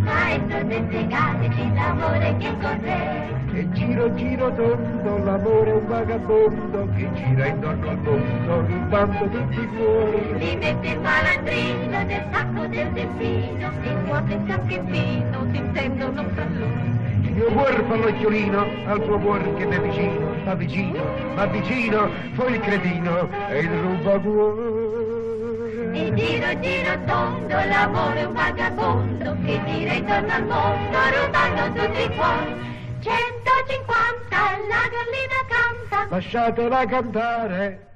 maestro 0.00 0.66
te 0.66 0.82
spiegateci 0.86 1.72
l'amore 1.72 2.36
che 2.36 2.54
cos'è. 2.60 3.28
E 3.54 3.70
giro 3.70 4.14
giro 4.14 4.54
tondo, 4.54 5.24
l'amore 5.24 5.70
è 5.70 5.72
un 5.72 5.86
vagabondo 5.86 6.88
che 6.94 7.08
gira 7.14 7.46
intorno 7.46 7.88
al 7.88 7.98
mondo, 8.00 8.66
rubando 8.66 9.28
tutti 9.30 9.58
i 9.58 9.66
cuori. 9.68 10.38
Li 10.38 10.56
mette 10.56 10.88
il 10.88 11.00
malandrino 11.00 12.02
nel 12.02 12.24
sacco 12.30 12.66
del 12.66 12.90
destino, 12.90 13.70
e 13.82 13.92
nuote 14.04 14.34
e 14.34 14.40
sacchi 14.46 14.80
fino, 14.90 15.46
si 15.52 15.56
intendono 15.56 16.24
fra 16.34 16.44
loro. 16.44 16.98
Il 17.22 17.32
mio 17.32 17.52
cuore 17.52 17.84
fa 17.88 17.96
l'occhiolino 17.96 18.66
al 18.84 19.02
tuo 19.02 19.18
cuore 19.18 19.54
che 19.54 19.64
mi 19.64 19.76
è 19.76 19.80
vicino, 19.80 20.34
ma 20.44 20.54
vicino, 20.54 21.02
ma 21.34 21.46
vicino, 21.46 22.10
poi 22.34 22.52
il 22.52 22.60
cretino 22.60 23.28
e 23.48 23.58
il 23.60 23.70
rubacuore. 23.70 25.09
E 26.00 26.14
giro 26.14 26.60
giro 26.60 27.04
tondo, 27.04 27.48
l'amore 27.48 28.20
è 28.20 28.24
un 28.24 28.32
vagabondo 28.32 29.36
che 29.44 29.62
gira 29.66 29.92
intorno 29.92 30.32
al 30.32 30.46
mondo, 30.46 30.98
rubando 31.12 31.78
tutti 31.78 32.00
i 32.00 32.08
cuori. 32.16 32.54
150, 33.00 34.36
la 34.66 34.88
gallina 34.88 35.40
canta. 35.46 36.08
Lasciatela 36.08 36.86
cantare. 36.86 37.88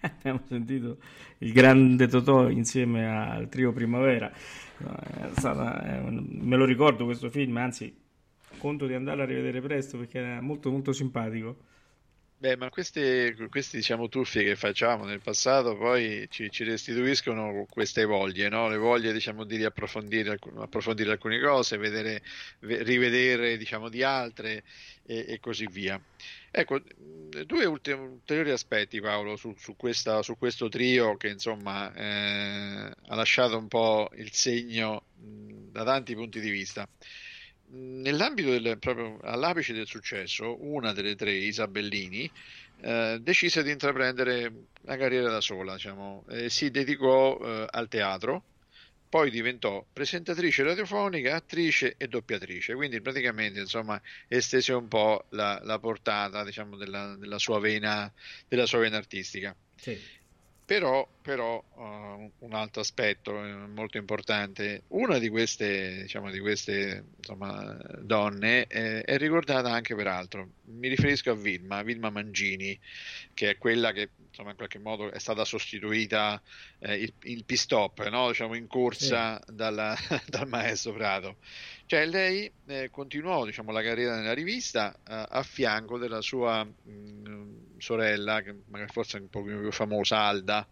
Abbiamo 0.00 0.40
sentito 0.46 0.98
il 1.38 1.52
grande 1.52 2.08
Totò 2.08 2.50
insieme 2.50 3.06
al 3.08 3.48
trio 3.48 3.72
Primavera. 3.72 4.30
È 4.30 5.30
stata- 5.32 5.82
è 5.82 5.98
un- 5.98 6.26
me 6.42 6.56
lo 6.56 6.66
ricordo 6.66 7.06
questo 7.06 7.30
film, 7.30 7.56
anzi, 7.56 7.96
conto 8.58 8.86
di 8.86 8.92
andarlo 8.92 9.22
a 9.22 9.26
rivedere 9.26 9.62
presto 9.62 9.96
perché 9.96 10.18
era 10.18 10.42
molto 10.42 10.70
molto 10.70 10.92
simpatico. 10.92 11.56
Beh, 12.44 12.56
ma 12.58 12.68
queste, 12.68 13.34
questi 13.48 13.78
diciamo 13.78 14.08
tuffi 14.08 14.44
che 14.44 14.54
facciamo 14.54 15.04
nel 15.06 15.22
passato 15.22 15.78
poi 15.78 16.26
ci, 16.28 16.50
ci 16.50 16.62
restituiscono 16.64 17.64
queste 17.66 18.04
voglie, 18.04 18.50
no? 18.50 18.68
Le 18.68 18.76
voglie 18.76 19.14
diciamo 19.14 19.44
di 19.44 19.56
riapprofondire 19.56 20.36
approfondire 20.58 21.12
alcune 21.12 21.40
cose, 21.40 21.78
vedere, 21.78 22.22
ve- 22.60 22.82
rivedere 22.82 23.56
diciamo 23.56 23.88
di 23.88 24.02
altre 24.02 24.62
e, 25.04 25.24
e 25.26 25.38
così 25.40 25.66
via. 25.68 25.98
Ecco, 26.50 26.80
due 27.46 27.64
ulteriori 27.64 28.50
aspetti 28.50 29.00
Paolo 29.00 29.36
su, 29.36 29.54
su 29.56 29.74
questa- 29.74 30.20
su 30.22 30.36
questo 30.36 30.68
trio 30.68 31.16
che 31.16 31.28
insomma 31.28 31.90
eh, 31.94 32.92
ha 33.06 33.14
lasciato 33.14 33.56
un 33.56 33.68
po' 33.68 34.10
il 34.16 34.30
segno 34.34 35.06
da 35.14 35.82
tanti 35.82 36.14
punti 36.14 36.40
di 36.40 36.50
vista. 36.50 36.86
Nell'ambito 37.66 38.50
del, 38.50 38.78
proprio 38.78 39.18
all'apice 39.22 39.72
del 39.72 39.86
successo, 39.86 40.62
una 40.64 40.92
delle 40.92 41.16
tre, 41.16 41.32
Isabellini, 41.32 42.30
eh, 42.80 43.18
decise 43.20 43.62
di 43.62 43.70
intraprendere 43.70 44.52
una 44.82 44.96
carriera 44.96 45.30
da 45.30 45.40
sola, 45.40 45.74
diciamo, 45.74 46.24
e 46.28 46.50
si 46.50 46.70
dedicò 46.70 47.38
eh, 47.40 47.66
al 47.70 47.88
teatro, 47.88 48.44
poi 49.08 49.30
diventò 49.30 49.84
presentatrice 49.92 50.64
radiofonica, 50.64 51.36
attrice 51.36 51.94
e 51.96 52.08
doppiatrice, 52.08 52.74
quindi 52.74 53.00
praticamente 53.00 53.60
insomma 53.60 54.00
estese 54.26 54.72
un 54.72 54.88
po' 54.88 55.26
la, 55.30 55.60
la 55.62 55.78
portata 55.78 56.42
diciamo, 56.42 56.76
della, 56.76 57.14
della 57.16 57.38
sua 57.38 57.60
vena, 57.60 58.12
della 58.48 58.66
sua 58.66 58.80
vena 58.80 58.96
artistica. 58.96 59.54
Sì. 59.76 59.96
Però, 60.66 61.06
però 61.20 61.62
uh, 61.74 62.32
un 62.38 62.54
altro 62.54 62.80
aspetto 62.80 63.44
eh, 63.44 63.66
molto 63.66 63.98
importante, 63.98 64.84
una 64.88 65.18
di 65.18 65.28
queste, 65.28 66.02
diciamo, 66.02 66.30
di 66.30 66.40
queste 66.40 67.04
insomma, 67.18 67.76
donne 68.00 68.66
eh, 68.66 69.02
è 69.02 69.18
ricordata 69.18 69.70
anche 69.70 69.94
per 69.94 70.06
altro. 70.06 70.52
Mi 70.62 70.88
riferisco 70.88 71.32
a 71.32 71.34
Vilma, 71.34 71.82
Vilma 71.82 72.08
Mangini, 72.08 72.78
che 73.34 73.50
è 73.50 73.58
quella 73.58 73.92
che 73.92 74.12
insomma, 74.26 74.50
in 74.50 74.56
qualche 74.56 74.78
modo 74.78 75.10
è 75.10 75.18
stata 75.18 75.44
sostituita 75.44 76.42
eh, 76.78 76.96
il, 76.96 77.14
il 77.24 77.44
pit-stop, 77.44 78.08
no? 78.08 78.28
diciamo, 78.28 78.54
in 78.54 78.66
corsa 78.66 79.38
dalla- 79.46 79.96
dal 80.26 80.48
maestro 80.48 80.94
Prato. 80.94 81.36
Cioè 81.86 82.06
lei 82.06 82.50
eh, 82.66 82.88
continuò 82.90 83.44
diciamo, 83.44 83.70
la 83.70 83.82
carriera 83.82 84.16
nella 84.16 84.32
rivista 84.32 84.92
eh, 84.92 85.26
a 85.28 85.42
fianco 85.42 85.98
della 85.98 86.22
sua 86.22 86.64
mh, 86.64 87.76
sorella, 87.78 88.40
che 88.42 88.62
magari 88.68 88.90
forse 88.90 89.18
è 89.18 89.20
un 89.20 89.28
po' 89.28 89.42
più 89.42 89.70
famosa, 89.70 90.20
Alda, 90.20 90.66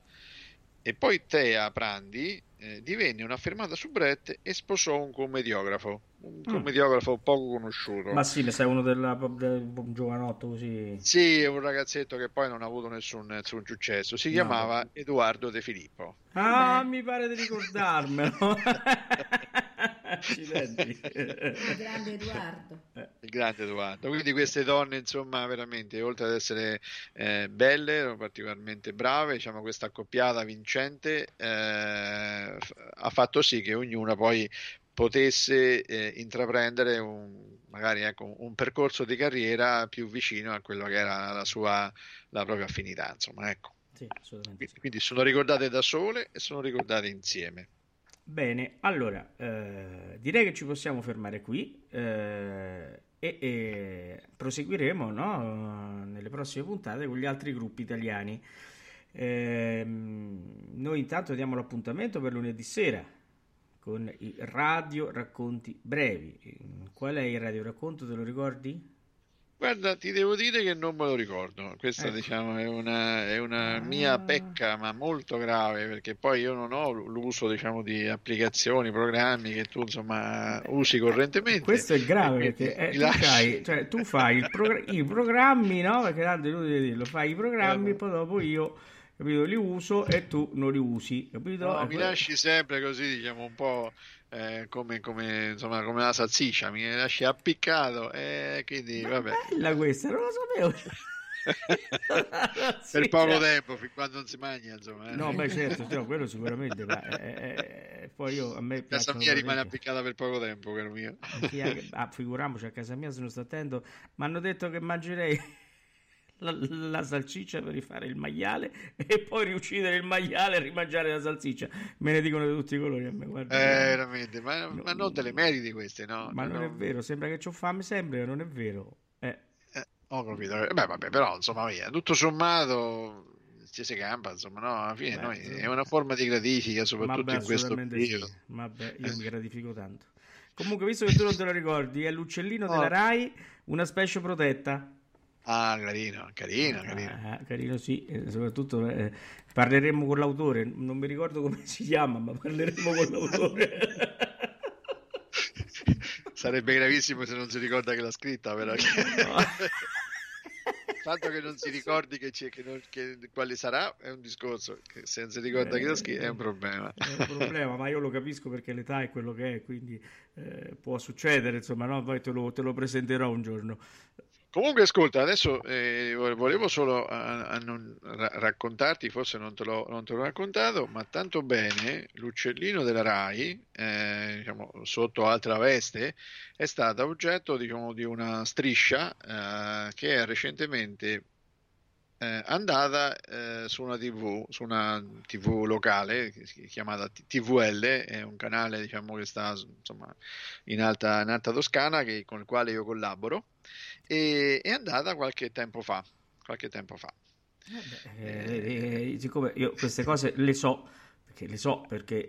e 0.81 0.95
poi 0.95 1.25
Tea 1.27 1.71
Prandi 1.71 2.43
eh, 2.57 2.83
divenne 2.83 3.23
un'affermata 3.23 3.77
soubrette 3.77 4.41
e 4.43 4.55
sposò 4.55 5.01
un 5.01 5.13
commediografo, 5.13 6.03
un 6.23 6.43
commediografo 6.43 7.19
poco 7.19 7.51
conosciuto. 7.51 8.13
Ma 8.13 8.25
sì, 8.25 8.43
ne 8.43 8.51
sai 8.51 8.67
uno 8.67 8.83
della, 8.83 9.15
del 9.15 9.71
giovanotto 9.89 10.49
così. 10.49 10.99
Sì, 11.01 11.41
è 11.43 11.47
un 11.47 11.61
ragazzetto 11.61 12.17
che 12.17 12.31
poi 12.31 12.49
non 12.49 12.63
ha 12.63 12.67
avuto 12.67 12.89
nessun, 12.89 13.27
nessun 13.27 13.63
successo. 13.65 14.17
Si 14.17 14.29
No, 14.29 14.35
chiamava 14.35 14.85
Edoardo 14.93 15.51
De 15.51 15.61
Filippo. 15.61 16.17
Ah, 16.33 16.83
mi 16.83 17.03
pare 17.03 17.29
di 17.29 17.35
ricordarmelo. 17.35 18.57
Accidenti. 20.23 21.01
Il 21.03 21.77
grande 21.77 22.13
Edoardo. 22.15 22.81
Il 23.21 23.31
grande 23.31 23.63
Edoardo. 23.65 24.09
Quindi 24.09 24.33
queste 24.33 24.63
donne, 24.63 24.99
insomma, 24.99 25.45
veramente, 25.47 26.01
oltre 26.01 26.27
ad 26.27 26.35
essere 26.35 26.81
eh, 27.15 27.49
belle, 27.51 27.93
erano 27.93 28.17
particolarmente 28.17 28.93
brave, 28.93 29.35
diciamo, 29.35 29.61
questa 29.61 29.87
accoppiata 29.87 30.45
vincente 30.45 31.27
eh, 31.37 31.47
ha 31.47 33.11
fatto 33.11 33.43
sì 33.43 33.61
che 33.61 33.75
ognuna 33.75 34.15
poi 34.15 34.49
potesse 34.95 35.83
eh, 35.83 36.13
intraprendere 36.17 36.99
un, 36.99 37.57
magari 37.71 38.03
ecco, 38.03 38.35
un 38.43 38.55
percorso 38.55 39.05
di 39.05 39.17
carriera 39.17 39.87
più 39.89 40.09
vicino 40.09 40.53
a 40.53 40.61
quello 40.61 40.85
che 40.85 40.95
era 40.95 41.33
la 41.33 41.45
sua 41.45 41.91
la 42.29 42.45
propria 42.45 42.67
affinità, 42.67 43.11
insomma, 43.13 43.51
ecco. 43.51 43.75
Sì, 43.93 44.07
assolutamente 44.09 44.57
Quindi, 44.57 44.75
sì. 44.75 44.81
quindi 44.81 45.01
sono 45.01 45.23
ricordate 45.23 45.69
da 45.69 45.83
sole 45.83 46.29
e 46.31 46.39
sono 46.39 46.61
ricordate 46.61 47.09
insieme. 47.09 47.69
Bene, 48.25 48.77
allora 48.81 49.35
eh, 49.37 50.19
direi 50.21 50.45
che 50.45 50.55
ci 50.55 50.65
possiamo 50.65 51.03
fermare 51.03 51.43
qui 51.43 51.85
eh, 51.91 53.03
e, 53.19 53.39
e 53.41 54.23
proseguiremo 54.37 55.11
no, 55.11 56.05
nelle 56.05 56.31
prossime 56.31 56.65
puntate 56.65 57.07
con 57.07 57.19
gli 57.19 57.27
altri 57.27 57.53
gruppi 57.53 57.83
italiani. 57.83 58.41
Ehm, 59.13 60.71
noi 60.75 61.01
intanto 61.01 61.35
diamo 61.35 61.55
l'appuntamento 61.55 62.21
per 62.21 62.33
lunedì 62.33 62.63
sera 62.63 63.05
con 63.79 64.11
i 64.19 64.35
radio 64.39 65.11
racconti 65.11 65.79
brevi. 65.83 66.39
Qual 66.95 67.17
è 67.17 67.23
il 67.23 67.41
radio 67.41 67.65
racconto? 67.65 68.07
Te 68.07 68.15
lo 68.15 68.23
ricordi? 68.23 68.92
Guarda, 69.63 69.95
ti 69.95 70.11
devo 70.11 70.35
dire 70.35 70.61
che 70.65 70.75
non 70.75 70.97
me 70.97 71.05
lo 71.05 71.15
ricordo. 71.15 71.77
Questa, 71.79 72.07
Ecco. 72.09 72.17
diciamo, 72.17 72.57
è 72.59 72.67
una, 72.67 73.29
è 73.29 73.39
una 73.39 73.79
mia 73.79 74.15
Ah. 74.15 74.19
pecca, 74.19 74.77
ma 74.77 74.91
molto 74.93 75.37
grave, 75.39 75.87
perché 75.87 76.17
poi 76.17 76.41
io 76.41 76.53
non 76.53 76.73
ho 76.73 76.91
l'uso, 76.91 77.49
diciamo, 77.49 77.81
di 77.81 78.09
applicazioni, 78.09 78.91
programmi 78.91 79.53
che 79.53 79.67
tu, 79.67 79.83
insomma, 79.83 80.61
usi 80.67 80.99
correntemente. 80.99 81.61
Questo 81.61 81.95
è 81.95 82.01
grave 82.01 82.53
perché 82.53 82.75
eh, 82.75 82.91
tu, 82.91 83.07
fai, 83.13 83.65
cioè, 83.65 83.87
tu 83.87 84.05
fai 84.05 84.37
il 84.39 84.49
progr- 84.51 84.93
i 84.93 85.05
programmi, 85.05 85.81
no? 85.81 86.03
Perché 86.03 86.23
tanto 86.23 86.49
è 86.49 86.51
inutile 86.51 86.81
dirlo, 86.81 87.05
fai 87.05 87.31
i 87.31 87.35
programmi, 87.37 87.91
Eh. 87.91 87.95
poi 87.95 88.11
dopo 88.11 88.41
io 88.41 88.77
capito, 89.17 89.45
li 89.45 89.55
uso 89.55 90.07
e 90.07 90.27
tu 90.27 90.51
non 90.55 90.73
li 90.73 90.79
usi, 90.79 91.29
capito? 91.31 91.67
No, 91.67 91.87
mi 91.87 91.95
lasci 91.95 92.35
sempre 92.37 92.83
così, 92.83 93.17
diciamo, 93.17 93.45
un 93.45 93.55
po' 93.55 93.93
eh, 94.33 94.67
come, 94.69 95.01
come, 95.01 95.51
insomma, 95.53 95.83
come 95.83 96.01
la 96.03 96.13
salsiccia, 96.13 96.71
mi 96.71 96.89
lasci 96.91 97.25
appiccato 97.25 98.11
e 98.13 98.63
quindi, 98.67 99.03
vabbè. 99.03 99.31
Bella 99.51 99.77
questa, 99.77 100.11
non 100.11 100.21
lo 100.21 100.29
sapevo. 100.31 101.01
Per 102.93 103.09
poco 103.09 103.39
tempo, 103.39 103.77
fin 103.77 103.91
quando 103.93 104.17
non 104.19 104.27
si 104.27 104.37
mangia, 104.37 104.75
insomma. 104.75 105.13
eh. 105.13 105.17
No, 105.17 105.33
beh, 105.33 105.49
certo, 105.51 105.87
no, 105.95 106.07
quello 106.07 106.27
sicuramente, 106.27 106.85
ma 106.85 107.03
eh, 107.19 108.03
eh, 108.05 108.09
poi 108.15 108.35
io, 108.35 108.55
a 108.57 108.61
me 108.61 108.87
Casa 108.87 109.13
mia 109.15 109.33
rimane 109.35 109.61
appiccata 109.61 110.03
per 110.03 110.15
poco 110.15 110.39
tempo, 110.39 110.73
caro 110.73 110.91
mio. 110.91 111.17
Che- 111.49 111.89
Ah, 111.93 112.09
figuriamoci, 112.11 112.67
a 112.67 112.71
casa 112.71 112.95
mia 112.95 113.11
se 113.11 113.21
non 113.21 113.31
sto 113.31 113.41
attento, 113.41 113.85
mi 114.17 114.25
hanno 114.25 114.41
detto 114.41 114.71
che 114.71 114.81
mangerei 114.81 115.39
la, 116.43 116.57
la 116.91 117.03
salsiccia 117.03 117.63
per 117.63 117.73
rifare 117.73 118.07
il 118.07 118.17
maiale 118.17 118.73
e 118.97 119.21
poi 119.21 119.45
riuccidere 119.47 119.97
il 119.97 120.03
maiale 120.03 120.57
e 120.57 120.61
rimangiare 120.61 121.11
la 121.13 121.21
salsiccia. 121.21 121.69
Me 121.99 122.13
ne 122.13 122.21
dicono 122.21 122.47
di 122.47 122.55
tutti 122.55 122.75
i 122.75 122.79
colori 122.79 123.07
a 123.07 123.13
me, 123.13 123.27
guarda. 123.27 123.55
Eh, 123.55 123.87
veramente, 123.97 124.41
ma, 124.41 124.67
No, 124.67 124.83
ma 124.83 124.93
non 124.93 125.13
te 125.15 125.23
le 125.23 125.33
meriti 125.33 125.73
queste, 125.73 126.05
no? 126.07 126.31
Ma 126.33 126.45
non 126.47 126.59
No. 126.59 126.65
è 126.65 126.71
vero, 126.71 127.01
sembra 127.03 127.29
che 127.35 127.49
ho 127.49 127.53
fame 127.53 127.83
sempre, 127.83 128.21
ma 128.21 128.27
non 128.27 128.41
è 128.41 128.47
vero. 128.47 128.97
Eh, 129.21 129.39
Eh, 129.73 129.87
ho 130.09 130.25
capito. 130.25 130.55
Beh, 130.73 130.87
vabbè, 130.87 131.09
però, 131.11 131.37
insomma, 131.37 131.67
via, 131.69 131.89
tutto 131.91 132.15
sommato 132.15 133.29
ci 133.71 133.85
si 133.85 133.95
campa, 133.95 134.33
insomma, 134.33 134.61
no? 134.61 134.83
Alla 134.85 134.95
fine 134.95 135.17
Beh, 135.17 135.23
noi- 135.23 135.39
è 135.39 135.67
una 135.67 135.85
forma 135.85 136.15
di 136.15 136.27
gratifica, 136.27 136.85
soprattutto 136.85 137.25
vabbè, 137.25 137.39
in 137.39 137.45
questo 137.45 137.67
assolutamente 137.73 137.99
sì. 138.05 138.11
periodo. 138.11 138.33
Vabbè, 138.47 138.95
io 138.99 139.17
mi 139.17 139.23
gratifico 139.25 139.73
tanto. 139.73 140.07
Comunque, 140.55 140.85
visto 140.85 141.07
che 141.07 141.15
tu 141.15 141.25
non 141.25 141.35
te 141.35 141.45
lo 141.45 141.51
ricordi, 141.51 142.05
è 142.05 142.11
l'uccellino 142.11 142.67
No. 142.67 142.73
della 142.73 142.89
Rai, 142.89 143.33
una 143.65 143.87
specie 143.87 144.21
protetta. 144.21 144.93
Ah, 145.45 145.77
carino, 145.81 146.31
carino, 146.35 146.81
carino. 146.83 147.11
Ah, 147.25 147.41
carino 147.45 147.77
sì, 147.77 148.05
eh, 148.07 148.31
soprattutto 148.31 148.89
eh, 148.89 149.11
parleremo 149.53 150.07
con 150.07 150.19
l'autore, 150.19 150.65
non 150.65 150.97
mi 150.99 151.07
ricordo 151.09 151.43
come 151.43 151.65
si 151.67 151.83
chiama, 151.85 152.19
ma 152.21 152.33
parleremo 152.33 152.93
con 152.93 153.07
l'autore. 153.11 153.79
Sarebbe 156.33 156.75
gravissimo 156.75 157.25
se 157.25 157.35
non 157.35 157.49
si 157.51 157.59
ricorda 157.59 157.95
che 157.95 158.01
l'ha 158.01 158.11
scritta, 158.11 158.55
però. 158.55 158.73
No. 158.73 158.79
Fatto 161.03 161.31
che 161.31 161.41
non 161.41 161.57
si 161.57 161.71
ricordi 161.71 162.17
che 162.19 162.31
c'è, 162.31 162.49
che 162.49 162.63
non- 162.63 162.81
che- 162.89 163.19
quale 163.33 163.57
sarà 163.57 163.97
è 163.97 164.11
un 164.11 164.21
discorso, 164.21 164.79
che 164.87 165.01
se 165.05 165.23
non 165.23 165.31
si 165.31 165.41
ricorda 165.41 165.77
chi 165.77 165.83
l'ha 165.85 165.97
scritto 165.97 166.23
è 166.23 166.29
un 166.29 166.37
problema. 166.37 166.93
È 166.95 167.09
un 167.19 167.27
problema, 167.37 167.77
ma 167.77 167.89
io 167.89 167.99
lo 167.99 168.11
capisco 168.11 168.49
perché 168.49 168.73
l'età 168.73 169.03
è 169.03 169.11
quello 169.11 169.33
che 169.33 169.55
è, 169.57 169.63
quindi 169.65 170.01
eh, 170.35 170.77
può 170.81 170.99
succedere, 170.99 171.57
insomma, 171.57 171.87
no? 171.87 172.05
Poi 172.05 172.21
te 172.21 172.31
lo, 172.31 172.53
te 172.53 172.63
lo 172.63 172.73
presenterò 172.73 173.29
un 173.31 173.43
giorno. 173.43 173.79
Comunque, 174.53 174.83
ascolta, 174.83 175.23
adesso 175.23 175.63
eh, 175.63 176.13
vo- 176.15 176.35
volevo 176.37 176.69
solo 176.69 177.07
a- 177.07 177.47
a 177.49 177.59
non- 177.59 177.97
ra- 178.03 178.29
raccontarti, 178.35 179.09
forse 179.09 179.39
non 179.39 179.55
te, 179.55 179.65
l'ho, 179.65 179.87
non 179.89 180.05
te 180.05 180.13
l'ho 180.13 180.23
raccontato, 180.25 180.87
ma 180.89 181.05
tanto 181.05 181.43
bene 181.43 182.07
l'uccellino 182.15 182.83
della 182.83 183.01
Rai, 183.03 183.59
eh, 183.73 184.35
diciamo, 184.39 184.71
sotto 184.85 185.27
altra 185.27 185.57
veste, 185.57 186.15
è 186.55 186.67
stata 186.67 187.07
oggetto 187.07 187.57
diciamo, 187.57 187.95
di 187.95 188.05
una 188.05 188.45
striscia 188.45 189.17
eh, 189.89 189.93
che 189.95 190.17
è 190.17 190.27
recentemente 190.27 191.25
eh, 192.19 192.43
andata 192.47 193.17
eh, 193.17 193.65
su 193.69 193.83
una 193.83 193.97
TV, 193.99 194.45
su 194.49 194.63
una 194.63 195.03
TV 195.27 195.65
locale 195.65 196.31
chiamata 196.69 197.09
TVL, 197.09 197.81
è 198.05 198.23
un 198.23 198.37
canale 198.37 198.81
diciamo, 198.81 199.17
che 199.17 199.27
sta 199.27 199.51
insomma, 199.79 200.15
in 200.65 200.81
alta, 200.83 201.23
in 201.23 201.31
alta 201.31 201.53
Toscana 201.53 202.03
che- 202.05 202.25
con 202.25 202.41
il 202.41 202.45
quale 202.47 202.71
io 202.73 202.85
collaboro 202.85 203.47
e 204.07 204.61
è 204.63 204.71
andata 204.71 205.15
qualche 205.15 205.51
tempo 205.53 205.81
fa. 205.83 206.05
Qualche 206.45 206.69
tempo 206.69 206.97
fa. 206.97 207.13
Eh, 208.17 209.13
eh, 209.15 209.19
siccome 209.19 209.53
io 209.57 209.73
queste 209.73 210.03
cose 210.05 210.33
le 210.37 210.53
so, 210.53 210.89
perché 211.25 211.47
le 211.47 211.57
so 211.57 211.81
perché 211.89 212.29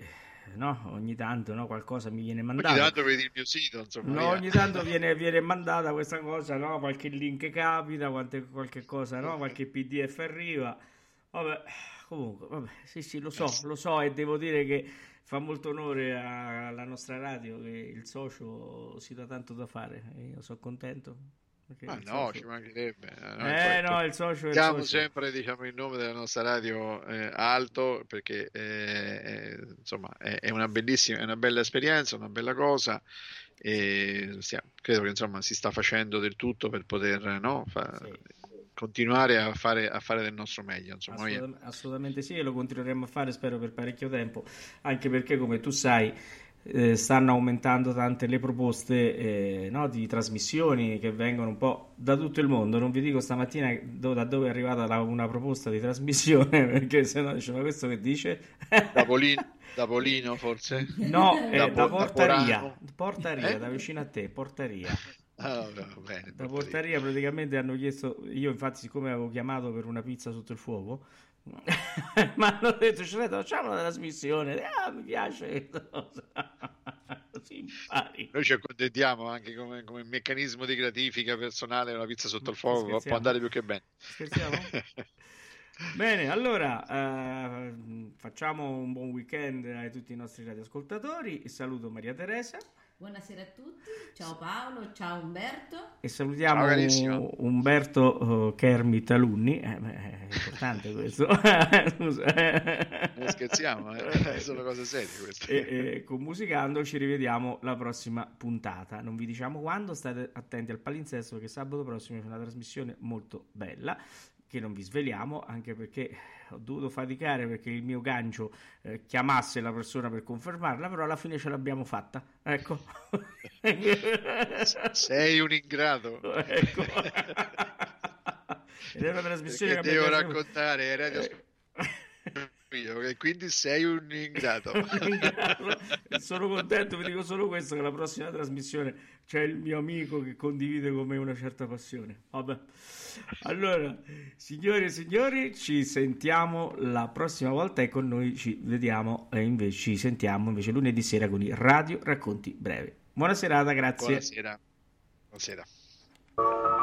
no, 0.56 0.80
ogni 0.92 1.16
tanto 1.16 1.54
no, 1.54 1.66
qualcosa 1.68 2.10
mi 2.10 2.22
viene 2.22 2.42
Ogni 2.42 2.48
mandato. 2.48 2.78
tanto 2.80 3.04
vedi 3.04 3.24
il 3.24 3.32
mio 3.34 3.46
sito, 3.46 3.80
insomma. 3.80 4.14
No, 4.14 4.28
ogni 4.30 4.50
tanto 4.50 4.82
viene, 4.84 5.16
viene 5.16 5.40
mandata 5.42 5.92
questa 5.92 6.20
cosa, 6.20 6.56
no? 6.58 6.80
Qualche 6.80 7.08
link 7.10 7.50
capita, 7.50 8.10
quante- 8.10 8.44
qualche 8.48 8.86
cosa, 8.86 9.20
no? 9.20 9.38
Qualche 9.38 9.66
PDF 9.66 10.20
arriva. 10.20 10.78
Vabbè, 11.32 11.64
comunque, 12.08 12.48
vabbè, 12.48 12.70
sì, 12.86 13.02
sì, 13.02 13.20
lo 13.20 13.30
so, 13.32 13.46
lo 13.64 13.76
so 13.76 14.02
e 14.02 14.12
devo 14.14 14.38
dire 14.38 14.66
che 14.66 14.88
fa 15.24 15.40
molto 15.40 15.70
onore 15.70 16.16
alla 16.16 16.84
nostra 16.84 17.18
radio 17.18 17.60
che 17.62 17.70
il 17.70 18.06
socio 18.06 19.00
si 19.00 19.14
dà 19.16 19.26
tanto 19.26 19.54
da 19.54 19.66
fare 19.66 20.04
io 20.20 20.42
sono 20.42 20.60
contento. 20.60 21.18
Ma 21.82 21.96
no, 21.96 22.02
socio- 22.28 22.40
ci 22.40 22.46
mancherebbe. 22.46 23.08
Eh 23.08 23.82
no, 23.82 24.04
il 24.04 24.14
socio 24.14 24.48
è 24.48 24.50
il 24.50 24.56
socio. 24.56 24.84
sempre 24.84 25.32
diciamo, 25.32 25.66
il 25.66 25.74
nome 25.76 25.98
della 25.98 26.14
nostra 26.14 26.42
radio 26.42 27.04
eh, 27.06 27.30
alto 27.34 28.04
perché 28.08 28.50
eh, 28.52 29.22
eh, 29.24 29.60
insomma 29.78 30.10
è, 30.18 30.36
è 30.40 30.50
una 30.52 30.68
bellissima, 30.68 31.20
è 31.20 31.24
una 31.24 31.36
bella 31.38 31.60
esperienza, 31.62 32.16
una 32.16 32.30
bella 32.30 32.54
cosa 32.54 33.02
e 33.58 34.36
stiamo- 34.40 34.70
credo 34.82 35.02
che 35.04 35.10
insomma 35.10 35.42
si 35.42 35.54
sta 35.56 35.72
facendo 35.72 36.20
del 36.20 36.36
tutto 36.36 36.70
per 36.70 36.84
poter 36.86 37.22
no, 37.42 37.64
fa- 37.68 37.98
Sì. 38.04 38.12
continuare 38.74 39.38
a 39.40 39.54
fare, 39.54 39.88
a 39.90 40.00
fare 40.00 40.22
del 40.24 40.34
nostro 40.34 40.64
meglio. 40.64 40.96
Insomma, 40.96 41.20
Noi- 41.20 41.36
Assolut- 41.36 41.60
assolutamente 41.64 42.22
sì, 42.22 42.36
e 42.38 42.42
lo 42.44 42.54
continueremo 42.54 43.06
a 43.06 43.08
fare, 43.08 43.32
spero, 43.32 43.58
per 43.60 43.72
parecchio 43.72 44.10
tempo, 44.10 44.44
anche 44.82 45.10
perché, 45.10 45.38
come 45.38 45.60
tu 45.60 45.70
sai, 45.70 46.12
eh, 46.64 46.96
stanno 46.96 47.32
aumentando 47.34 47.94
tante 47.94 48.28
le 48.28 48.40
proposte 48.40 49.16
eh, 49.66 49.70
no, 49.70 49.88
di 49.88 50.08
trasmissioni 50.08 51.00
che 51.00 51.12
vengono 51.12 51.50
un 51.50 51.58
po' 51.58 51.92
da 51.96 52.16
tutto 52.18 52.40
il 52.40 52.48
mondo. 52.48 52.80
Non 52.80 52.92
vi 52.92 53.02
dico 53.02 53.20
stamattina 53.20 53.78
do- 53.84 54.14
da 54.14 54.24
dove 54.24 54.48
è 54.48 54.50
arrivata 54.50 54.88
la- 54.88 55.02
una 55.02 55.28
proposta 55.28 55.70
di 55.70 55.80
trasmissione, 55.80 56.48
perché 56.68 57.04
se 57.04 57.22
no 57.22 57.34
dice, 57.34 57.52
ma 57.52 57.60
questo 57.62 57.88
che 57.88 58.00
dice? 58.00 58.40
da, 58.92 59.04
Polino, 59.06 59.44
da 59.74 59.86
Polino 59.88 60.38
forse? 60.38 60.88
No, 61.14 61.48
è 61.50 61.60
Da 61.60 61.70
da 61.72 61.88
Po- 61.88 62.10
da 62.10 62.10
Portaria? 62.10 62.60
Portaria, 62.96 63.58
Eh? 63.58 63.60
da 63.60 63.70
vicino 63.70 64.00
a 64.00 64.06
te, 64.06 64.30
Portaria. 64.30 65.00
Ah, 65.38 65.70
va 65.76 66.00
bene, 66.02 66.34
Da 66.36 66.48
portaria. 66.48 66.48
portaria 66.48 67.00
praticamente 67.00 67.58
hanno 67.58 67.76
chiesto, 67.76 68.24
io 68.26 68.50
infatti 68.50 68.80
siccome 68.82 69.12
avevo 69.12 69.30
chiamato 69.30 69.72
per 69.72 69.86
una 69.86 70.02
pizza 70.02 70.32
sotto 70.32 70.52
il 70.52 70.58
fuoco, 70.58 71.06
mi 72.36 72.44
hanno 72.46 72.72
detto, 72.72 73.04
"Ci 73.04 73.16
facciamo 73.18 73.72
una 73.72 73.80
trasmissione, 73.80 74.64
ah 74.64 74.92
mi 74.92 75.04
piace 75.04 75.70
impari. 77.50 78.30
Noi 78.32 78.44
ci 78.44 78.54
accontentiamo 78.54 79.28
anche 79.28 79.56
come, 79.56 79.84
come 79.84 80.04
meccanismo 80.04 80.66
di 80.66 80.76
gratifica 80.76 81.38
personale 81.38 81.94
una 81.94 82.06
pizza 82.06 82.28
sotto 82.28 82.52
il 82.52 82.56
fuoco 82.56 82.82
può 82.82 83.00
Scherziamo? 83.00 83.18
andare 83.18 83.40
più 83.40 83.50
che 83.50 83.64
bene. 83.64 83.84
Scherziamo? 83.98 84.58
Bene, 85.96 86.30
allora 86.30 86.86
eh, 86.88 87.74
facciamo 88.18 88.70
un 88.70 88.94
buon 88.94 89.10
weekend 89.10 89.66
a 89.66 89.90
tutti 89.90 90.14
i 90.14 90.16
nostri 90.16 90.44
radioascoltatori, 90.44 91.48
saluto 91.50 91.90
Maria 91.90 92.14
Teresa 92.14 92.60
Buonasera 93.04 93.42
a 93.42 93.48
tutti, 93.54 93.90
ciao 94.14 94.38
Paolo, 94.38 94.94
ciao 94.94 95.22
Umberto. 95.22 95.98
e 96.00 96.08
salutiamo 96.08 96.90
Ciao. 96.90 97.32
Umberto 97.40 98.48
eh, 98.48 98.56
Kermit 98.56 99.12
Alunni, 99.12 99.60
eh, 99.60 99.78
beh, 99.78 99.94
è 99.94 100.34
importante 100.34 100.94
questo. 100.96 101.28
Non 101.28 103.28
scherziamo, 103.28 103.94
eh. 103.94 104.40
sono 104.40 104.64
cose 104.64 104.86
serie 104.86 105.10
queste. 105.22 105.68
e, 105.68 105.96
e 105.96 106.04
con 106.06 106.22
Musicando 106.22 106.86
ci 106.86 106.98
rivediamo 106.98 107.60
la 107.64 107.76
prossima 107.76 108.26
puntata. 108.26 109.02
Non 109.02 109.18
vi 109.18 109.26
diciamo 109.26 109.60
quando, 109.60 109.94
state 109.94 110.30
attenti 110.32 110.72
al 110.72 110.80
palinsesto 110.80 111.36
perché 111.36 111.50
sabato 111.50 111.84
prossimo 111.84 112.22
c'è 112.22 112.26
una 112.26 112.40
trasmissione 112.40 112.96
molto 113.00 113.48
bella 113.52 113.98
che 114.54 114.60
non 114.60 114.72
vi 114.72 114.84
sveliamo 114.84 115.42
anche 115.42 115.74
perché 115.74 116.16
ho 116.50 116.58
dovuto 116.58 116.88
faticare 116.88 117.48
perché 117.48 117.72
il 117.72 117.82
mio 117.82 118.02
gancio 118.02 118.54
eh, 118.84 119.02
chiamasse 119.08 119.62
la 119.62 119.74
persona 119.74 120.12
per 120.12 120.22
confermarla, 120.22 120.90
però 120.90 121.06
alla 121.06 121.16
fine 121.16 121.40
ce 121.40 121.50
l'abbiamo 121.50 121.84
fatta. 121.84 122.24
Ecco. 122.44 122.80
Sei 124.92 125.40
un 125.40 125.52
ingrato. 125.52 126.22
ecco. 126.46 126.84
Ed 128.94 129.04
è 129.04 129.10
una 129.10 129.22
trasmissione 129.22 129.74
Perché 129.74 129.90
che 129.90 129.96
devo 129.96 130.10
raccontare 130.10 130.96
radio 130.96 132.52
io, 132.78 133.02
e 133.02 133.18
quindi 133.18 133.50
sei 133.50 133.84
un 133.84 134.08
ingrato. 134.12 134.72
E 134.74 136.20
sono 136.20 136.48
contento, 136.48 136.98
vi 136.98 137.06
dico 137.06 137.24
solo 137.24 137.48
questo, 137.48 137.76
che 137.76 137.82
la 137.82 137.92
prossima 137.92 138.30
trasmissione 138.30 138.96
c'è 139.26 139.42
il 139.42 139.56
mio 139.58 139.78
amico 139.78 140.22
che 140.22 140.36
condivide 140.36 140.92
con 140.92 141.08
me 141.08 141.18
una 141.18 141.36
certa 141.36 141.68
passione. 141.68 142.24
Vabbè. 142.30 142.60
Allora, 143.44 143.96
signore 144.36 144.86
e 144.86 144.90
signori, 144.90 145.56
ci 145.56 145.84
sentiamo 145.84 146.74
la 146.78 147.08
prossima 147.08 147.52
volta 147.52 147.82
e 147.82 147.90
con 147.90 148.08
noi 148.08 148.36
ci 148.36 148.60
vediamo 148.62 149.30
e 149.32 149.42
invece 149.42 149.78
ci 149.78 149.98
sentiamo 149.98 150.50
invece 150.50 150.72
lunedì 150.72 151.02
sera 151.02 151.30
con 151.30 151.42
i 151.42 151.50
Radio 151.54 152.00
Racconti 152.02 152.56
Brevi. 152.58 152.94
Buona 153.14 153.34
serata, 153.34 153.74
grazie. 153.74 154.08
Buonasera. 154.08 154.60
Buonasera. 155.30 156.83